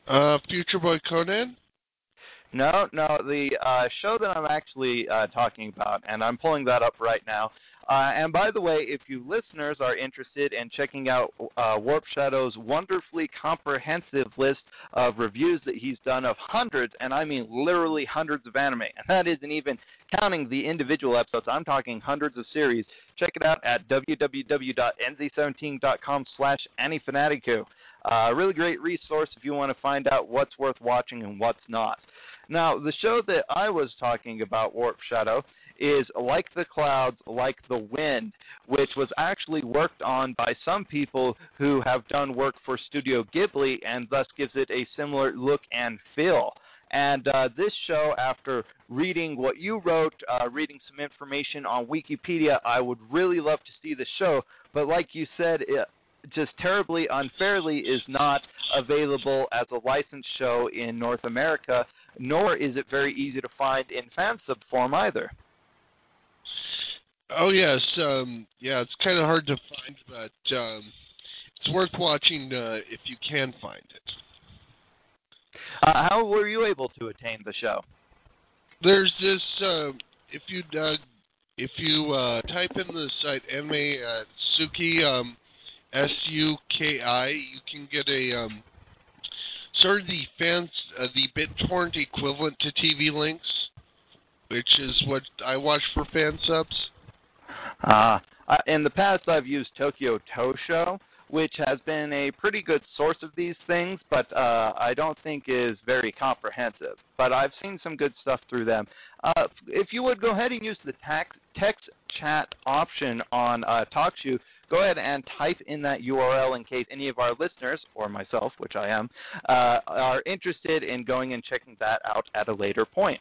Uh, 0.06 0.38
Future 0.48 0.78
Boy 0.78 0.98
Conan? 1.08 1.56
No, 2.52 2.88
no. 2.92 3.18
The 3.26 3.50
uh, 3.64 3.88
show 4.02 4.18
that 4.20 4.36
I'm 4.36 4.46
actually 4.46 5.08
uh, 5.08 5.26
talking 5.28 5.72
about, 5.74 6.02
and 6.08 6.22
I'm 6.22 6.38
pulling 6.38 6.64
that 6.66 6.82
up 6.82 6.94
right 7.00 7.22
now. 7.26 7.50
Uh, 7.88 8.10
and 8.16 8.32
by 8.32 8.50
the 8.50 8.60
way, 8.60 8.78
if 8.80 9.00
you 9.06 9.24
listeners 9.28 9.76
are 9.80 9.96
interested 9.96 10.52
in 10.52 10.68
checking 10.70 11.08
out 11.08 11.32
uh, 11.56 11.76
Warp 11.78 12.02
Shadow's 12.12 12.56
wonderfully 12.56 13.30
comprehensive 13.40 14.26
list 14.36 14.58
of 14.94 15.18
reviews 15.18 15.60
that 15.64 15.76
he's 15.76 15.96
done 16.04 16.24
of 16.24 16.34
hundreds, 16.38 16.92
and 17.00 17.14
I 17.14 17.24
mean 17.24 17.46
literally 17.48 18.04
hundreds 18.04 18.44
of 18.46 18.56
anime, 18.56 18.82
and 18.96 19.06
that 19.08 19.28
isn't 19.28 19.52
even 19.52 19.78
counting 20.18 20.48
the 20.48 20.66
individual 20.66 21.16
episodes. 21.16 21.46
I'm 21.48 21.64
talking 21.64 22.00
hundreds 22.00 22.36
of 22.36 22.44
series. 22.52 22.84
Check 23.18 23.30
it 23.36 23.44
out 23.44 23.64
at 23.64 23.88
www.nz17.com 23.88 26.24
slash 26.36 26.58
anifanaticoo. 26.80 27.64
Uh, 28.10 28.32
really 28.34 28.52
great 28.52 28.80
resource 28.80 29.28
if 29.36 29.44
you 29.44 29.52
want 29.52 29.70
to 29.70 29.76
find 29.80 30.08
out 30.08 30.28
what's 30.28 30.58
worth 30.58 30.80
watching 30.80 31.22
and 31.22 31.38
what's 31.40 31.58
not. 31.68 31.98
Now, 32.48 32.78
the 32.78 32.92
show 33.02 33.20
that 33.26 33.44
I 33.50 33.68
was 33.68 33.90
talking 33.98 34.42
about, 34.42 34.72
Warp 34.74 34.98
Shadow, 35.08 35.42
is 35.78 36.06
Like 36.20 36.46
the 36.54 36.64
Clouds, 36.64 37.16
Like 37.26 37.56
the 37.68 37.86
Wind, 37.90 38.32
which 38.66 38.90
was 38.96 39.08
actually 39.18 39.62
worked 39.62 40.02
on 40.02 40.34
by 40.36 40.54
some 40.64 40.84
people 40.84 41.36
who 41.58 41.82
have 41.84 42.06
done 42.08 42.34
work 42.34 42.54
for 42.64 42.78
Studio 42.88 43.24
Ghibli 43.34 43.78
and 43.86 44.06
thus 44.10 44.26
gives 44.36 44.52
it 44.54 44.70
a 44.70 44.86
similar 44.96 45.32
look 45.36 45.60
and 45.72 45.98
feel. 46.14 46.52
And 46.92 47.26
uh, 47.28 47.48
this 47.56 47.72
show, 47.86 48.14
after 48.16 48.64
reading 48.88 49.36
what 49.36 49.58
you 49.58 49.80
wrote, 49.84 50.14
uh, 50.30 50.48
reading 50.48 50.78
some 50.88 51.00
information 51.00 51.66
on 51.66 51.86
Wikipedia, 51.86 52.58
I 52.64 52.80
would 52.80 52.98
really 53.10 53.40
love 53.40 53.58
to 53.60 53.72
see 53.82 53.94
the 53.94 54.06
show. 54.18 54.42
But 54.72 54.86
like 54.86 55.08
you 55.12 55.26
said, 55.36 55.62
it, 55.62 55.88
just 56.34 56.52
terribly 56.58 57.06
unfairly 57.10 57.78
is 57.78 58.02
not 58.08 58.42
available 58.74 59.46
as 59.52 59.66
a 59.72 59.86
licensed 59.86 60.28
show 60.38 60.68
in 60.72 60.98
North 60.98 61.24
America, 61.24 61.84
nor 62.18 62.56
is 62.56 62.76
it 62.76 62.86
very 62.90 63.14
easy 63.14 63.40
to 63.40 63.48
find 63.56 63.90
in 63.90 64.02
fan 64.14 64.38
sub 64.46 64.58
form 64.70 64.94
either. 64.94 65.30
Oh 67.30 67.50
yes, 67.50 67.80
um, 67.98 68.46
yeah, 68.60 68.80
it's 68.80 68.94
kind 69.02 69.18
of 69.18 69.24
hard 69.24 69.46
to 69.46 69.56
find, 69.56 69.96
but 70.08 70.56
um, 70.56 70.92
it's 71.58 71.74
worth 71.74 71.90
watching 71.98 72.52
uh, 72.52 72.78
if 72.88 73.00
you 73.04 73.16
can 73.28 73.52
find 73.60 73.82
it. 73.94 74.12
Uh, 75.82 76.08
how 76.08 76.24
were 76.24 76.46
you 76.46 76.64
able 76.64 76.88
to 76.98 77.08
attain 77.08 77.38
the 77.44 77.52
show? 77.60 77.80
There's 78.82 79.12
this. 79.20 79.42
Uh, 79.60 79.90
if 80.30 80.42
you 80.48 80.62
uh, 80.78 80.96
if 81.58 81.70
you 81.76 82.12
uh, 82.12 82.42
type 82.42 82.72
in 82.76 82.94
the 82.94 83.10
site 83.22 83.42
anime 83.52 83.70
uh, 83.70 84.24
Suki 84.58 85.04
um, 85.04 85.36
S 85.92 86.10
U 86.28 86.56
K 86.78 87.00
I, 87.00 87.28
you 87.28 87.60
can 87.70 87.88
get 87.90 88.08
a 88.08 88.38
um, 88.38 88.62
sort 89.80 90.02
of 90.02 90.06
the 90.06 90.22
fans 90.38 90.70
uh, 90.98 91.06
the 91.14 91.28
BitTorrent 91.36 91.96
equivalent 91.96 92.56
to 92.60 92.72
TV 92.72 93.12
links, 93.12 93.46
which 94.48 94.68
is 94.78 95.02
what 95.06 95.22
I 95.44 95.56
watch 95.56 95.82
for 95.94 96.04
fan 96.06 96.38
subs. 96.46 96.90
Uh, 97.82 98.18
in 98.66 98.84
the 98.84 98.90
past, 98.90 99.28
I've 99.28 99.46
used 99.46 99.70
Tokyo 99.76 100.18
Tosho, 100.34 100.98
which 101.28 101.54
has 101.58 101.78
been 101.84 102.12
a 102.12 102.30
pretty 102.30 102.62
good 102.62 102.82
source 102.96 103.16
of 103.22 103.30
these 103.36 103.56
things, 103.66 103.98
but 104.10 104.32
uh, 104.36 104.72
I 104.78 104.94
don't 104.94 105.18
think 105.24 105.44
is 105.48 105.76
very 105.84 106.12
comprehensive. 106.12 106.96
But 107.18 107.32
I've 107.32 107.50
seen 107.60 107.80
some 107.82 107.96
good 107.96 108.14
stuff 108.22 108.40
through 108.48 108.64
them. 108.64 108.86
Uh, 109.24 109.48
if 109.66 109.88
you 109.92 110.02
would 110.04 110.20
go 110.20 110.30
ahead 110.30 110.52
and 110.52 110.64
use 110.64 110.78
the 110.84 110.94
text, 111.04 111.38
chat 112.20 112.54
option 112.66 113.22
on 113.32 113.64
uh, 113.64 113.84
TalkShoe, 113.94 114.38
go 114.70 114.82
ahead 114.82 114.98
and 114.98 115.24
type 115.36 115.60
in 115.66 115.82
that 115.82 116.00
URL 116.00 116.56
in 116.56 116.64
case 116.64 116.86
any 116.90 117.08
of 117.08 117.18
our 117.18 117.32
listeners, 117.38 117.80
or 117.94 118.08
myself, 118.08 118.52
which 118.58 118.76
I 118.76 118.88
am, 118.88 119.10
uh, 119.48 119.80
are 119.88 120.22
interested 120.26 120.84
in 120.84 121.04
going 121.04 121.32
and 121.32 121.42
checking 121.42 121.76
that 121.80 122.00
out 122.04 122.26
at 122.34 122.48
a 122.48 122.54
later 122.54 122.84
point. 122.84 123.20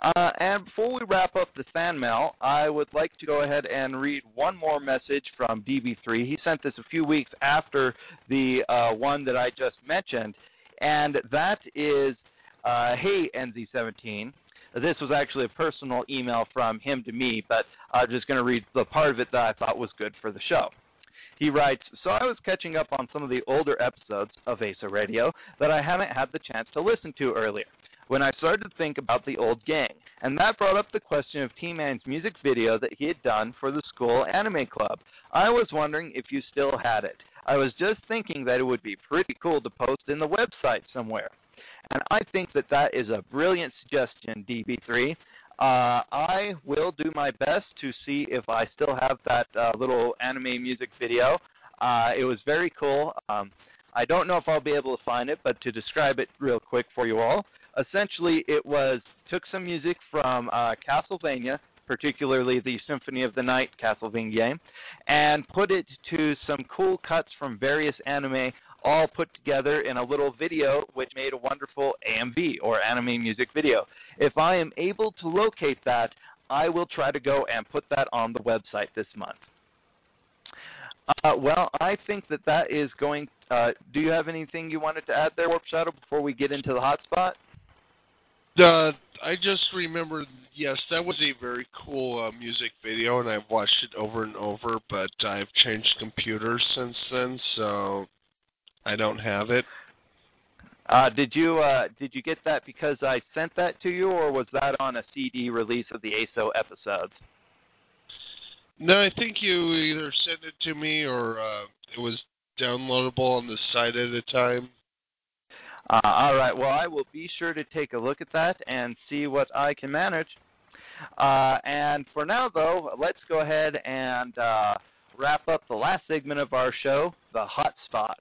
Uh, 0.00 0.30
and 0.38 0.64
before 0.64 0.94
we 0.94 1.00
wrap 1.08 1.34
up 1.34 1.48
the 1.56 1.64
fan 1.72 1.98
mail, 1.98 2.36
I 2.40 2.68
would 2.68 2.88
like 2.94 3.16
to 3.18 3.26
go 3.26 3.42
ahead 3.42 3.66
and 3.66 4.00
read 4.00 4.22
one 4.34 4.56
more 4.56 4.78
message 4.78 5.24
from 5.36 5.62
DB3. 5.62 6.24
He 6.24 6.38
sent 6.44 6.62
this 6.62 6.74
a 6.78 6.84
few 6.84 7.04
weeks 7.04 7.32
after 7.42 7.94
the 8.28 8.62
uh, 8.68 8.94
one 8.94 9.24
that 9.24 9.36
I 9.36 9.50
just 9.50 9.76
mentioned, 9.86 10.34
and 10.80 11.18
that 11.32 11.58
is 11.74 12.14
uh, 12.64 12.94
Hey, 12.96 13.28
NZ17. 13.36 14.32
This 14.74 14.96
was 15.00 15.10
actually 15.12 15.46
a 15.46 15.50
personal 15.50 16.04
email 16.08 16.46
from 16.52 16.78
him 16.78 17.02
to 17.04 17.12
me, 17.12 17.42
but 17.48 17.64
I'm 17.92 18.08
just 18.08 18.28
going 18.28 18.38
to 18.38 18.44
read 18.44 18.64
the 18.74 18.84
part 18.84 19.10
of 19.10 19.18
it 19.18 19.28
that 19.32 19.42
I 19.42 19.52
thought 19.54 19.78
was 19.78 19.90
good 19.98 20.12
for 20.20 20.30
the 20.30 20.40
show. 20.48 20.68
He 21.40 21.50
writes, 21.50 21.82
So 22.04 22.10
I 22.10 22.24
was 22.24 22.36
catching 22.44 22.76
up 22.76 22.88
on 22.92 23.08
some 23.12 23.22
of 23.22 23.30
the 23.30 23.42
older 23.46 23.80
episodes 23.80 24.30
of 24.46 24.58
ASO 24.58 24.90
Radio 24.90 25.32
that 25.58 25.70
I 25.70 25.80
haven't 25.80 26.10
had 26.10 26.26
the 26.32 26.38
chance 26.38 26.68
to 26.74 26.80
listen 26.80 27.14
to 27.18 27.32
earlier 27.32 27.64
when 28.08 28.22
I 28.22 28.30
started 28.38 28.64
to 28.64 28.76
think 28.76 28.98
about 28.98 29.24
the 29.24 29.36
old 29.36 29.64
gang, 29.64 29.92
and 30.22 30.36
that 30.38 30.58
brought 30.58 30.76
up 30.76 30.90
the 30.92 31.00
question 31.00 31.42
of 31.42 31.50
T 31.60 31.72
Man's 31.72 32.02
music 32.06 32.34
video 32.42 32.78
that 32.78 32.94
he 32.98 33.06
had 33.06 33.22
done 33.22 33.54
for 33.60 33.70
the 33.70 33.82
school 33.88 34.26
anime 34.26 34.66
club. 34.66 34.98
I 35.32 35.48
was 35.48 35.68
wondering 35.72 36.12
if 36.14 36.26
you 36.30 36.42
still 36.50 36.76
had 36.76 37.04
it. 37.04 37.16
I 37.46 37.56
was 37.56 37.72
just 37.78 38.00
thinking 38.08 38.44
that 38.44 38.60
it 38.60 38.64
would 38.64 38.82
be 38.82 38.96
pretty 39.08 39.36
cool 39.42 39.60
to 39.60 39.70
post 39.70 40.02
in 40.08 40.18
the 40.18 40.28
website 40.28 40.82
somewhere. 40.92 41.30
And 41.90 42.02
I 42.10 42.20
think 42.32 42.52
that 42.52 42.66
that 42.70 42.94
is 42.94 43.08
a 43.08 43.24
brilliant 43.30 43.72
suggestion, 43.82 44.44
DB3. 44.48 45.16
Uh, 45.58 46.02
I 46.12 46.52
will 46.64 46.92
do 46.92 47.10
my 47.14 47.30
best 47.30 47.66
to 47.80 47.90
see 48.04 48.26
if 48.30 48.48
I 48.48 48.66
still 48.74 48.96
have 49.00 49.18
that 49.26 49.46
uh, 49.58 49.72
little 49.78 50.14
anime 50.20 50.62
music 50.62 50.90
video. 51.00 51.38
Uh, 51.80 52.10
it 52.16 52.24
was 52.24 52.38
very 52.44 52.70
cool. 52.78 53.12
Um, 53.28 53.50
I 53.94 54.04
don't 54.04 54.28
know 54.28 54.36
if 54.36 54.44
I'll 54.46 54.60
be 54.60 54.74
able 54.74 54.96
to 54.96 55.02
find 55.02 55.30
it, 55.30 55.38
but 55.42 55.60
to 55.62 55.72
describe 55.72 56.18
it 56.18 56.28
real 56.38 56.60
quick 56.60 56.86
for 56.94 57.06
you 57.06 57.18
all, 57.18 57.44
essentially 57.78 58.44
it 58.48 58.64
was 58.64 59.00
took 59.30 59.42
some 59.50 59.64
music 59.64 59.96
from 60.10 60.48
uh, 60.50 60.74
Castlevania, 60.86 61.58
particularly 61.86 62.60
the 62.60 62.78
Symphony 62.86 63.22
of 63.22 63.34
the 63.34 63.42
Night 63.42 63.70
Castlevania, 63.82 64.58
and 65.06 65.46
put 65.48 65.70
it 65.70 65.86
to 66.10 66.34
some 66.46 66.64
cool 66.74 66.98
cuts 67.06 67.28
from 67.38 67.58
various 67.58 67.94
anime, 68.06 68.52
all 68.84 69.06
put 69.08 69.32
together 69.34 69.80
in 69.82 69.96
a 69.96 70.02
little 70.02 70.34
video, 70.38 70.84
which 70.94 71.10
made 71.16 71.32
a 71.32 71.36
wonderful 71.36 71.94
AMV 72.08 72.56
or 72.62 72.82
anime 72.82 73.22
music 73.22 73.48
video. 73.54 73.86
If 74.18 74.36
I 74.38 74.56
am 74.56 74.70
able 74.76 75.12
to 75.20 75.28
locate 75.28 75.78
that, 75.84 76.12
I 76.50 76.68
will 76.68 76.86
try 76.86 77.10
to 77.10 77.20
go 77.20 77.46
and 77.52 77.68
put 77.68 77.84
that 77.90 78.08
on 78.12 78.32
the 78.32 78.40
website 78.40 78.88
this 78.94 79.06
month. 79.16 79.38
Uh, 81.24 81.34
well, 81.36 81.70
I 81.80 81.96
think 82.06 82.28
that 82.28 82.40
that 82.46 82.70
is 82.70 82.90
going. 83.00 83.28
Uh, 83.50 83.70
do 83.94 84.00
you 84.00 84.10
have 84.10 84.28
anything 84.28 84.70
you 84.70 84.78
wanted 84.78 85.06
to 85.06 85.14
add 85.14 85.32
there, 85.36 85.48
Warp 85.48 85.62
Shadow, 85.70 85.90
before 85.90 86.20
we 86.20 86.34
get 86.34 86.52
into 86.52 86.74
the 86.74 86.80
hotspot? 86.80 87.32
Uh, 88.58 88.92
I 89.22 89.36
just 89.36 89.62
remember, 89.74 90.24
yes, 90.54 90.76
that 90.90 91.04
was 91.04 91.16
a 91.20 91.38
very 91.40 91.66
cool 91.84 92.24
uh, 92.24 92.32
music 92.38 92.72
video, 92.84 93.20
and 93.20 93.28
I've 93.28 93.48
watched 93.50 93.76
it 93.82 93.96
over 93.96 94.24
and 94.24 94.36
over. 94.36 94.78
But 94.90 95.10
I've 95.24 95.52
changed 95.64 95.88
computers 95.98 96.64
since 96.74 96.96
then, 97.10 97.40
so 97.56 98.06
I 98.84 98.96
don't 98.96 99.18
have 99.18 99.50
it. 99.50 99.64
Uh, 100.88 101.10
did 101.10 101.34
you 101.34 101.58
uh, 101.58 101.88
did 101.98 102.14
you 102.14 102.22
get 102.22 102.38
that 102.44 102.64
because 102.64 102.96
I 103.02 103.20
sent 103.34 103.54
that 103.56 103.80
to 103.82 103.90
you, 103.90 104.10
or 104.10 104.32
was 104.32 104.46
that 104.54 104.74
on 104.80 104.96
a 104.96 105.02
CD 105.14 105.50
release 105.50 105.84
of 105.92 106.00
the 106.00 106.12
ASO 106.12 106.48
episodes? 106.54 107.12
No, 108.78 109.02
I 109.02 109.10
think 109.18 109.38
you 109.42 109.74
either 109.74 110.12
sent 110.24 110.38
it 110.44 110.54
to 110.62 110.74
me 110.74 111.02
or 111.02 111.40
uh, 111.40 111.64
it 111.96 112.00
was 112.00 112.18
downloadable 112.58 113.38
on 113.38 113.46
the 113.46 113.58
site 113.72 113.96
at 113.96 114.14
a 114.14 114.22
time. 114.22 114.70
Uh, 115.90 116.00
all 116.04 116.34
right. 116.34 116.56
Well, 116.56 116.70
I 116.70 116.86
will 116.86 117.06
be 117.12 117.30
sure 117.38 117.54
to 117.54 117.64
take 117.64 117.94
a 117.94 117.98
look 117.98 118.20
at 118.20 118.28
that 118.32 118.60
and 118.66 118.94
see 119.08 119.26
what 119.26 119.48
I 119.56 119.74
can 119.74 119.90
manage. 119.90 120.28
Uh, 121.16 121.58
and 121.64 122.04
for 122.12 122.26
now, 122.26 122.50
though, 122.52 122.90
let's 122.98 123.18
go 123.28 123.40
ahead 123.40 123.76
and 123.84 124.36
uh, 124.36 124.74
wrap 125.16 125.46
up 125.48 125.62
the 125.68 125.74
last 125.74 126.02
segment 126.08 126.40
of 126.40 126.52
our 126.52 126.72
show, 126.82 127.14
the 127.32 127.44
hot 127.46 127.74
spot. 127.86 128.18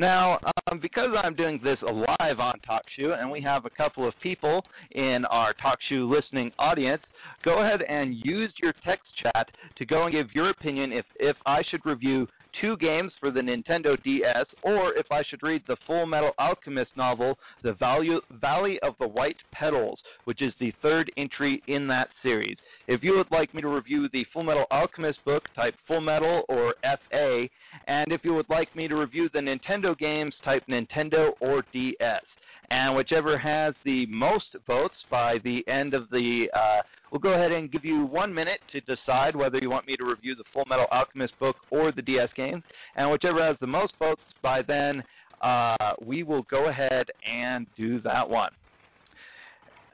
Now, 0.00 0.38
um, 0.70 0.80
because 0.80 1.10
I'm 1.22 1.34
doing 1.34 1.60
this 1.62 1.76
live 1.82 2.40
on 2.40 2.54
TalkShoe, 2.66 3.20
and 3.20 3.30
we 3.30 3.42
have 3.42 3.66
a 3.66 3.70
couple 3.70 4.08
of 4.08 4.14
people 4.22 4.64
in 4.92 5.26
our 5.26 5.52
TalkShoe 5.52 6.10
listening 6.10 6.52
audience, 6.58 7.02
go 7.44 7.62
ahead 7.62 7.82
and 7.82 8.14
use 8.24 8.50
your 8.62 8.72
text 8.82 9.04
chat 9.22 9.50
to 9.76 9.84
go 9.84 10.04
and 10.04 10.12
give 10.12 10.28
your 10.34 10.48
opinion 10.48 10.90
if, 10.90 11.04
if 11.16 11.36
I 11.44 11.62
should 11.70 11.84
review 11.84 12.26
two 12.60 12.76
games 12.78 13.12
for 13.20 13.30
the 13.30 13.40
Nintendo 13.40 14.00
DS, 14.02 14.46
or 14.62 14.94
if 14.94 15.06
I 15.10 15.22
should 15.24 15.42
read 15.42 15.62
the 15.66 15.76
Full 15.86 16.06
Metal 16.06 16.32
Alchemist 16.38 16.90
novel, 16.96 17.38
The 17.62 17.74
Valley 17.74 18.78
of 18.82 18.94
the 18.98 19.08
White 19.08 19.36
Petals, 19.52 20.00
which 20.24 20.42
is 20.42 20.52
the 20.58 20.72
third 20.82 21.10
entry 21.16 21.62
in 21.66 21.86
that 21.88 22.08
series. 22.22 22.56
If 22.88 23.02
you 23.02 23.16
would 23.16 23.30
like 23.30 23.54
me 23.54 23.62
to 23.62 23.68
review 23.68 24.08
the 24.12 24.26
Full 24.32 24.42
Metal 24.44 24.66
Alchemist 24.70 25.24
book, 25.24 25.44
type 25.54 25.74
Full 25.86 26.00
Metal 26.00 26.42
or 26.48 26.74
FA, 26.82 27.48
and 27.86 28.12
if 28.12 28.24
you 28.24 28.34
would 28.34 28.48
like 28.48 28.74
me 28.74 28.88
to 28.88 28.96
review 28.96 29.28
the 29.32 29.40
Nintendo 29.40 29.96
games, 29.96 30.34
type 30.44 30.64
Nintendo 30.68 31.32
or 31.40 31.64
DS 31.72 32.22
and 32.70 32.94
whichever 32.94 33.36
has 33.36 33.74
the 33.84 34.06
most 34.06 34.46
votes 34.66 34.94
by 35.10 35.38
the 35.44 35.66
end 35.68 35.94
of 35.94 36.08
the 36.10 36.46
uh, 36.54 36.80
we'll 37.10 37.20
go 37.20 37.34
ahead 37.34 37.52
and 37.52 37.72
give 37.72 37.84
you 37.84 38.04
one 38.04 38.32
minute 38.32 38.60
to 38.72 38.80
decide 38.82 39.34
whether 39.34 39.58
you 39.58 39.70
want 39.70 39.86
me 39.86 39.96
to 39.96 40.04
review 40.04 40.34
the 40.34 40.44
full 40.52 40.64
metal 40.68 40.86
alchemist 40.92 41.38
book 41.38 41.56
or 41.70 41.92
the 41.92 42.02
ds 42.02 42.30
game. 42.36 42.62
And 42.96 43.10
whichever 43.10 43.44
has 43.44 43.56
the 43.60 43.66
most 43.66 43.92
votes 43.98 44.22
by 44.42 44.62
then 44.62 45.02
uh, 45.42 45.94
we 46.04 46.22
will 46.22 46.42
go 46.42 46.68
ahead 46.68 47.06
and 47.28 47.66
do 47.76 48.00
that 48.02 48.28
one. 48.28 48.52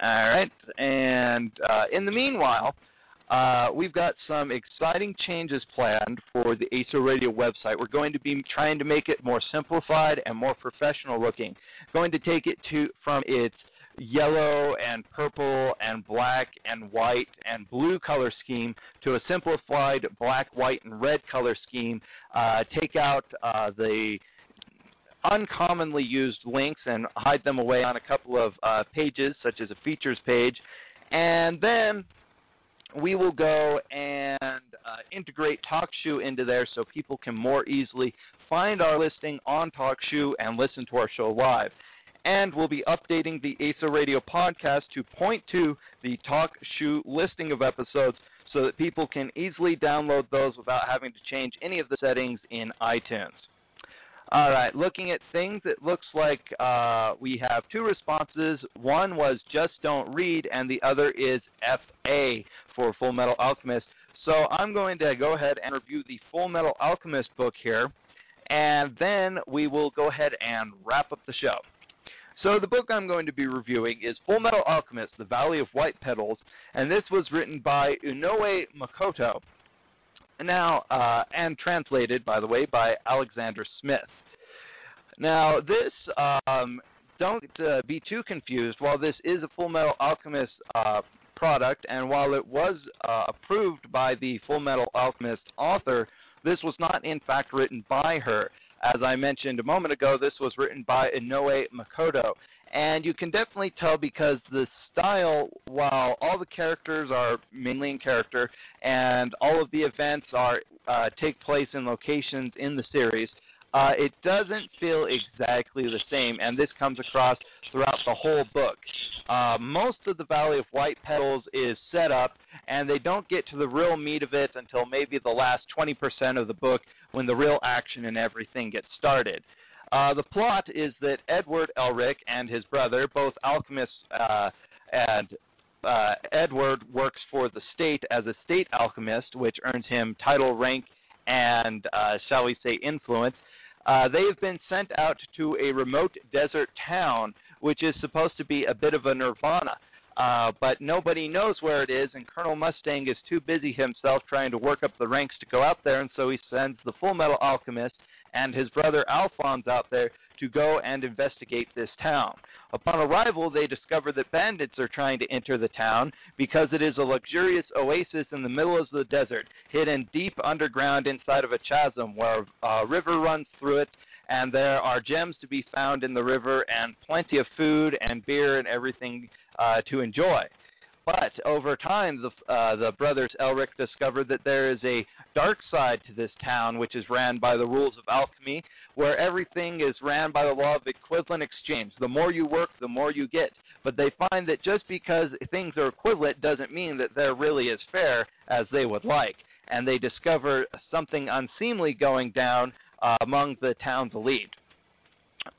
All 0.03 0.29
right. 0.29 0.53
And 0.79 1.51
uh, 1.69 1.85
in 1.93 2.05
the 2.05 2.13
meanwhile 2.13 2.75
uh, 3.29 3.69
we've 3.75 3.93
got 3.93 4.15
some 4.29 4.53
exciting 4.53 5.15
changes 5.27 5.63
planned 5.75 6.21
for 6.33 6.55
the 6.55 6.67
ASO 6.73 7.05
Radio 7.05 7.33
website. 7.33 7.79
We're 7.79 7.89
going 7.89 8.13
to 8.13 8.21
be 8.21 8.45
trying 8.55 8.79
to 8.79 8.85
make 8.85 9.09
it 9.09 9.23
more 9.25 9.41
simplified 9.51 10.21
and 10.27 10.37
more 10.37 10.55
professional 10.55 11.21
looking. 11.21 11.55
Going 11.93 12.13
to 12.13 12.19
take 12.19 12.47
it 12.47 12.59
to 12.71 12.89
from 13.03 13.23
its 13.27 13.55
yellow 13.99 14.75
and 14.77 15.05
purple 15.11 15.75
and 15.81 16.07
black 16.07 16.49
and 16.65 16.93
white 16.93 17.29
and 17.51 17.69
blue 17.71 17.99
color 17.99 18.33
scheme 18.45 18.75
to 19.03 19.17
a 19.17 19.21
simplified 19.27 20.07
black, 20.21 20.55
white, 20.55 20.81
and 20.85 21.01
red 21.01 21.21
color 21.31 21.57
scheme. 21.67 22.01
Uh, 22.35 22.63
take 22.79 22.95
out 22.95 23.25
uh, 23.43 23.71
the 23.77 24.19
uncommonly 25.25 26.03
used 26.03 26.39
links 26.45 26.81
and 26.87 27.07
hide 27.17 27.43
them 27.43 27.59
away 27.59 27.83
on 27.83 27.97
a 27.97 28.01
couple 28.01 28.41
of 28.41 28.53
uh, 28.63 28.85
pages, 28.95 29.35
such 29.43 29.61
as 29.61 29.71
a 29.71 29.77
features 29.83 30.19
page. 30.25 30.57
And 31.11 31.61
then 31.61 32.05
we 33.01 33.15
will 33.15 33.33
go 33.33 33.81
and 33.91 34.39
uh, 34.41 34.97
integrate 35.13 35.61
TalkShoe 35.71 36.27
into 36.27 36.45
there 36.45 36.67
so 36.75 36.85
people 36.85 37.17
can 37.19 37.35
more 37.35 37.67
easily 37.69 38.15
find 38.49 38.81
our 38.81 38.99
listing 38.99 39.39
on 39.47 39.71
TalkShoe 39.71 40.33
and 40.39 40.57
listen 40.57 40.87
to 40.91 40.97
our 40.97 41.11
show 41.17 41.31
live. 41.31 41.71
And 42.25 42.53
we'll 42.55 42.69
be 42.69 42.83
updating 42.89 43.41
the 43.41 43.57
ASO 43.61 43.93
Radio 43.93 44.21
podcast 44.21 44.83
to 44.95 45.03
point 45.05 45.43
to 45.53 45.77
the 46.03 46.19
TalkShoe 46.29 47.03
listing 47.05 47.53
of 47.53 47.63
episodes 47.63 48.17
so 48.53 48.65
that 48.65 48.77
people 48.77 49.07
can 49.07 49.31
easily 49.37 49.77
download 49.77 50.25
those 50.31 50.57
without 50.57 50.89
having 50.89 51.13
to 51.13 51.19
change 51.31 51.53
any 51.63 51.79
of 51.79 51.89
the 51.89 51.97
settings 52.01 52.41
in 52.51 52.73
iTunes. 52.81 53.31
All 54.33 54.51
right, 54.51 54.75
looking 54.75 55.13
at 55.13 55.21
things, 55.31 55.63
it 55.65 55.81
looks 55.85 56.07
like 56.13 56.41
uh, 56.59 57.15
we 57.21 57.41
have 57.49 57.63
two 57.71 57.83
responses. 57.83 58.59
One 58.81 59.15
was 59.15 59.39
just 59.53 59.75
don't 59.83 60.13
read, 60.13 60.49
and 60.53 60.69
the 60.69 60.83
other 60.83 61.13
is 61.13 61.41
FA 61.61 62.39
for 62.75 62.93
Full 62.99 63.13
Metal 63.13 63.37
Alchemist. 63.39 63.87
So 64.25 64.47
I'm 64.51 64.75
going 64.75 64.99
to 64.99 65.15
go 65.15 65.35
ahead 65.35 65.59
and 65.65 65.75
review 65.75 66.03
the 66.09 66.19
Full 66.33 66.49
Metal 66.49 66.73
Alchemist 66.81 67.29
book 67.37 67.55
here, 67.63 67.93
and 68.51 68.97
then 68.99 69.39
we 69.47 69.69
will 69.69 69.91
go 69.91 70.09
ahead 70.09 70.33
and 70.41 70.73
wrap 70.85 71.13
up 71.13 71.21
the 71.29 71.35
show. 71.35 71.59
So 72.43 72.59
the 72.61 72.67
book 72.67 72.87
I'm 72.91 73.07
going 73.07 73.27
to 73.27 73.33
be 73.33 73.47
reviewing 73.47 74.01
is 74.03 74.17
Full 74.27 74.41
Metal 74.41 74.63
Alchemist: 74.67 75.13
The 75.19 75.25
Valley 75.25 75.61
of 75.61 75.69
White 75.73 75.99
Petals, 76.01 76.39
and 76.75 76.91
this 76.91 77.05
was 77.13 77.31
written 77.31 77.61
by 77.65 77.95
Inoue 78.05 78.65
Makoto 78.77 79.41
now 80.43 80.85
uh, 80.91 81.25
and 81.35 81.59
translated, 81.59 82.25
by 82.25 82.41
the 82.41 82.47
way, 82.47 82.67
by 82.67 82.95
Alexander 83.07 83.65
Smith. 83.81 84.01
Now, 85.19 85.61
this 85.61 85.93
um, 86.47 86.81
don't 87.19 87.45
uh, 87.61 87.83
be 87.87 88.03
too 88.07 88.23
confused. 88.25 88.79
While 88.81 88.99
this 88.99 89.15
is 89.25 89.43
a 89.43 89.49
Full 89.57 89.69
Metal 89.69 89.95
Alchemist 90.01 90.53
uh, 90.75 91.01
product, 91.35 91.87
and 91.89 92.09
while 92.09 92.35
it 92.35 92.47
was 92.47 92.77
uh, 93.09 93.25
approved 93.29 93.91
by 93.91 94.15
the 94.17 94.39
Full 94.47 94.61
Metal 94.61 94.87
Alchemist 94.95 95.43
author, 95.57 96.07
this 96.45 96.59
was 96.63 96.75
not 96.79 97.05
in 97.05 97.21
fact 97.27 97.53
written 97.53 97.85
by 97.89 98.19
her. 98.19 98.51
As 98.83 99.03
I 99.03 99.17
mentioned 99.17 99.59
a 99.59 99.65
moment 99.65 99.93
ago, 99.93 100.19
this 100.21 100.35
was 100.41 100.53
written 100.59 100.85
by 100.87 101.09
Inoue 101.17 101.65
Makoto. 101.75 102.33
And 102.77 103.07
you 103.07 103.15
can 103.15 103.31
definitely 103.31 103.73
tell 103.81 103.97
because 103.97 104.37
the 104.53 104.67
style, 104.93 105.49
while 105.67 106.19
all 106.21 106.39
the 106.39 106.45
characters 106.45 107.09
are 107.11 107.39
mainly 107.51 107.89
in 107.89 107.99
character 107.99 108.51
and 108.83 109.35
all 109.41 109.63
of 109.63 109.71
the 109.71 109.81
events 109.81 110.27
are 110.35 110.61
uh, 110.87 111.09
take 111.19 111.41
place 111.41 111.69
in 111.73 111.87
locations 111.87 112.53
in 112.59 112.77
the 112.77 112.85
series, 112.93 113.31
uh, 113.73 113.93
it 113.97 114.13
doesn't 114.23 114.69
feel 114.79 115.07
exactly 115.07 115.85
the 115.85 116.01
same, 116.11 116.37
and 116.39 116.59
this 116.59 116.69
comes 116.79 116.99
across 117.01 117.39
throughout 117.73 117.99
the 118.05 118.15
whole 118.15 118.45
book. 118.53 118.77
Uh, 119.31 119.57
most 119.59 119.99
of 120.07 120.19
the 120.19 120.25
Valley 120.25 120.59
of 120.59 120.67
White 120.73 120.99
Petals 121.03 121.45
is 121.55 121.79
set 121.91 122.13
up, 122.13 122.35
and 122.69 122.89
they 122.89 122.99
don't 122.99 123.27
get 123.31 123.49
to 123.49 123.57
the 123.57 123.67
real 123.67 123.97
meat 123.97 124.23
of 124.23 124.35
it 124.35 124.51
until 124.55 124.85
maybe 124.85 125.19
the 125.19 125.31
last 125.31 125.65
20% 125.77 126.39
of 126.39 126.47
the 126.47 126.55
book 126.55 126.83
when 127.13 127.25
the 127.25 127.35
real 127.35 127.59
action 127.63 128.05
and 128.05 128.19
everything 128.19 128.69
gets 128.69 128.87
started. 128.99 129.43
Uh, 129.93 130.15
the 130.15 130.23
plot 130.23 130.65
is 130.75 130.93
that 131.01 131.19
Edward 131.29 131.71
Elric 131.79 132.17
and 132.27 132.49
his 132.49 132.65
brother, 132.65 133.09
both 133.13 133.35
alchemists, 133.45 133.95
uh, 134.19 134.51
and 134.93 135.29
uh, 135.85 136.15
Edward 136.33 136.83
works 136.93 137.21
for 137.31 137.49
the 137.49 137.61
state 137.75 138.03
as 138.11 138.27
a 138.27 138.35
state 138.45 138.67
alchemist, 138.73 139.35
which 139.37 139.57
earns 139.65 139.87
him 139.87 140.17
title, 140.23 140.55
rank, 140.55 140.85
and, 141.27 141.87
uh, 141.93 142.19
shall 142.29 142.45
we 142.45 142.57
say, 142.63 142.75
influence. 142.83 143.37
Uh, 143.87 144.09
they 144.09 144.23
have 144.25 144.41
been 144.41 144.59
sent 144.69 144.91
out 144.99 145.17
to 145.37 145.57
a 145.61 145.71
remote 145.71 146.13
desert 146.33 146.69
town, 146.89 147.33
which 147.61 147.83
is 147.83 147.95
supposed 148.01 148.37
to 148.37 148.45
be 148.45 148.65
a 148.65 148.75
bit 148.75 148.95
of 148.95 149.07
a 149.07 149.15
nirvana. 149.15 149.77
Uh, 150.17 150.51
but 150.61 150.81
nobody 150.81 151.29
knows 151.29 151.57
where 151.61 151.83
it 151.83 151.91
is, 151.91 152.09
and 152.15 152.27
Colonel 152.27 152.57
Mustang 152.57 153.07
is 153.07 153.17
too 153.29 153.41
busy 153.41 153.71
himself 153.71 154.23
trying 154.29 154.51
to 154.51 154.59
work 154.59 154.83
up 154.83 154.93
the 154.99 155.07
ranks 155.07 155.35
to 155.39 155.47
go 155.47 155.63
out 155.63 155.79
there, 155.85 156.01
and 156.01 156.11
so 156.17 156.31
he 156.31 156.39
sends 156.49 156.79
the 156.85 156.93
Full 156.99 157.15
Metal 157.15 157.37
Alchemist 157.41 157.95
and 158.37 158.55
his 158.55 158.69
brother 158.71 159.05
Alphonse 159.09 159.67
out 159.67 159.87
there 159.91 160.11
to 160.39 160.49
go 160.49 160.81
and 160.81 161.03
investigate 161.03 161.69
this 161.75 161.89
town. 162.03 162.35
Upon 162.73 162.99
arrival, 162.99 163.49
they 163.49 163.67
discover 163.67 164.13
that 164.13 164.31
bandits 164.33 164.79
are 164.79 164.89
trying 164.89 165.19
to 165.21 165.31
enter 165.31 165.57
the 165.57 165.69
town 165.69 166.13
because 166.37 166.69
it 166.73 166.83
is 166.83 166.99
a 166.99 167.03
luxurious 167.03 167.65
oasis 167.77 168.27
in 168.33 168.43
the 168.43 168.49
middle 168.49 168.79
of 168.79 168.89
the 168.93 169.05
desert, 169.05 169.47
hidden 169.71 170.09
deep 170.13 170.35
underground 170.45 171.07
inside 171.07 171.45
of 171.45 171.53
a 171.53 171.59
chasm 171.59 172.15
where 172.15 172.45
a 172.63 172.87
river 172.87 173.19
runs 173.21 173.47
through 173.59 173.79
it, 173.79 173.89
and 174.29 174.53
there 174.53 174.81
are 174.81 175.01
gems 175.01 175.37
to 175.41 175.47
be 175.47 175.65
found 175.75 176.05
in 176.05 176.13
the 176.13 176.23
river 176.23 176.67
and 176.69 176.95
plenty 177.07 177.39
of 177.39 177.47
food 177.57 177.97
and 178.01 178.27
beer 178.27 178.59
and 178.59 178.69
everything 178.69 179.29
uh, 179.59 179.81
to 179.89 180.01
enjoy. 180.01 180.43
But 181.07 181.33
over 181.45 181.77
time, 181.77 182.21
the, 182.21 182.53
uh, 182.53 182.75
the 182.75 182.91
brothers 182.99 183.31
Elric 183.41 183.69
discovered 183.79 184.27
that 184.27 184.43
there 184.45 184.73
is 184.73 184.81
a 184.83 185.07
dark 185.37 185.59
side 185.71 186.01
to 186.09 186.13
this 186.13 186.33
town, 186.45 186.79
which 186.79 186.97
is 186.97 187.09
ran 187.09 187.39
by 187.39 187.57
the 187.57 187.65
rules 187.65 187.95
of 187.97 188.05
alchemy, 188.09 188.65
where 188.97 189.17
everything 189.17 189.81
is 189.81 189.95
ran 190.03 190.33
by 190.33 190.45
the 190.45 190.53
law 190.53 190.75
of 190.75 190.83
equivalent 190.87 191.45
exchange. 191.45 191.93
The 192.01 192.09
more 192.09 192.33
you 192.33 192.45
work, 192.45 192.71
the 192.81 192.89
more 192.89 193.13
you 193.13 193.29
get. 193.29 193.53
But 193.85 193.97
they 193.97 194.11
find 194.31 194.49
that 194.49 194.65
just 194.65 194.83
because 194.89 195.31
things 195.53 195.75
are 195.77 195.87
equivalent 195.87 196.41
doesn't 196.41 196.75
mean 196.75 196.99
that 196.99 197.11
they're 197.15 197.37
really 197.37 197.71
as 197.71 197.79
fair 197.93 198.27
as 198.49 198.67
they 198.73 198.85
would 198.85 199.05
like. 199.05 199.37
And 199.69 199.87
they 199.87 199.99
discover 199.99 200.67
something 200.91 201.29
unseemly 201.29 201.93
going 201.93 202.33
down 202.33 202.73
uh, 203.01 203.17
among 203.21 203.57
the 203.61 203.75
town's 203.75 204.15
elite. 204.15 204.51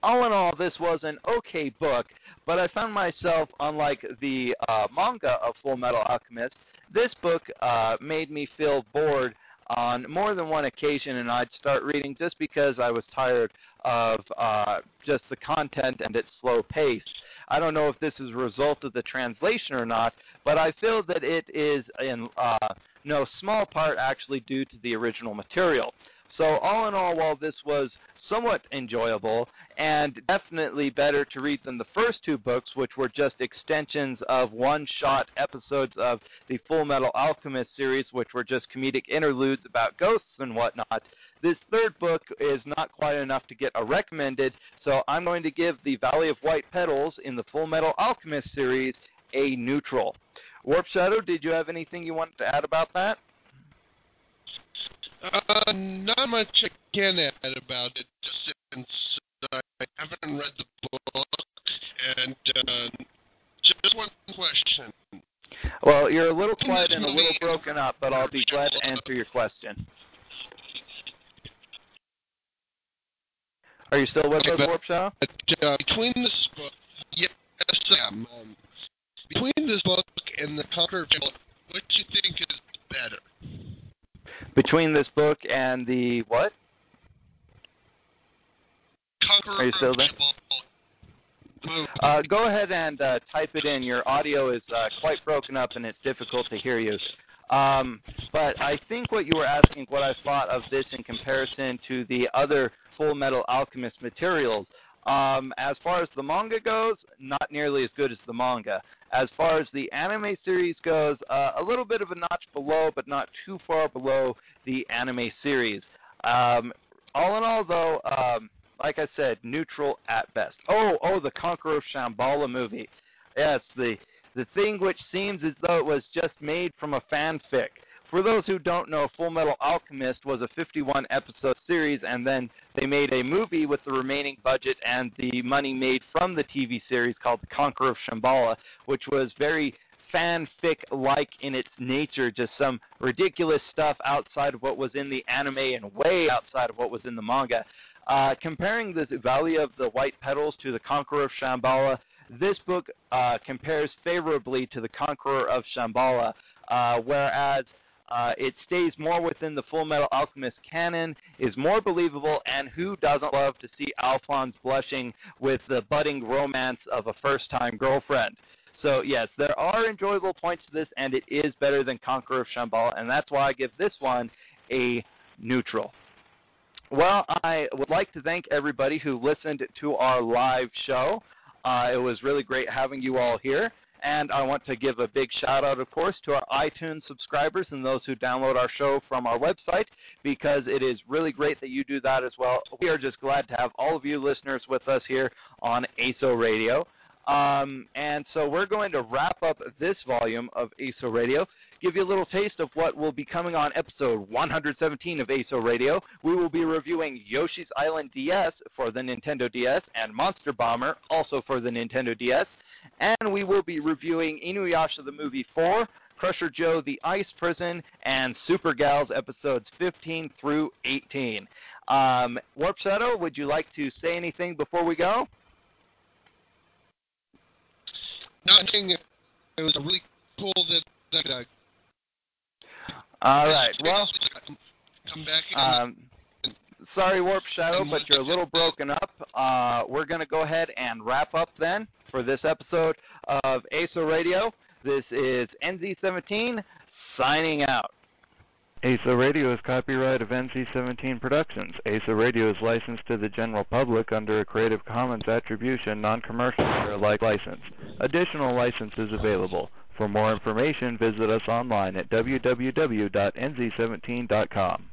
all 0.03 0.25
in 0.25 0.33
all, 0.33 0.53
this 0.57 0.73
was 0.79 0.99
an 1.03 1.17
okay 1.27 1.69
book, 1.79 2.07
but 2.47 2.57
I 2.59 2.67
found 2.69 2.93
myself, 2.93 3.49
unlike 3.59 4.03
the 4.21 4.55
uh, 4.67 4.87
manga 4.95 5.35
of 5.43 5.53
Full 5.61 5.77
Metal 5.77 6.01
Alchemist, 6.07 6.55
this 6.93 7.11
book 7.21 7.41
uh, 7.61 7.97
made 8.01 8.31
me 8.31 8.47
feel 8.57 8.85
bored 8.93 9.35
on 9.75 10.09
more 10.09 10.33
than 10.33 10.47
one 10.47 10.63
occasion, 10.65 11.17
and 11.17 11.29
I'd 11.29 11.49
start 11.59 11.83
reading 11.83 12.15
just 12.17 12.39
because 12.39 12.75
I 12.81 12.89
was 12.89 13.03
tired 13.13 13.51
of 13.83 14.21
uh, 14.37 14.77
just 15.05 15.23
the 15.29 15.35
content 15.35 15.97
and 16.03 16.15
its 16.15 16.29
slow 16.41 16.63
pace. 16.63 17.01
I 17.49 17.59
don't 17.59 17.73
know 17.73 17.89
if 17.89 17.99
this 17.99 18.13
is 18.19 18.31
a 18.31 18.37
result 18.37 18.83
of 18.85 18.93
the 18.93 19.01
translation 19.01 19.75
or 19.75 19.85
not, 19.85 20.13
but 20.45 20.57
I 20.57 20.71
feel 20.79 21.03
that 21.03 21.23
it 21.23 21.45
is 21.53 21.83
in 21.99 22.29
uh, 22.37 22.73
no 23.03 23.25
small 23.41 23.65
part 23.65 23.97
actually 23.99 24.39
due 24.41 24.63
to 24.65 24.75
the 24.83 24.95
original 24.95 25.33
material. 25.33 25.93
So, 26.37 26.43
all 26.43 26.87
in 26.87 26.93
all, 26.93 27.17
while 27.17 27.35
this 27.35 27.55
was 27.65 27.89
somewhat 28.30 28.61
enjoyable 28.71 29.47
and 29.78 30.19
definitely 30.28 30.89
better 30.89 31.25
to 31.25 31.41
read 31.41 31.59
than 31.63 31.78
the 31.78 31.86
first 31.93 32.19
two 32.25 32.38
books, 32.38 32.69
which 32.75 32.97
were 32.97 33.09
just 33.09 33.36
extensions 33.39 34.17
of 34.28 34.51
one 34.51 34.88
shot 34.99 35.28
episodes 35.38 35.93
of 35.97 36.19
the 36.49 36.59
Full 36.67 36.86
Metal 36.86 37.11
Alchemist 37.13 37.69
series, 37.78 38.05
which 38.11 38.30
were 38.34 38.43
just 38.43 38.65
comedic 38.75 39.07
interludes 39.09 39.61
about 39.65 39.97
ghosts 39.97 40.25
and 40.39 40.55
whatnot. 40.55 41.03
This 41.43 41.57
third 41.69 41.97
book 41.99 42.23
is 42.39 42.59
not 42.65 42.91
quite 42.91 43.15
enough 43.15 43.45
to 43.47 43.55
get 43.55 43.71
a 43.75 43.86
recommended, 43.86 44.53
so 44.84 45.03
I'm 45.07 45.23
going 45.23 45.43
to 45.43 45.51
give 45.51 45.75
The 45.84 45.97
Valley 45.97 46.30
of 46.30 46.38
White 46.41 46.65
Petals 46.71 47.13
in 47.23 47.36
the 47.36 47.43
Full 47.51 47.67
Metal 47.67 47.93
Alchemist 47.99 48.47
series 48.55 48.95
a 49.34 49.55
neutral. 49.55 50.15
Warp 50.63 50.86
Shadow, 50.91 51.21
did 51.21 51.43
you 51.43 51.51
have 51.51 51.69
anything 51.69 52.03
you 52.03 52.13
wanted 52.13 52.38
to 52.39 52.55
add 52.55 52.63
about 52.63 52.91
that? 52.93 53.19
Uh, 55.24 55.74
not 55.74 56.30
much 56.30 56.47
I 56.63 56.70
can 56.93 57.18
add 57.20 57.57
about 57.57 57.91
it, 57.95 58.05
just 58.24 58.55
since 58.74 58.88
I 59.51 59.86
haven't 59.95 60.38
read 60.38 60.51
the 60.57 60.65
book, 61.13 61.28
and 62.18 62.36
uh, 62.55 63.03
just 63.63 63.95
one 63.95 64.09
question. 64.36 64.93
Well, 65.84 66.09
you're 66.09 66.30
a 66.30 66.34
little 66.34 66.55
quiet 66.55 66.91
and 66.91 67.03
a 67.03 67.07
little 67.07 67.36
broken 67.39 67.78
up, 67.78 67.95
but 67.99 68.13
I'll 68.13 68.30
be 68.30 68.43
glad 68.49 68.72
to 68.74 68.86
answer 68.86 69.13
your 69.13 69.26
question. 69.26 69.86
Are 73.91 73.97
you 73.97 74.05
still 74.07 74.30
with 74.30 74.45
us, 74.45 74.59
Warp 74.59 74.84
Shadow? 74.84 75.13
Uh, 75.61 75.78
between 75.78 76.13
this 76.15 76.47
book, 76.55 76.74
yes, 77.13 77.32
I 77.89 78.07
am. 78.07 78.28
Um, 78.39 78.55
between 79.30 79.68
this 79.68 79.82
book 79.84 80.05
and 80.38 80.59
the 80.59 80.63
Conqueror 80.76 81.03
of 81.03 81.07
what 81.72 81.84
do 81.89 81.97
you 81.97 82.05
think 82.22 82.36
is 82.39 82.57
better? 82.89 83.76
Between 84.55 84.93
this 84.93 85.07
book 85.15 85.38
and 85.49 85.85
the 85.85 86.21
what? 86.27 86.51
Conqueror 89.25 89.55
Are 89.55 89.65
you 89.65 89.71
still 89.77 89.95
there? 89.95 90.09
Uh, 92.01 92.21
go 92.29 92.47
ahead 92.47 92.71
and 92.71 93.01
uh, 93.01 93.19
type 93.31 93.49
it 93.53 93.65
in. 93.65 93.83
Your 93.83 94.07
audio 94.07 94.51
is 94.51 94.61
uh, 94.73 94.88
quite 95.01 95.23
broken 95.25 95.57
up 95.57 95.71
and 95.75 95.85
it's 95.85 95.97
difficult 96.03 96.47
to 96.49 96.57
hear 96.57 96.79
you. 96.79 96.97
Um, 97.49 98.01
but 98.31 98.59
I 98.61 98.77
think 98.89 99.11
what 99.11 99.25
you 99.25 99.33
were 99.35 99.45
asking, 99.45 99.88
what 99.89 100.03
I 100.03 100.13
thought 100.23 100.49
of 100.49 100.61
this 100.69 100.85
in 100.91 101.03
comparison 101.03 101.79
to 101.88 102.05
the 102.05 102.27
other 102.33 102.71
Full 102.97 103.15
Metal 103.15 103.43
Alchemist 103.47 104.01
materials. 104.01 104.65
Um, 105.05 105.53
as 105.57 105.77
far 105.83 106.01
as 106.01 106.09
the 106.15 106.23
manga 106.23 106.59
goes, 106.59 106.97
not 107.19 107.49
nearly 107.49 107.85
as 107.85 107.89
good 107.95 108.11
as 108.11 108.17
the 108.27 108.33
manga. 108.33 108.81
As 109.13 109.29
far 109.37 109.59
as 109.59 109.67
the 109.73 109.91
anime 109.91 110.35
series 110.43 110.75
goes, 110.83 111.17
uh, 111.29 111.51
a 111.59 111.63
little 111.63 111.85
bit 111.85 112.01
of 112.01 112.11
a 112.11 112.15
notch 112.15 112.43
below, 112.53 112.91
but 112.93 113.07
not 113.07 113.29
too 113.45 113.57
far 113.65 113.87
below 113.87 114.35
the 114.65 114.85
anime 114.89 115.31
series. 115.41 115.81
Um, 116.23 116.73
all 117.15 117.37
in 117.37 117.43
all, 117.43 117.63
though, 117.63 118.01
um, 118.05 118.49
like 118.83 118.99
I 118.99 119.07
said, 119.15 119.37
neutral 119.43 119.99
at 120.09 120.31
best. 120.33 120.55
Oh, 120.69 120.97
oh, 121.03 121.19
the 121.19 121.31
Conqueror 121.31 121.77
of 121.77 121.83
Shamballa 121.93 122.49
movie. 122.49 122.89
Yes, 123.35 123.61
the 123.75 123.95
the 124.35 124.45
thing 124.53 124.79
which 124.79 124.99
seems 125.11 125.41
as 125.43 125.53
though 125.65 125.79
it 125.79 125.85
was 125.85 126.03
just 126.13 126.33
made 126.41 126.71
from 126.79 126.93
a 126.93 127.01
fanfic. 127.11 127.69
For 128.09 128.23
those 128.23 128.45
who 128.45 128.57
don't 128.57 128.89
know, 128.89 129.09
Full 129.17 129.31
Metal 129.31 129.55
Alchemist 129.59 130.25
was 130.25 130.41
a 130.41 130.47
51 130.55 131.05
episode 131.09 131.57
series, 131.67 131.99
and 132.07 132.25
then 132.25 132.49
they 132.79 132.85
made 132.85 133.11
a 133.11 133.21
movie 133.21 133.65
with 133.65 133.81
the 133.85 133.91
remaining 133.91 134.37
budget 134.45 134.77
and 134.85 135.11
the 135.17 135.41
money 135.41 135.73
made 135.73 136.01
from 136.13 136.33
the 136.33 136.45
TV 136.45 136.81
series 136.87 137.15
called 137.21 137.41
The 137.41 137.53
Conqueror 137.53 137.89
of 137.89 137.97
Shamballa, 138.09 138.55
which 138.85 139.03
was 139.11 139.29
very 139.37 139.73
fanfic 140.13 140.77
like 140.89 141.27
in 141.41 141.53
its 141.53 141.67
nature, 141.79 142.31
just 142.31 142.51
some 142.57 142.79
ridiculous 143.01 143.61
stuff 143.73 143.97
outside 144.05 144.53
of 144.53 144.61
what 144.61 144.77
was 144.77 144.91
in 144.95 145.09
the 145.09 145.23
anime 145.27 145.57
and 145.57 145.93
way 145.93 146.29
outside 146.31 146.69
of 146.69 146.77
what 146.77 146.91
was 146.91 147.01
in 147.03 147.15
the 147.17 147.21
manga. 147.21 147.65
Uh, 148.07 148.35
comparing 148.41 148.93
the 148.93 149.05
Valley 149.21 149.57
of 149.57 149.71
the 149.77 149.89
White 149.89 150.13
Petals 150.21 150.55
to 150.63 150.71
The 150.71 150.79
Conqueror 150.79 151.25
of 151.25 151.31
Shamballa, 151.41 151.97
this 152.39 152.55
book 152.65 152.85
uh, 153.11 153.37
compares 153.45 153.89
favorably 154.05 154.65
to 154.67 154.79
The 154.79 154.89
Conqueror 154.89 155.49
of 155.49 155.65
Shamballa, 155.75 156.31
uh, 156.69 157.01
whereas 157.03 157.65
uh, 158.09 158.31
it 158.37 158.53
stays 158.65 158.93
more 158.97 159.21
within 159.21 159.55
the 159.55 159.63
Full 159.69 159.85
Metal 159.85 160.07
Alchemist 160.11 160.57
canon, 160.69 161.15
is 161.39 161.55
more 161.57 161.81
believable, 161.81 162.39
and 162.45 162.69
who 162.69 162.95
doesn't 162.97 163.33
love 163.33 163.57
to 163.59 163.67
see 163.77 163.87
Alphonse 164.01 164.55
blushing 164.63 165.13
with 165.39 165.61
the 165.67 165.81
budding 165.89 166.23
romance 166.23 166.79
of 166.91 167.07
a 167.07 167.13
first 167.21 167.49
time 167.49 167.77
girlfriend? 167.77 168.35
So, 168.81 169.01
yes, 169.01 169.27
there 169.37 169.57
are 169.59 169.89
enjoyable 169.89 170.33
points 170.33 170.63
to 170.67 170.73
this, 170.73 170.87
and 170.97 171.13
it 171.13 171.23
is 171.27 171.53
better 171.59 171.83
than 171.83 171.99
Conqueror 172.05 172.41
of 172.41 172.47
Shamballa, 172.55 172.99
and 172.99 173.09
that's 173.09 173.31
why 173.31 173.47
I 173.49 173.53
give 173.53 173.71
this 173.77 173.93
one 173.99 174.29
a 174.71 175.03
neutral. 175.39 175.91
Well, 176.91 177.25
I 177.43 177.67
would 177.73 177.89
like 177.89 178.13
to 178.13 178.21
thank 178.21 178.45
everybody 178.49 178.97
who 178.97 179.19
listened 179.21 179.61
to 179.81 179.95
our 179.95 180.21
live 180.21 180.69
show. 180.85 181.21
Uh, 181.65 181.89
it 181.91 181.97
was 181.97 182.23
really 182.23 182.43
great 182.43 182.69
having 182.69 183.01
you 183.01 183.17
all 183.17 183.37
here. 183.43 183.73
And 184.03 184.31
I 184.31 184.41
want 184.43 184.65
to 184.65 184.75
give 184.75 184.99
a 184.99 185.07
big 185.07 185.29
shout 185.41 185.63
out, 185.63 185.79
of 185.79 185.89
course, 185.91 186.15
to 186.25 186.33
our 186.33 186.45
iTunes 186.51 187.01
subscribers 187.07 187.67
and 187.71 187.83
those 187.83 188.01
who 188.05 188.15
download 188.15 188.55
our 188.55 188.69
show 188.77 188.99
from 189.07 189.25
our 189.25 189.39
website 189.39 189.85
because 190.23 190.63
it 190.67 190.83
is 190.83 190.99
really 191.07 191.31
great 191.31 191.59
that 191.61 191.69
you 191.69 191.83
do 191.83 191.99
that 192.01 192.23
as 192.23 192.31
well. 192.37 192.61
We 192.79 192.89
are 192.89 192.97
just 192.97 193.19
glad 193.19 193.47
to 193.49 193.55
have 193.57 193.71
all 193.77 193.95
of 193.95 194.05
you 194.05 194.23
listeners 194.23 194.61
with 194.69 194.87
us 194.87 195.01
here 195.07 195.31
on 195.61 195.85
ASO 195.99 196.39
Radio. 196.39 196.85
Um, 197.27 197.87
and 197.95 198.25
so 198.33 198.47
we're 198.47 198.65
going 198.65 198.91
to 198.93 199.01
wrap 199.01 199.43
up 199.43 199.57
this 199.79 199.97
volume 200.07 200.49
of 200.53 200.69
ASO 200.79 201.13
Radio, 201.13 201.45
give 201.81 201.95
you 201.95 202.03
a 202.03 202.07
little 202.07 202.25
taste 202.25 202.59
of 202.59 202.69
what 202.73 202.95
will 202.95 203.11
be 203.11 203.25
coming 203.25 203.53
on 203.53 203.71
episode 203.75 204.29
117 204.29 205.19
of 205.19 205.27
ASO 205.27 205.61
Radio. 205.61 205.99
We 206.23 206.35
will 206.35 206.49
be 206.49 206.63
reviewing 206.63 207.21
Yoshi's 207.27 207.67
Island 207.75 208.11
DS 208.13 208.53
for 208.75 208.91
the 208.91 209.01
Nintendo 209.01 209.51
DS 209.51 209.81
and 210.01 210.13
Monster 210.13 210.53
Bomber 210.53 210.95
also 211.09 211.41
for 211.45 211.59
the 211.59 211.69
Nintendo 211.69 212.17
DS. 212.17 212.45
And 212.99 213.31
we 213.31 213.43
will 213.43 213.63
be 213.63 213.79
reviewing 213.79 214.39
Inuyasha 214.45 215.05
the 215.05 215.11
Movie 215.11 215.45
4, 215.53 215.88
Crusher 216.17 216.49
Joe 216.49 216.81
the 216.85 216.99
Ice 217.03 217.25
Prison, 217.39 217.81
and 218.03 218.35
Super 218.47 218.73
Gals 218.73 219.09
episodes 219.15 219.65
15 219.79 220.29
through 220.39 220.71
18. 220.85 221.47
Um, 221.88 222.38
Warp 222.55 222.77
Shadow, 222.79 223.17
would 223.17 223.38
you 223.38 223.45
like 223.45 223.65
to 223.75 223.89
say 224.01 224.17
anything 224.17 224.55
before 224.55 224.83
we 224.83 224.95
go? 224.95 225.27
Nothing. 228.45 228.91
It 229.57 229.61
was 229.61 229.75
really 229.75 230.01
cool 230.39 230.53
that 230.55 230.83
that. 231.13 231.25
Uh, 231.29 231.43
All 233.21 233.47
right. 233.47 233.73
Well, 233.83 234.07
come 235.13 235.25
back. 235.25 235.43
Um, 235.55 235.95
sorry, 236.93 237.21
Warp 237.21 237.43
Shadow, 237.55 237.85
but 237.89 238.07
you're 238.09 238.19
a 238.19 238.25
little 238.25 238.45
broken 238.45 238.91
up. 238.91 239.09
Uh, 239.33 239.83
we're 239.88 240.05
going 240.05 240.19
to 240.19 240.25
go 240.25 240.41
ahead 240.41 240.69
and 240.77 241.05
wrap 241.05 241.33
up 241.33 241.49
then 241.59 241.88
for 242.11 242.23
this 242.23 242.39
episode 242.43 242.95
of 243.43 243.61
ASO 243.73 244.09
Radio. 244.09 244.51
This 244.83 245.03
is 245.11 245.47
NZ17 245.63 246.63
signing 247.17 247.63
out. 247.63 247.91
ASO 248.83 249.17
Radio 249.17 249.53
is 249.53 249.59
copyright 249.65 250.21
of 250.21 250.29
NZ17 250.29 251.19
Productions. 251.19 251.73
ASO 251.87 252.15
Radio 252.17 252.51
is 252.51 252.57
licensed 252.61 253.07
to 253.07 253.17
the 253.17 253.29
general 253.29 253.63
public 253.63 254.11
under 254.11 254.39
a 254.39 254.45
Creative 254.45 254.85
Commons 254.85 255.27
Attribution 255.27 255.99
Non-Commercial 255.99 256.63
Share-alike 256.63 257.23
license. 257.23 257.61
Additional 258.01 258.55
licenses 258.55 259.09
available. 259.11 259.71
For 259.97 260.07
more 260.07 260.31
information, 260.31 260.95
visit 260.99 261.27
us 261.27 261.41
online 261.47 261.95
at 261.95 262.07
www.nz17.com. 262.11 264.89